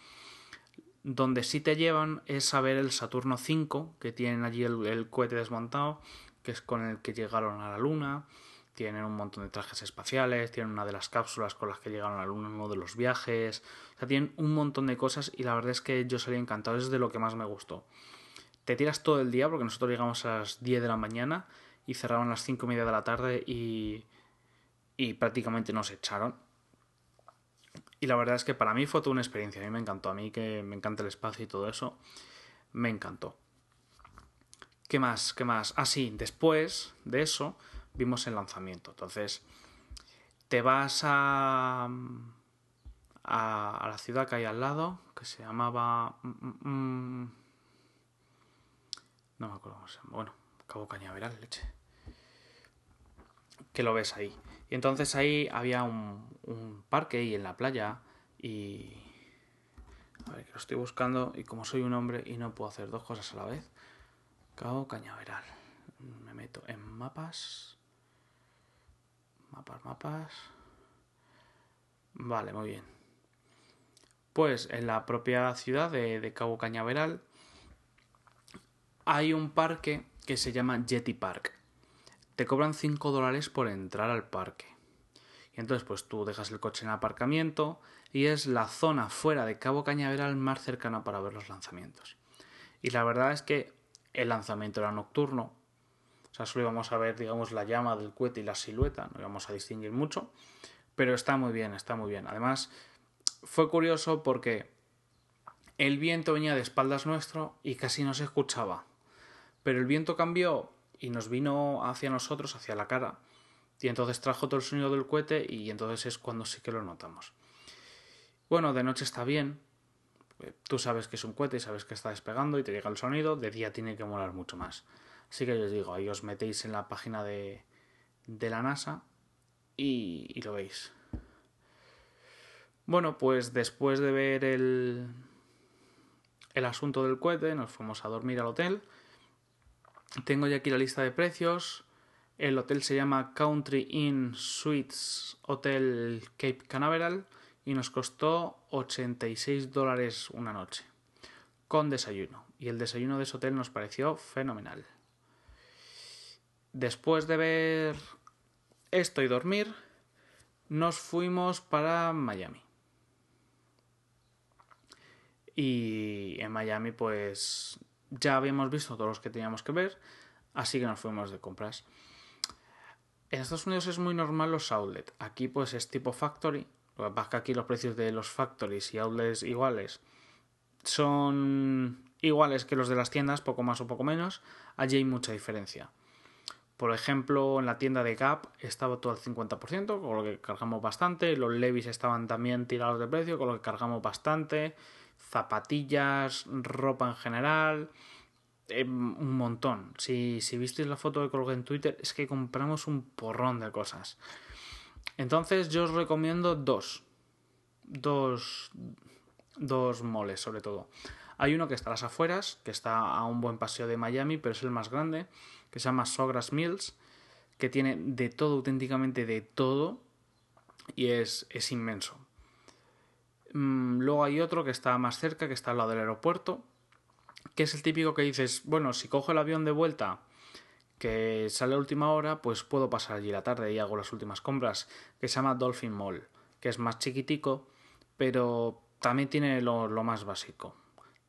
Donde 1.02 1.42
sí 1.42 1.60
te 1.60 1.74
llevan 1.74 2.22
es 2.26 2.54
a 2.54 2.60
ver 2.60 2.76
el 2.76 2.92
Saturno 2.92 3.36
5, 3.36 3.96
que 3.98 4.12
tienen 4.12 4.44
allí 4.44 4.62
el, 4.62 4.86
el 4.86 5.10
cohete 5.10 5.34
desmontado, 5.34 6.00
que 6.44 6.52
es 6.52 6.62
con 6.62 6.82
el 6.82 6.98
que 6.98 7.12
llegaron 7.12 7.60
a 7.60 7.70
la 7.70 7.78
Luna. 7.78 8.26
Tienen 8.74 9.04
un 9.04 9.16
montón 9.16 9.44
de 9.44 9.50
trajes 9.50 9.82
espaciales, 9.82 10.50
tienen 10.50 10.72
una 10.72 10.84
de 10.84 10.92
las 10.92 11.08
cápsulas 11.08 11.54
con 11.54 11.68
las 11.68 11.78
que 11.78 11.90
llegaron 11.90 12.14
a 12.14 12.18
la 12.18 12.26
Luna 12.26 12.48
en 12.48 12.54
uno 12.54 12.68
de 12.68 12.76
los 12.76 12.96
viajes. 12.96 13.62
O 13.94 13.98
sea, 13.98 14.08
tienen 14.08 14.32
un 14.36 14.52
montón 14.52 14.88
de 14.88 14.96
cosas 14.96 15.30
y 15.36 15.44
la 15.44 15.54
verdad 15.54 15.70
es 15.70 15.80
que 15.80 16.06
yo 16.06 16.18
salí 16.18 16.36
encantado, 16.36 16.76
es 16.76 16.90
de 16.90 16.98
lo 16.98 17.10
que 17.10 17.20
más 17.20 17.36
me 17.36 17.44
gustó. 17.44 17.84
Te 18.64 18.76
tiras 18.76 19.02
todo 19.02 19.20
el 19.20 19.30
día, 19.30 19.48
porque 19.48 19.64
nosotros 19.64 19.90
llegamos 19.90 20.24
a 20.24 20.38
las 20.38 20.62
10 20.62 20.82
de 20.82 20.88
la 20.88 20.96
mañana 20.96 21.46
y 21.86 21.94
cerraron 21.94 22.28
a 22.28 22.30
las 22.30 22.42
5 22.42 22.66
y 22.66 22.68
media 22.68 22.84
de 22.84 22.92
la 22.92 23.04
tarde 23.04 23.44
y, 23.46 24.04
y 24.96 25.14
prácticamente 25.14 25.72
nos 25.72 25.90
echaron. 25.90 26.34
Y 28.00 28.06
la 28.06 28.16
verdad 28.16 28.34
es 28.34 28.44
que 28.44 28.54
para 28.54 28.74
mí 28.74 28.86
fue 28.86 29.00
toda 29.00 29.12
una 29.12 29.20
experiencia, 29.20 29.62
a 29.62 29.64
mí 29.64 29.70
me 29.70 29.78
encantó, 29.78 30.10
a 30.10 30.14
mí 30.14 30.30
que 30.30 30.62
me 30.62 30.74
encanta 30.76 31.02
el 31.02 31.08
espacio 31.08 31.44
y 31.44 31.46
todo 31.46 31.68
eso, 31.68 31.96
me 32.72 32.88
encantó. 32.88 33.36
¿Qué 34.88 34.98
más? 34.98 35.32
¿Qué 35.32 35.44
más? 35.44 35.72
Ah, 35.76 35.86
sí, 35.86 36.12
después 36.14 36.94
de 37.04 37.22
eso 37.22 37.56
vimos 37.94 38.26
el 38.26 38.34
lanzamiento. 38.34 38.90
Entonces, 38.90 39.42
te 40.48 40.62
vas 40.62 41.02
a, 41.04 41.88
a, 43.24 43.88
la 43.88 43.98
ciudad 43.98 44.28
que 44.28 44.36
hay 44.36 44.44
al 44.44 44.60
lado, 44.60 45.00
que 45.16 45.24
se 45.24 45.42
llamaba... 45.42 46.16
Mm, 46.22 47.24
no 49.38 49.48
me 49.48 49.54
acuerdo 49.54 49.76
cómo 49.78 49.88
se 49.88 49.96
llama. 49.98 50.10
Bueno, 50.10 50.32
Cabo 50.66 50.88
Cañaveral, 50.88 51.40
leche. 51.40 51.62
Que 53.72 53.82
lo 53.82 53.94
ves 53.94 54.14
ahí. 54.16 54.34
Y 54.70 54.74
entonces 54.74 55.14
ahí 55.14 55.48
había 55.52 55.82
un, 55.82 56.28
un 56.42 56.84
parque 56.88 57.22
y 57.22 57.34
en 57.34 57.42
la 57.42 57.56
playa 57.56 58.00
y... 58.38 58.92
A 60.26 60.32
ver, 60.32 60.46
que 60.46 60.52
lo 60.52 60.58
estoy 60.58 60.76
buscando 60.76 61.32
y 61.34 61.44
como 61.44 61.64
soy 61.64 61.82
un 61.82 61.92
hombre 61.92 62.22
y 62.24 62.38
no 62.38 62.54
puedo 62.54 62.70
hacer 62.70 62.88
dos 62.88 63.02
cosas 63.04 63.30
a 63.34 63.36
la 63.36 63.44
vez. 63.44 63.68
Cabo 64.54 64.88
Cañaveral. 64.88 65.44
Me 66.24 66.32
meto 66.32 66.62
en 66.66 66.80
mapas. 66.80 67.73
Mapas, 69.54 69.84
mapas. 69.84 70.32
Vale, 72.14 72.52
muy 72.52 72.70
bien. 72.70 72.82
Pues 74.32 74.68
en 74.72 74.86
la 74.88 75.06
propia 75.06 75.54
ciudad 75.54 75.90
de, 75.90 76.32
Cabo 76.34 76.58
Cañaveral 76.58 77.20
hay 79.04 79.32
un 79.32 79.50
parque 79.50 80.04
que 80.26 80.36
se 80.36 80.52
llama 80.52 80.82
Jetty 80.84 81.14
Park. 81.14 81.52
Te 82.34 82.46
cobran 82.46 82.74
5 82.74 83.12
dólares 83.12 83.48
por 83.48 83.68
entrar 83.68 84.10
al 84.10 84.28
parque. 84.28 84.66
Y 85.56 85.60
entonces 85.60 85.86
pues 85.86 86.08
tú 86.08 86.24
dejas 86.24 86.50
el 86.50 86.58
coche 86.58 86.84
en 86.84 86.90
aparcamiento 86.90 87.80
y 88.12 88.26
es 88.26 88.46
la 88.46 88.66
zona 88.66 89.08
fuera 89.08 89.46
de 89.46 89.60
Cabo 89.60 89.84
Cañaveral 89.84 90.34
más 90.34 90.62
cercana 90.62 91.04
para 91.04 91.20
ver 91.20 91.32
los 91.32 91.48
lanzamientos. 91.48 92.16
Y 92.82 92.90
la 92.90 93.04
verdad 93.04 93.30
es 93.30 93.42
que 93.42 93.72
el 94.14 94.30
lanzamiento 94.30 94.80
era 94.80 94.90
nocturno, 94.90 95.52
o 96.34 96.36
sea, 96.36 96.46
solo 96.46 96.64
íbamos 96.64 96.90
a 96.90 96.98
ver, 96.98 97.16
digamos, 97.16 97.52
la 97.52 97.62
llama 97.62 97.94
del 97.94 98.12
cohete 98.12 98.40
y 98.40 98.42
la 98.42 98.56
silueta, 98.56 99.08
no 99.14 99.20
íbamos 99.20 99.48
a 99.48 99.52
distinguir 99.52 99.92
mucho, 99.92 100.32
pero 100.96 101.14
está 101.14 101.36
muy 101.36 101.52
bien, 101.52 101.74
está 101.74 101.94
muy 101.94 102.10
bien. 102.10 102.26
Además, 102.26 102.72
fue 103.44 103.70
curioso 103.70 104.24
porque 104.24 104.68
el 105.78 105.96
viento 105.98 106.32
venía 106.32 106.56
de 106.56 106.60
espaldas 106.60 107.06
nuestro 107.06 107.54
y 107.62 107.76
casi 107.76 108.02
no 108.02 108.14
se 108.14 108.24
escuchaba. 108.24 108.84
Pero 109.62 109.78
el 109.78 109.86
viento 109.86 110.16
cambió 110.16 110.72
y 110.98 111.10
nos 111.10 111.28
vino 111.28 111.86
hacia 111.86 112.10
nosotros, 112.10 112.56
hacia 112.56 112.74
la 112.74 112.88
cara, 112.88 113.20
y 113.80 113.86
entonces 113.86 114.20
trajo 114.20 114.48
todo 114.48 114.56
el 114.56 114.66
sonido 114.66 114.90
del 114.90 115.06
cohete 115.06 115.46
y 115.48 115.70
entonces 115.70 116.04
es 116.06 116.18
cuando 116.18 116.44
sí 116.44 116.60
que 116.60 116.72
lo 116.72 116.82
notamos. 116.82 117.32
Bueno, 118.50 118.72
de 118.72 118.82
noche 118.82 119.04
está 119.04 119.22
bien, 119.22 119.60
tú 120.64 120.80
sabes 120.80 121.06
que 121.06 121.14
es 121.14 121.22
un 121.22 121.32
cohete 121.32 121.58
y 121.58 121.60
sabes 121.60 121.84
que 121.84 121.94
está 121.94 122.10
despegando 122.10 122.58
y 122.58 122.64
te 122.64 122.72
llega 122.72 122.90
el 122.90 122.96
sonido, 122.96 123.36
de 123.36 123.52
día 123.52 123.72
tiene 123.72 123.96
que 123.96 124.04
molar 124.04 124.32
mucho 124.32 124.56
más. 124.56 124.82
Así 125.34 125.46
que 125.46 125.58
os 125.58 125.72
digo, 125.72 125.92
ahí 125.92 126.08
os 126.08 126.22
metéis 126.22 126.64
en 126.64 126.70
la 126.70 126.86
página 126.86 127.24
de, 127.24 127.64
de 128.28 128.50
la 128.50 128.62
NASA 128.62 129.02
y, 129.76 130.30
y, 130.32 130.42
lo 130.42 130.52
veis. 130.52 130.92
Bueno, 132.86 133.18
pues 133.18 133.52
después 133.52 133.98
de 133.98 134.12
ver 134.12 134.44
el, 134.44 135.08
el 136.54 136.64
asunto 136.64 137.02
del 137.02 137.18
cohete, 137.18 137.56
nos 137.56 137.72
fuimos 137.72 138.04
a 138.04 138.08
dormir 138.10 138.38
al 138.38 138.46
hotel. 138.46 138.80
Tengo 140.24 140.46
ya 140.46 140.58
aquí 140.58 140.70
la 140.70 140.78
lista 140.78 141.02
de 141.02 141.10
precios. 141.10 141.82
El 142.38 142.56
hotel 142.56 142.84
se 142.84 142.94
llama 142.94 143.34
Country 143.34 143.88
Inn 143.90 144.36
Suites 144.36 145.38
Hotel 145.42 146.22
Cape 146.36 146.62
Canaveral 146.68 147.26
y 147.64 147.74
nos 147.74 147.90
costó 147.90 148.60
86 148.70 149.72
dólares 149.72 150.30
una 150.30 150.52
noche 150.52 150.84
con 151.66 151.90
desayuno. 151.90 152.44
Y 152.60 152.68
el 152.68 152.78
desayuno 152.78 153.16
de 153.16 153.24
ese 153.24 153.36
hotel 153.36 153.56
nos 153.56 153.70
pareció 153.70 154.14
fenomenal. 154.14 154.86
Después 156.74 157.28
de 157.28 157.36
ver 157.36 157.96
esto 158.90 159.22
y 159.22 159.28
dormir, 159.28 159.72
nos 160.68 160.98
fuimos 160.98 161.60
para 161.60 162.12
Miami. 162.12 162.60
Y 165.54 166.36
en 166.40 166.50
Miami, 166.50 166.90
pues 166.90 167.78
ya 168.10 168.36
habíamos 168.36 168.70
visto 168.70 168.96
todos 168.96 169.08
los 169.08 169.20
que 169.20 169.30
teníamos 169.30 169.62
que 169.62 169.70
ver, 169.70 169.96
así 170.52 170.80
que 170.80 170.86
nos 170.86 170.98
fuimos 170.98 171.30
de 171.30 171.38
compras. 171.38 171.84
En 173.30 173.40
Estados 173.40 173.68
Unidos 173.68 173.86
es 173.86 174.00
muy 174.00 174.14
normal 174.14 174.50
los 174.50 174.72
outlet. 174.72 175.14
Aquí 175.20 175.46
pues 175.46 175.74
es 175.74 175.88
tipo 175.88 176.12
factory. 176.12 176.66
Lo 176.98 177.04
que 177.04 177.14
pasa 177.14 177.22
es 177.22 177.30
que 177.30 177.36
aquí 177.36 177.54
los 177.54 177.66
precios 177.66 177.96
de 177.96 178.10
los 178.10 178.28
factories 178.28 178.92
y 178.94 178.98
outlets 178.98 179.44
iguales 179.44 180.00
son 180.82 182.10
iguales 182.20 182.64
que 182.64 182.74
los 182.74 182.88
de 182.88 182.96
las 182.96 183.10
tiendas, 183.10 183.42
poco 183.42 183.62
más 183.62 183.80
o 183.80 183.86
poco 183.86 184.02
menos. 184.02 184.42
Allí 184.76 184.96
hay 184.96 185.04
mucha 185.04 185.30
diferencia. 185.30 185.92
Por 186.76 186.92
ejemplo, 186.92 187.60
en 187.60 187.66
la 187.66 187.78
tienda 187.78 188.02
de 188.02 188.16
Gap 188.16 188.48
estaba 188.58 188.96
todo 189.00 189.12
al 189.12 189.18
50%, 189.18 190.00
con 190.00 190.16
lo 190.16 190.24
que 190.24 190.40
cargamos 190.40 190.82
bastante. 190.82 191.36
Los 191.36 191.52
Levis 191.52 191.86
estaban 191.86 192.26
también 192.26 192.66
tirados 192.66 192.98
de 192.98 193.06
precio, 193.06 193.38
con 193.38 193.48
lo 193.48 193.54
que 193.54 193.60
cargamos 193.60 194.02
bastante. 194.02 194.74
Zapatillas, 195.30 196.46
ropa 196.46 197.08
en 197.08 197.16
general. 197.16 197.90
Em, 198.68 199.16
un 199.18 199.36
montón. 199.36 199.94
Si, 199.98 200.40
si 200.40 200.58
visteis 200.58 200.88
la 200.88 200.96
foto 200.96 201.22
que 201.22 201.30
colgué 201.30 201.54
en 201.54 201.64
Twitter, 201.64 201.96
es 202.00 202.12
que 202.12 202.26
compramos 202.26 202.86
un 202.86 203.02
porrón 203.02 203.60
de 203.60 203.70
cosas. 203.70 204.18
Entonces 205.16 205.68
yo 205.68 205.84
os 205.84 205.90
recomiendo 205.90 206.56
dos. 206.56 207.04
Dos, 207.84 208.72
dos 209.56 210.02
moles 210.02 210.40
sobre 210.40 210.60
todo. 210.60 210.88
Hay 211.36 211.54
uno 211.54 211.68
que 211.68 211.74
está 211.74 211.90
a 211.90 211.92
las 211.92 212.02
afueras, 212.02 212.60
que 212.64 212.70
está 212.70 212.98
a 212.98 213.24
un 213.24 213.40
buen 213.40 213.58
paseo 213.58 213.86
de 213.86 213.96
Miami, 213.96 214.38
pero 214.38 214.52
es 214.52 214.62
el 214.62 214.70
más 214.70 214.90
grande, 214.90 215.26
que 215.74 215.80
se 215.80 215.86
llama 215.86 216.06
Sogras 216.06 216.52
Mills, 216.52 216.94
que 217.58 217.68
tiene 217.68 217.96
de 217.98 218.28
todo, 218.28 218.54
auténticamente 218.54 219.26
de 219.26 219.40
todo, 219.40 219.98
y 220.94 221.08
es, 221.08 221.48
es 221.50 221.72
inmenso. 221.72 222.16
Mm, 223.54 223.98
luego 223.98 224.22
hay 224.22 224.40
otro 224.40 224.62
que 224.62 224.70
está 224.70 224.96
más 224.98 225.18
cerca, 225.18 225.48
que 225.48 225.54
está 225.54 225.72
al 225.72 225.78
lado 225.78 225.90
del 225.90 225.98
aeropuerto, 225.98 226.62
que 227.56 227.64
es 227.64 227.74
el 227.74 227.82
típico 227.82 228.14
que 228.14 228.22
dices, 228.22 228.62
bueno, 228.66 228.92
si 228.92 229.08
cojo 229.08 229.32
el 229.32 229.38
avión 229.38 229.64
de 229.64 229.72
vuelta 229.72 230.20
que 231.00 231.48
sale 231.50 231.74
a 231.74 231.78
última 231.78 232.12
hora, 232.12 232.40
pues 232.40 232.62
puedo 232.62 232.88
pasar 232.88 233.16
allí 233.16 233.32
la 233.32 233.42
tarde 233.42 233.72
y 233.72 233.80
hago 233.80 233.96
las 233.96 234.12
últimas 234.12 234.40
compras, 234.40 234.88
que 235.20 235.26
se 235.26 235.34
llama 235.34 235.56
Dolphin 235.56 235.90
Mall, 235.90 236.28
que 236.60 236.68
es 236.68 236.78
más 236.78 237.00
chiquitico, 237.00 237.66
pero 238.16 238.80
también 239.00 239.28
tiene 239.28 239.60
lo, 239.60 239.88
más 240.04 240.24
básico. 240.24 240.76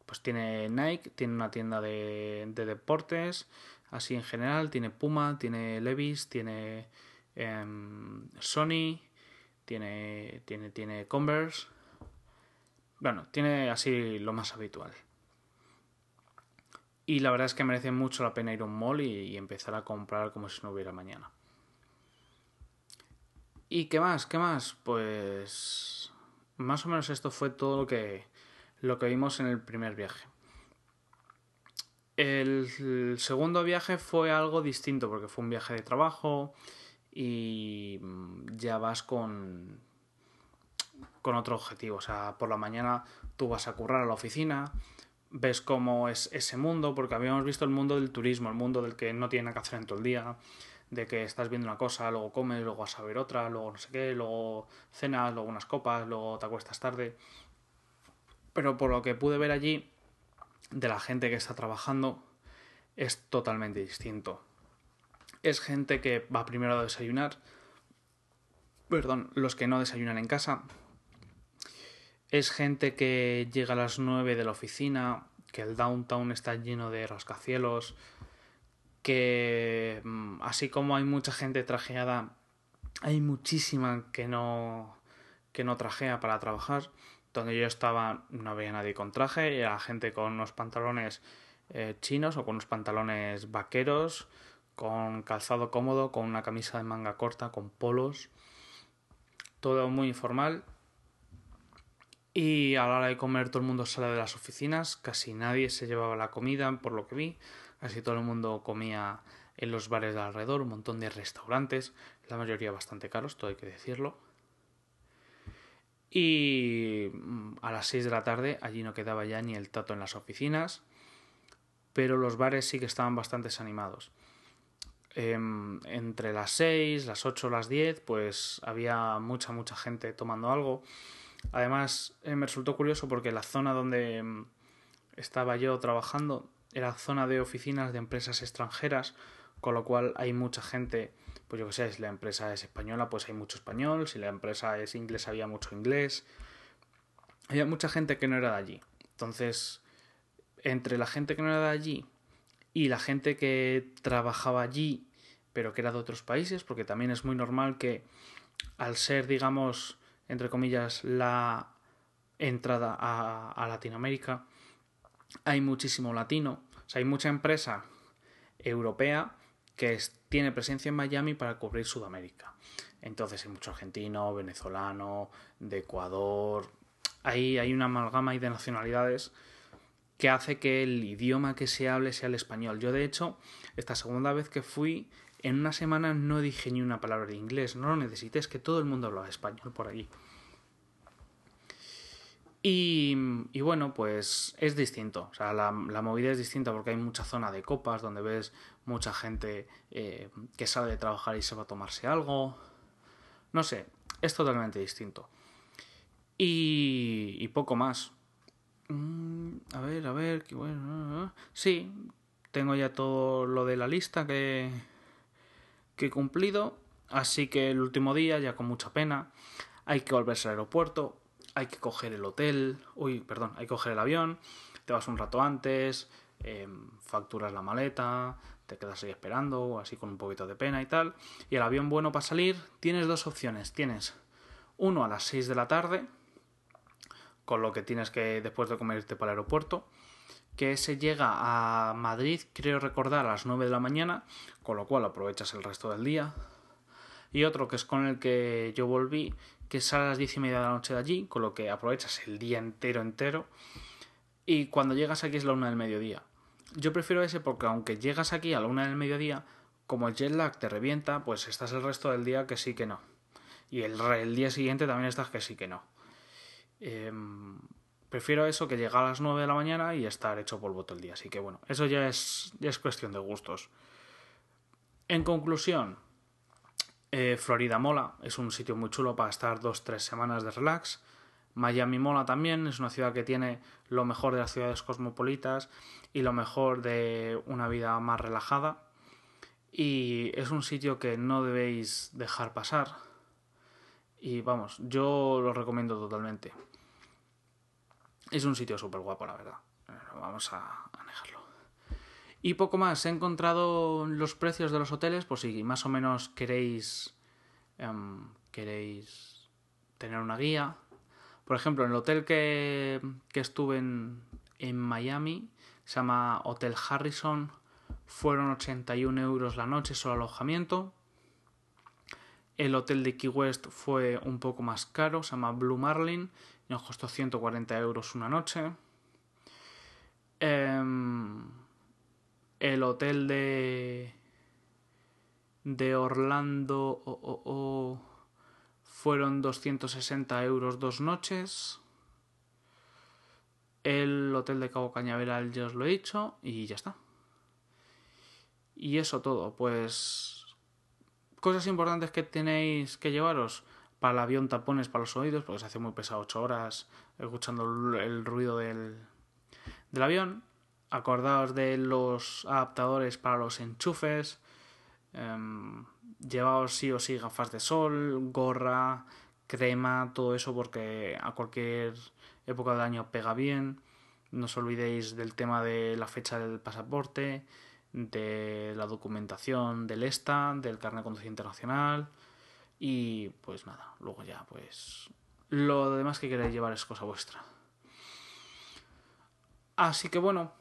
Pues 0.06 0.22
tiene 0.22 0.70
Nike, 0.70 1.10
tiene 1.10 1.34
una 1.34 1.50
tienda 1.50 1.82
de, 1.82 2.46
deportes, 2.56 3.48
así 3.96 4.16
en 4.16 4.24
general, 4.24 4.70
tiene 4.70 4.89
Puma, 4.89 5.38
tiene 5.39 5.82
Levis, 5.82 6.30
tiene 6.30 6.88
em, 7.36 8.30
Sony, 8.39 9.00
tiene, 9.66 10.41
tiene, 10.46 10.70
tiene 10.70 11.08
Converse. 11.08 11.68
Bueno, 13.00 13.28
tiene 13.32 13.70
así 13.70 14.20
lo 14.20 14.34
más 14.34 14.54
habitual. 14.54 14.91
Y 17.06 17.20
la 17.20 17.32
verdad 17.32 17.46
es 17.46 17.54
que 17.54 17.64
merece 17.64 17.91
mucho 17.91 18.24
la 18.24 18.34
pena 18.34 18.54
ir 18.54 18.62
a 18.62 18.66
un 18.66 18.76
mall 18.76 19.02
y, 19.02 19.38
empezar 19.38 19.76
a 19.76 19.84
comprar 19.84 20.32
como 20.32 20.50
si 20.50 20.62
no 20.64 20.72
hubiera 20.72 20.91
mañana. 20.91 21.30
¿Y 23.70 23.86
qué 23.86 24.00
más? 24.00 24.26
¿Qué 24.26 24.38
más? 24.39 24.76
Pues 24.84 26.12
más 26.58 26.86
o 26.86 26.89
menos 26.89 27.10
esto 27.10 27.30
fue 27.30 27.50
todo 27.50 27.78
lo 27.78 27.88
que, 27.88 28.26
lo 28.82 28.98
que 28.98 29.08
vimos 29.08 29.39
en 29.39 29.48
el 29.48 29.62
primer 29.62 29.96
viaje. 29.96 30.28
El, 32.18 33.18
segundo 33.20 33.63
viaje 33.63 33.97
fue 33.97 34.32
algo 34.32 34.61
distinto 34.61 35.09
porque 35.09 35.28
fue 35.28 35.43
un 35.43 35.49
viaje 35.49 35.74
de 35.74 35.82
trabajo 35.82 36.53
y 37.11 37.99
ya 38.51 38.78
vas 38.78 39.03
con, 39.03 39.80
con 41.22 41.36
otro 41.36 41.55
objetivo. 41.55 41.97
O 41.97 42.01
sea, 42.01 42.38
por 42.38 42.49
la 42.49 42.57
mañana 42.57 43.03
tú 43.36 43.49
vas 43.49 43.68
a 43.68 43.74
currar 43.74 44.01
a 44.01 44.05
la 44.05 44.13
oficina, 44.13 44.72
ves 45.30 45.61
cómo 45.61 46.07
es 46.07 46.30
ese 46.32 46.55
mundo, 46.55 46.95
porque 46.95 47.16
habíamos 47.16 47.43
visto 47.43 47.66
el 47.66 47.72
mundo 47.72 47.95
del 47.95 48.11
turismo, 48.11 48.49
el 48.49 48.55
mundo 48.55 48.82
del 48.82 48.95
que 48.95 49.11
no 49.13 49.28
tiene 49.28 49.43
nada 49.45 49.53
que 49.53 49.59
hacer 49.59 49.80
en 49.80 49.86
todo 49.86 49.97
el 49.97 50.03
día, 50.03 50.38
de 50.91 51.07
que 51.07 51.24
estás 51.24 51.49
viendo 51.49 51.68
una 51.68 51.78
cosa, 51.78 52.09
luego 52.11 52.32
comes, 52.32 52.61
luego 52.61 52.78
vas 52.78 52.97
a 52.97 53.03
ver 53.03 53.18
otra, 53.18 53.49
luego 53.49 53.72
no 53.72 53.78
sé 53.78 53.89
qué, 53.91 54.13
luego 54.13 54.68
cenas, 54.91 55.34
luego 55.34 55.49
unas 55.49 55.66
copas, 55.66 56.07
luego 56.07 56.39
te 56.39 56.45
acuestas 56.45 56.80
tarde. 56.80 57.18
Pero 58.53 58.78
por 58.78 58.89
lo 58.89 59.01
que 59.01 59.16
pude 59.16 59.38
ver 59.38 59.51
allí, 59.51 59.91
de 60.72 60.88
la 60.88 60.99
gente 60.99 61.30
que 61.30 61.36
está 61.36 61.55
trabajando, 61.55 62.24
es 62.95 63.30
totalmente 63.30 63.80
distinto. 63.80 64.43
Es 65.43 65.59
gente 65.59 66.01
que 66.01 66.28
va 66.34 66.45
primero 66.45 66.80
a 66.80 66.84
desayunar, 66.84 67.39
perdón, 68.89 69.32
los 69.36 69.55
que 69.55 69.68
no 69.68 69.80
desayunan 69.80 70.18
en 70.18 70.28
casa, 70.28 70.63
es 72.30 72.51
gente 72.51 72.95
que 72.95 73.47
llega 73.51 73.74
a 73.74 73.78
las 73.78 73.99
9 73.99 74.36
de 74.36 74.43
la 74.43 74.51
oficina, 74.51 75.28
que 75.51 75.61
el 75.61 75.76
downtown 75.76 76.32
está 76.32 76.55
lleno 76.55 76.89
de 76.89 77.07
rascacielos, 77.07 77.95
que 79.01 80.01
mm, 80.03 80.41
así 80.41 80.70
como 80.70 80.95
hay 80.95 81.03
mucha 81.03 81.32
gente 81.32 81.63
trajeada, 81.63 82.36
hay 83.01 83.22
muchísima 83.22 84.05
que 84.11 84.28
no 84.28 84.95
que 85.51 85.63
no 85.63 85.78
trajea 85.78 86.20
para 86.20 86.39
trabajar. 86.39 86.91
Donde 87.36 87.57
yo 87.57 87.67
estaba 87.67 88.23
no 88.29 88.51
había 88.51 88.71
nadie 88.71 88.93
con 88.93 89.11
traje, 89.11 89.59
era 89.59 89.77
gente 89.77 90.13
con 90.13 90.31
unos 90.31 90.53
pantalones 90.53 91.21
eh, 91.69 91.95
chinos 91.99 92.38
o 92.38 92.45
con 92.45 92.55
unos 92.55 92.65
pantalones 92.65 93.51
vaqueros, 93.51 94.29
con 94.75 95.21
calzado 95.21 95.69
cómodo, 95.69 96.13
con 96.13 96.25
una 96.25 96.43
camisa 96.43 96.77
de 96.77 96.86
manga 96.86 97.17
corta, 97.17 97.51
con 97.51 97.69
polos. 97.69 98.29
Todo 99.59 99.89
muy 99.89 100.07
informal 100.07 100.63
y 102.33 102.75
a 102.75 102.88
la 102.88 102.97
hora 102.97 103.07
de 103.07 103.17
comer 103.17 103.49
todo 103.49 103.59
el 103.59 103.67
mundo 103.67 103.86
sale 103.86 104.07
de 104.07 104.17
las 104.17 104.36
oficinas, 104.36 104.95
casi 104.95 105.33
nadie 105.33 105.69
se 105.69 105.88
llevaba 105.88 106.15
la 106.15 106.31
comida, 106.31 106.79
por 106.81 106.93
lo 106.93 107.07
que 107.07 107.15
vi, 107.15 107.38
casi 107.79 108.01
todo 108.01 108.15
el 108.15 108.23
mundo 108.23 108.61
comía 108.63 109.21
en 109.57 109.71
los 109.71 109.89
bares 109.89 110.15
de 110.15 110.21
alrededor, 110.21 110.61
un 110.61 110.69
montón 110.69 110.99
de 110.99 111.09
restaurantes, 111.09 111.93
la 112.29 112.38
mayoría 112.38 112.71
bastante 112.71 113.09
caros, 113.09 113.38
todo 113.38 113.49
hay 113.49 113.55
que 113.55 113.65
decirlo. 113.65 114.17
Y 116.16 117.11
mm, 117.13 117.57
a 117.61 117.72
las 117.74 117.88
6 117.88 118.05
de 118.05 118.09
la 118.09 118.24
tarde 118.24 118.57
allí 118.61 118.84
no 118.84 118.93
quedaba 118.93 119.26
ya 119.26 119.41
ni 119.41 119.55
el 119.55 119.70
tato 119.70 119.93
en 119.93 119.99
las 119.99 120.16
oficinas, 120.16 120.82
pero 121.91 122.16
los 122.16 122.38
bares 122.38 122.68
sí 122.68 122.80
que 122.80 122.86
estaban 122.86 123.16
bastante 123.16 123.49
animados. 123.59 124.11
Em, 125.13 125.80
entre 125.86 126.32
las 126.32 126.51
6, 126.51 127.05
las 127.05 127.26
8, 127.26 127.49
las 127.49 127.70
10, 127.70 127.99
pues 128.01 128.61
había 128.63 129.20
mucha, 129.20 129.51
mucha 129.51 129.76
gente 129.76 130.13
tomando 130.13 130.51
algo 130.51 130.84
Además, 131.51 132.13
eh, 132.24 132.36
me 132.36 132.45
resultó 132.45 132.76
curioso 132.76 133.07
porque 133.07 133.32
la 133.32 133.43
zona 133.43 133.74
donde 133.74 134.22
mm, 134.24 134.45
estaba 135.16 135.57
yo 135.57 135.80
trabajando 135.80 136.49
era 136.74 136.93
zona 136.93 137.28
de 137.28 137.39
oficinas 137.39 137.93
de 137.93 137.99
empresas 137.99 138.41
extranjeras, 138.41 139.16
con 139.61 139.74
lo 139.74 139.86
cual 139.86 140.13
hay 140.18 140.34
mucha 140.34 140.61
gente, 140.61 141.13
pues 141.48 141.60
yo 141.60 141.68
que 141.68 141.74
sé, 141.74 141.91
si 141.91 142.02
la 142.02 142.10
empresa 142.10 142.54
es 142.54 142.64
española, 142.64 143.10
pues 143.10 143.28
hay 143.28 143.34
mucho 143.34 143.58
español, 143.58 144.08
si 144.08 144.20
la 144.20 144.28
empresa 144.28 144.80
es 144.80 144.96
inglesa, 144.96 145.32
había 145.32 145.48
mucho 145.48 145.76
inglés. 145.76 146.26
Había 147.48 147.66
mucha 147.66 147.89
gente 147.89 148.18
que 148.18 148.28
no 148.28 148.38
era 148.38 148.52
de 148.52 148.58
allí. 148.58 148.82
Entonces, 149.12 149.82
entre 150.64 150.98
la 150.98 151.06
gente 151.06 151.36
que 151.36 151.41
no 151.41 151.50
era 151.50 151.62
de 151.62 151.70
allí 151.70 152.06
y 152.74 152.88
la 152.88 153.00
gente 153.00 153.38
que 153.38 153.93
trabajaba 154.02 154.62
allí, 154.62 155.08
pero 155.54 155.74
que 155.74 155.82
era 155.82 155.91
de 155.91 156.00
otros 156.00 156.24
países, 156.24 156.64
porque 156.64 156.84
también 156.84 157.12
es 157.12 157.24
muy 157.24 157.36
normal 157.36 157.78
que 157.78 158.04
al 158.78 158.98
ser, 158.98 159.28
digamos, 159.28 159.98
entre 160.28 160.50
comillas, 160.50 161.04
la 161.04 161.70
entrada 162.39 162.98
a, 163.00 163.68
Latinoamérica. 163.68 164.46
Hay 165.43 165.62
muchísimo 165.62 166.14
latino, 166.14 166.64
o 166.76 166.89
sea, 166.89 167.00
hay 167.00 167.06
mucha 167.06 167.30
empresa 167.30 167.86
europea 168.60 169.36
que 169.76 169.93
tiene 170.36 170.51
presencia 170.51 170.89
en 170.89 170.95
Miami 170.95 171.33
para 171.33 171.57
cubrir 171.57 171.86
Sudamérica. 171.86 172.55
Entonces 173.01 173.45
hay 173.45 173.53
mucho 173.53 173.71
argentino, 173.71 174.33
venezolano, 174.33 175.29
de 175.61 175.77
Ecuador. 175.77 176.69
Ahí 177.23 177.57
hay 177.57 177.71
una 177.71 177.86
amalgama 177.86 178.33
de 178.33 178.49
nacionalidades 178.49 179.31
que 180.17 180.27
hace 180.27 180.59
que 180.59 180.83
el 180.83 181.01
idioma 181.05 181.55
que 181.55 181.67
se 181.67 181.88
hable 181.88 182.11
sea 182.11 182.27
el 182.27 182.36
español. 182.36 182.81
Yo, 182.81 182.91
de 182.91 183.05
hecho, 183.05 183.38
esta 183.77 183.95
segunda 183.95 184.33
vez 184.33 184.49
que 184.49 184.61
fui, 184.61 185.09
en 185.39 185.57
una 185.57 185.71
semana 185.71 186.13
no 186.13 186.41
dije 186.41 186.69
ni 186.69 186.81
una 186.81 186.99
palabra 186.99 187.27
de 187.27 187.36
inglés, 187.36 187.77
no 187.77 187.88
lo 187.88 187.95
necesité, 187.95 188.39
es 188.39 188.49
que 188.49 188.59
todo 188.59 188.79
el 188.79 188.86
mundo 188.86 189.07
hablaba 189.07 189.29
español 189.29 189.71
por 189.71 189.88
allí. 189.88 190.09
Y, 192.67 193.61
bueno, 193.61 193.93
pues 193.93 194.55
es 194.57 194.75
distinto, 194.75 195.29
o 195.29 195.33
sea, 195.36 195.53
la, 195.53 195.71
movida 195.71 196.31
es 196.31 196.39
distinta 196.39 196.73
porque 196.73 196.89
hay 196.89 196.97
mucha 196.97 197.23
zona 197.23 197.51
de 197.51 197.61
copas 197.61 198.01
donde 198.01 198.23
ves 198.23 198.53
mucha 198.86 199.13
gente 199.13 199.67
eh, 199.91 200.29
que 200.57 200.67
sale 200.67 200.91
de 200.91 200.97
trabajar 200.97 201.36
y 201.38 201.41
se 201.41 201.55
va 201.55 201.63
a 201.63 201.67
tomarse 201.67 202.07
algo. 202.07 202.57
No 203.51 203.63
sé, 203.63 203.88
es 204.21 204.33
totalmente 204.33 204.79
distinto. 204.79 205.29
Y, 206.38 207.47
poco 207.53 207.75
más. 207.75 208.11
Mm, 208.89 209.57
a 209.73 209.79
ver, 209.81 210.07
a 210.07 210.11
ver, 210.11 210.43
qué 210.43 210.55
bueno. 210.55 211.33
Sí, 211.53 211.91
tengo 212.51 212.75
ya 212.75 212.91
todo 212.93 213.45
lo 213.45 213.65
de 213.65 213.77
la 213.77 213.88
lista 213.88 214.27
que, 214.27 214.71
que 215.95 216.07
he 216.07 216.09
cumplido. 216.09 216.77
Así 217.09 217.47
que 217.47 217.71
el 217.71 217.79
último 217.79 218.13
día, 218.13 218.39
ya 218.39 218.55
con 218.55 218.65
mucha 218.65 218.91
pena, 218.91 219.31
hay 219.86 220.01
que 220.01 220.13
volverse 220.13 220.47
al 220.47 220.53
aeropuerto. 220.53 221.17
hay 221.57 221.67
que 221.67 221.77
coger 221.77 222.11
el 222.11 222.25
hotel, 222.25 222.77
uy, 222.95 223.21
perdón, 223.21 223.53
hay 223.55 223.61
que 223.61 223.69
coger 223.69 223.93
el 223.93 223.99
avión, 223.99 224.39
te 224.83 224.91
vas 224.91 225.07
un 225.07 225.17
rato 225.17 225.41
antes, 225.41 226.09
em, 226.39 226.89
facturas 226.99 227.53
la 227.53 227.61
maleta, 227.61 228.38
te 228.66 228.78
quedas 228.78 229.03
ahí 229.03 229.11
esperando, 229.11 229.80
así 229.80 229.97
con 229.97 230.09
un 230.09 230.18
poquito 230.18 230.47
de 230.47 230.55
pena 230.55 230.82
y 230.82 230.86
tal. 230.86 231.13
Y 231.49 231.55
el 231.55 231.61
avión 231.61 231.89
bueno 231.89 232.11
para 232.11 232.22
salir, 232.26 232.55
tienes 232.80 233.07
dos 233.07 233.28
opciones. 233.28 233.74
Tienes 233.74 234.16
uno 234.78 235.03
a 235.03 235.07
las 235.07 235.24
6 235.24 235.47
de 235.47 235.55
la 235.55 235.68
tarde, 235.68 236.05
con 237.45 237.61
lo 237.61 237.72
que 237.72 237.84
tienes 237.84 238.11
que 238.11 238.41
después 238.41 238.70
de 238.70 238.78
comer 238.78 238.97
irte 238.97 239.16
para 239.16 239.32
el 239.32 239.38
aeropuerto, 239.38 239.88
que 240.55 240.78
se 240.78 240.97
llega 240.97 241.89
a 241.89 241.93
Madrid, 241.93 242.41
creo 242.53 242.80
recordar, 242.80 243.26
a 243.26 243.32
las 243.32 243.45
9 243.45 243.66
de 243.66 243.72
la 243.72 243.80
mañana, 243.80 244.24
con 244.63 244.78
lo 244.78 244.88
cual 244.88 245.05
aprovechas 245.05 245.53
el 245.53 245.63
resto 245.63 245.89
del 245.91 246.03
día. 246.03 246.34
Y 247.32 247.43
otro 247.43 247.68
que 247.68 247.76
es 247.76 247.86
con 247.86 248.07
el 248.07 248.20
que 248.20 248.74
yo 248.76 248.88
volví, 248.88 249.34
que 249.68 249.82
sale 249.82 250.05
a 250.05 250.09
las 250.09 250.18
10 250.18 250.38
y 250.38 250.39
media 250.39 250.57
de 250.59 250.66
la 250.66 250.72
noche 250.72 250.93
de 250.93 250.99
allí, 250.99 251.26
con 251.28 251.41
lo 251.41 251.53
que 251.53 251.70
aprovechas 251.70 252.26
el 252.28 252.39
día 252.39 252.59
entero 252.59 253.01
entero. 253.01 253.47
Y 254.45 254.68
cuando 254.68 254.95
llegas 254.95 255.24
aquí 255.24 255.38
es 255.38 255.43
la 255.43 255.53
una 255.53 255.68
del 255.68 255.76
mediodía. 255.76 256.24
Yo 256.74 256.91
prefiero 256.91 257.24
ese 257.24 257.39
porque 257.39 257.68
aunque 257.68 257.97
llegas 257.97 258.34
aquí 258.34 258.53
a 258.53 258.59
la 258.59 258.68
una 258.68 258.88
del 258.88 258.95
mediodía, 258.95 259.45
como 259.88 260.07
el 260.07 260.16
jet 260.16 260.32
lag 260.32 260.57
te 260.57 260.70
revienta, 260.70 261.24
pues 261.24 261.47
estás 261.47 261.72
el 261.74 261.84
resto 261.84 262.11
del 262.11 262.26
día 262.26 262.47
que 262.47 262.57
sí 262.57 262.74
que 262.74 262.86
no. 262.86 262.99
Y 263.70 263.82
el, 263.82 264.36
día 264.36 264.51
siguiente 264.51 264.88
también 264.88 265.07
estás 265.07 265.30
que 265.30 265.41
sí 265.41 265.55
que 265.55 265.68
no. 265.68 265.84
Em, 266.80 267.59
prefiero 268.09 268.45
eso 268.45 268.68
que 268.68 268.78
llegar 268.78 269.03
a 269.03 269.09
las 269.09 269.22
9 269.22 269.41
de 269.41 269.47
la 269.47 269.53
mañana 269.53 269.95
y 269.95 270.05
estar 270.05 270.38
hecho 270.39 270.59
polvo 270.59 270.86
todo 270.86 270.97
el 270.97 271.01
día. 271.01 271.13
Así 271.13 271.30
que 271.30 271.39
bueno, 271.39 271.59
eso 271.68 271.86
ya 271.86 272.07
es, 272.07 272.53
ya 272.59 272.70
es 272.70 272.80
cuestión 272.80 273.11
de 273.11 273.20
gustos. 273.20 273.70
En 275.07 275.24
conclusión, 275.24 275.97
eh, 277.11 277.38
Florida 277.38 277.80
mola, 277.80 278.16
es 278.24 278.38
un 278.38 278.51
sitio 278.51 278.76
muy 278.76 278.89
chulo 278.89 279.16
para 279.16 279.30
estar 279.30 279.59
dos, 279.59 279.84
tres 279.84 280.03
semanas 280.03 280.43
de 280.43 280.51
relax. 280.51 281.01
Miami 281.56 281.99
mola 281.99 282.26
también, 282.26 282.68
es 282.68 282.80
una 282.80 282.89
ciudad 282.89 283.14
que 283.14 283.24
tiene 283.24 283.62
lo 283.88 284.06
mejor 284.06 284.34
de 284.34 284.41
las 284.41 284.51
ciudades 284.51 284.84
cosmopolitas 284.84 285.70
y 286.14 286.22
lo 286.22 286.34
mejor 286.34 286.82
de 286.82 287.41
una 287.45 287.68
vida 287.70 287.97
más 287.99 288.20
relajada. 288.20 288.84
Y 289.72 290.32
es 290.36 290.51
un 290.51 290.64
sitio 290.64 290.99
que 290.99 291.18
no 291.18 291.43
debéis 291.43 292.12
dejar 292.14 292.53
pasar. 292.53 292.95
Y 294.20 294.41
vamos, 294.41 294.78
yo 294.80 295.39
lo 295.41 295.53
recomiendo 295.53 295.97
totalmente. 295.97 296.53
Es 298.32 298.43
un 298.43 298.56
sitio 298.56 298.78
súper 298.78 299.01
guapo, 299.01 299.26
la 299.26 299.38
verdad. 299.38 299.58
Vamos 300.20 300.51
a, 300.53 300.89
dejarlo. 301.06 301.39
Y 302.41 302.56
poco 302.56 302.78
más, 302.78 303.06
he 303.06 303.10
encontrado 303.10 304.06
los 304.06 304.36
precios 304.36 304.72
de 304.72 304.80
los 304.80 304.91
hoteles, 304.91 305.26
por 305.26 305.39
si 305.39 305.64
más 305.64 305.86
o 305.86 305.89
menos 305.89 306.30
queréis. 306.30 307.14
Em, 307.78 308.30
queréis 308.51 309.49
tener 309.97 310.20
una 310.20 310.38
guía. 310.38 310.78
Por 311.46 311.56
ejemplo, 311.56 311.86
el 311.86 311.93
hotel 311.93 312.26
que, 312.26 313.02
estuve 313.34 313.78
en, 313.78 314.22
en 314.60 314.78
Miami, 314.78 315.50
se 315.86 315.96
llama 315.96 316.41
Hotel 316.43 316.76
Harrison, 316.89 317.52
fueron 318.06 318.52
81 318.52 319.22
euros 319.22 319.56
la 319.56 319.66
noche 319.66 319.96
solo 319.96 320.16
alojamiento. 320.16 320.93
El 322.58 322.74
hotel 322.76 323.04
de 323.04 323.18
Key 323.18 323.30
West 323.30 323.68
fue 323.70 324.20
un 324.24 324.39
poco 324.39 324.64
más 324.64 324.86
caro, 324.86 325.24
se 325.24 325.32
llama 325.32 325.52
Blue 325.52 325.78
Marlin, 325.78 326.30
nos 326.68 326.84
costó 326.84 327.08
140 327.08 327.78
euros 327.80 328.16
una 328.16 328.30
noche. 328.30 328.72
Em, 330.39 331.43
el 332.60 332.84
hotel 332.84 333.28
de 333.28 334.14
de 335.66 335.96
Orlando 335.96 337.02
fueron 338.96 339.41
260 339.41 340.46
euros 340.46 340.80
dos 340.80 341.02
noches. 341.02 341.82
El 343.84 344.34
hotel 344.34 344.62
de 344.62 344.72
Cabo 344.72 344.93
Cañaveral 344.93 345.52
ya 345.52 345.66
os 345.66 345.76
lo 345.76 345.86
he 345.86 345.89
dicho 345.89 346.38
y 346.41 346.66
ya 346.66 346.76
está. 346.76 346.96
Y 348.74 348.98
eso 348.98 349.22
todo, 349.22 349.54
pues 349.58 350.46
cosas 351.41 351.68
importantes 351.68 352.10
que 352.10 352.24
tenéis 352.24 352.98
que 352.98 353.12
llevaros 353.12 353.64
para 354.00 354.14
el 354.14 354.20
avión 354.20 354.48
tapones 354.48 354.88
para 354.88 355.02
los 355.02 355.16
oídos 355.18 355.43
porque 355.43 355.60
se 355.60 355.66
hace 355.66 355.78
muy 355.78 355.91
pesado 355.91 356.22
8 356.22 356.41
horas 356.41 356.88
escuchando 357.20 357.64
el 358.00 358.26
ruido 358.26 358.58
del, 358.58 358.98
del 359.91 360.04
avión 360.04 360.43
acordaos 360.89 361.54
de 361.54 361.78
los 361.78 362.46
adaptadores 362.46 363.18
para 363.18 363.38
los 363.38 363.60
enchufes 363.60 364.39
eh, 365.14 365.38
llevaos 366.20 366.74
sí 366.74 366.91
o 366.91 366.99
sí 366.99 367.18
gafas 367.18 367.51
de 367.51 367.60
sol, 367.60 368.32
gorra, 368.32 369.06
crema, 369.47 370.12
todo 370.14 370.36
eso 370.36 370.53
porque 370.53 371.18
a 371.22 371.32
cualquier 371.34 371.93
época 372.47 372.72
del 372.72 372.82
año 372.82 373.12
pega 373.12 373.34
bien. 373.34 373.82
No 374.32 374.45
os 374.45 374.58
olvidéis 374.58 375.16
del 375.16 375.34
tema 375.34 375.64
de 375.64 375.95
la 375.97 376.08
fecha 376.08 376.39
del 376.39 376.60
pasaporte, 376.60 377.45
de 377.93 378.74
la 378.76 378.88
documentación 378.88 379.88
del 379.88 380.03
ESTA, 380.03 380.56
del 380.58 380.80
carnet 380.80 380.99
de 380.99 381.03
conducción 381.03 381.32
internacional 381.32 382.10
y 382.80 383.30
pues 383.41 383.66
nada, 383.66 383.93
luego 383.99 384.24
ya 384.24 384.45
pues 384.49 385.10
lo 385.49 385.95
demás 385.95 386.20
que 386.20 386.28
queréis 386.28 386.53
llevar 386.53 386.74
es 386.74 386.86
cosa 386.86 387.06
vuestra. 387.06 387.41
Así 389.78 390.10
que 390.10 390.20
bueno, 390.20 390.51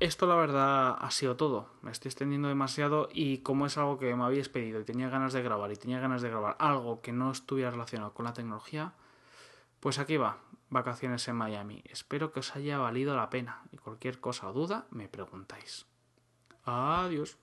esto 0.00 0.26
la 0.26 0.34
verdad 0.34 0.96
ha 0.98 1.10
sido 1.10 1.36
todo. 1.36 1.68
Me 1.82 1.90
estoy 1.90 2.08
extendiendo 2.08 2.48
demasiado 2.48 3.08
y 3.12 3.38
como 3.38 3.66
es 3.66 3.78
algo 3.78 3.98
que 3.98 4.14
me 4.14 4.24
habéis 4.24 4.48
pedido 4.48 4.80
y 4.80 4.84
tenía 4.84 5.08
ganas 5.08 5.32
de 5.32 5.42
grabar 5.42 5.70
y 5.72 5.76
tenía 5.76 6.00
ganas 6.00 6.22
de 6.22 6.30
grabar 6.30 6.56
algo 6.58 7.00
que 7.00 7.12
no 7.12 7.30
estuviera 7.30 7.70
relacionado 7.70 8.12
con 8.12 8.24
la 8.24 8.32
tecnología, 8.32 8.94
pues 9.80 9.98
aquí 9.98 10.16
va, 10.16 10.38
vacaciones 10.70 11.26
en 11.28 11.36
Miami. 11.36 11.82
Espero 11.86 12.32
que 12.32 12.40
os 12.40 12.56
haya 12.56 12.78
valido 12.78 13.16
la 13.16 13.30
pena 13.30 13.62
y 13.70 13.76
cualquier 13.76 14.20
cosa 14.20 14.48
o 14.48 14.52
duda 14.52 14.86
me 14.90 15.08
preguntáis. 15.08 15.86
Adiós. 16.64 17.38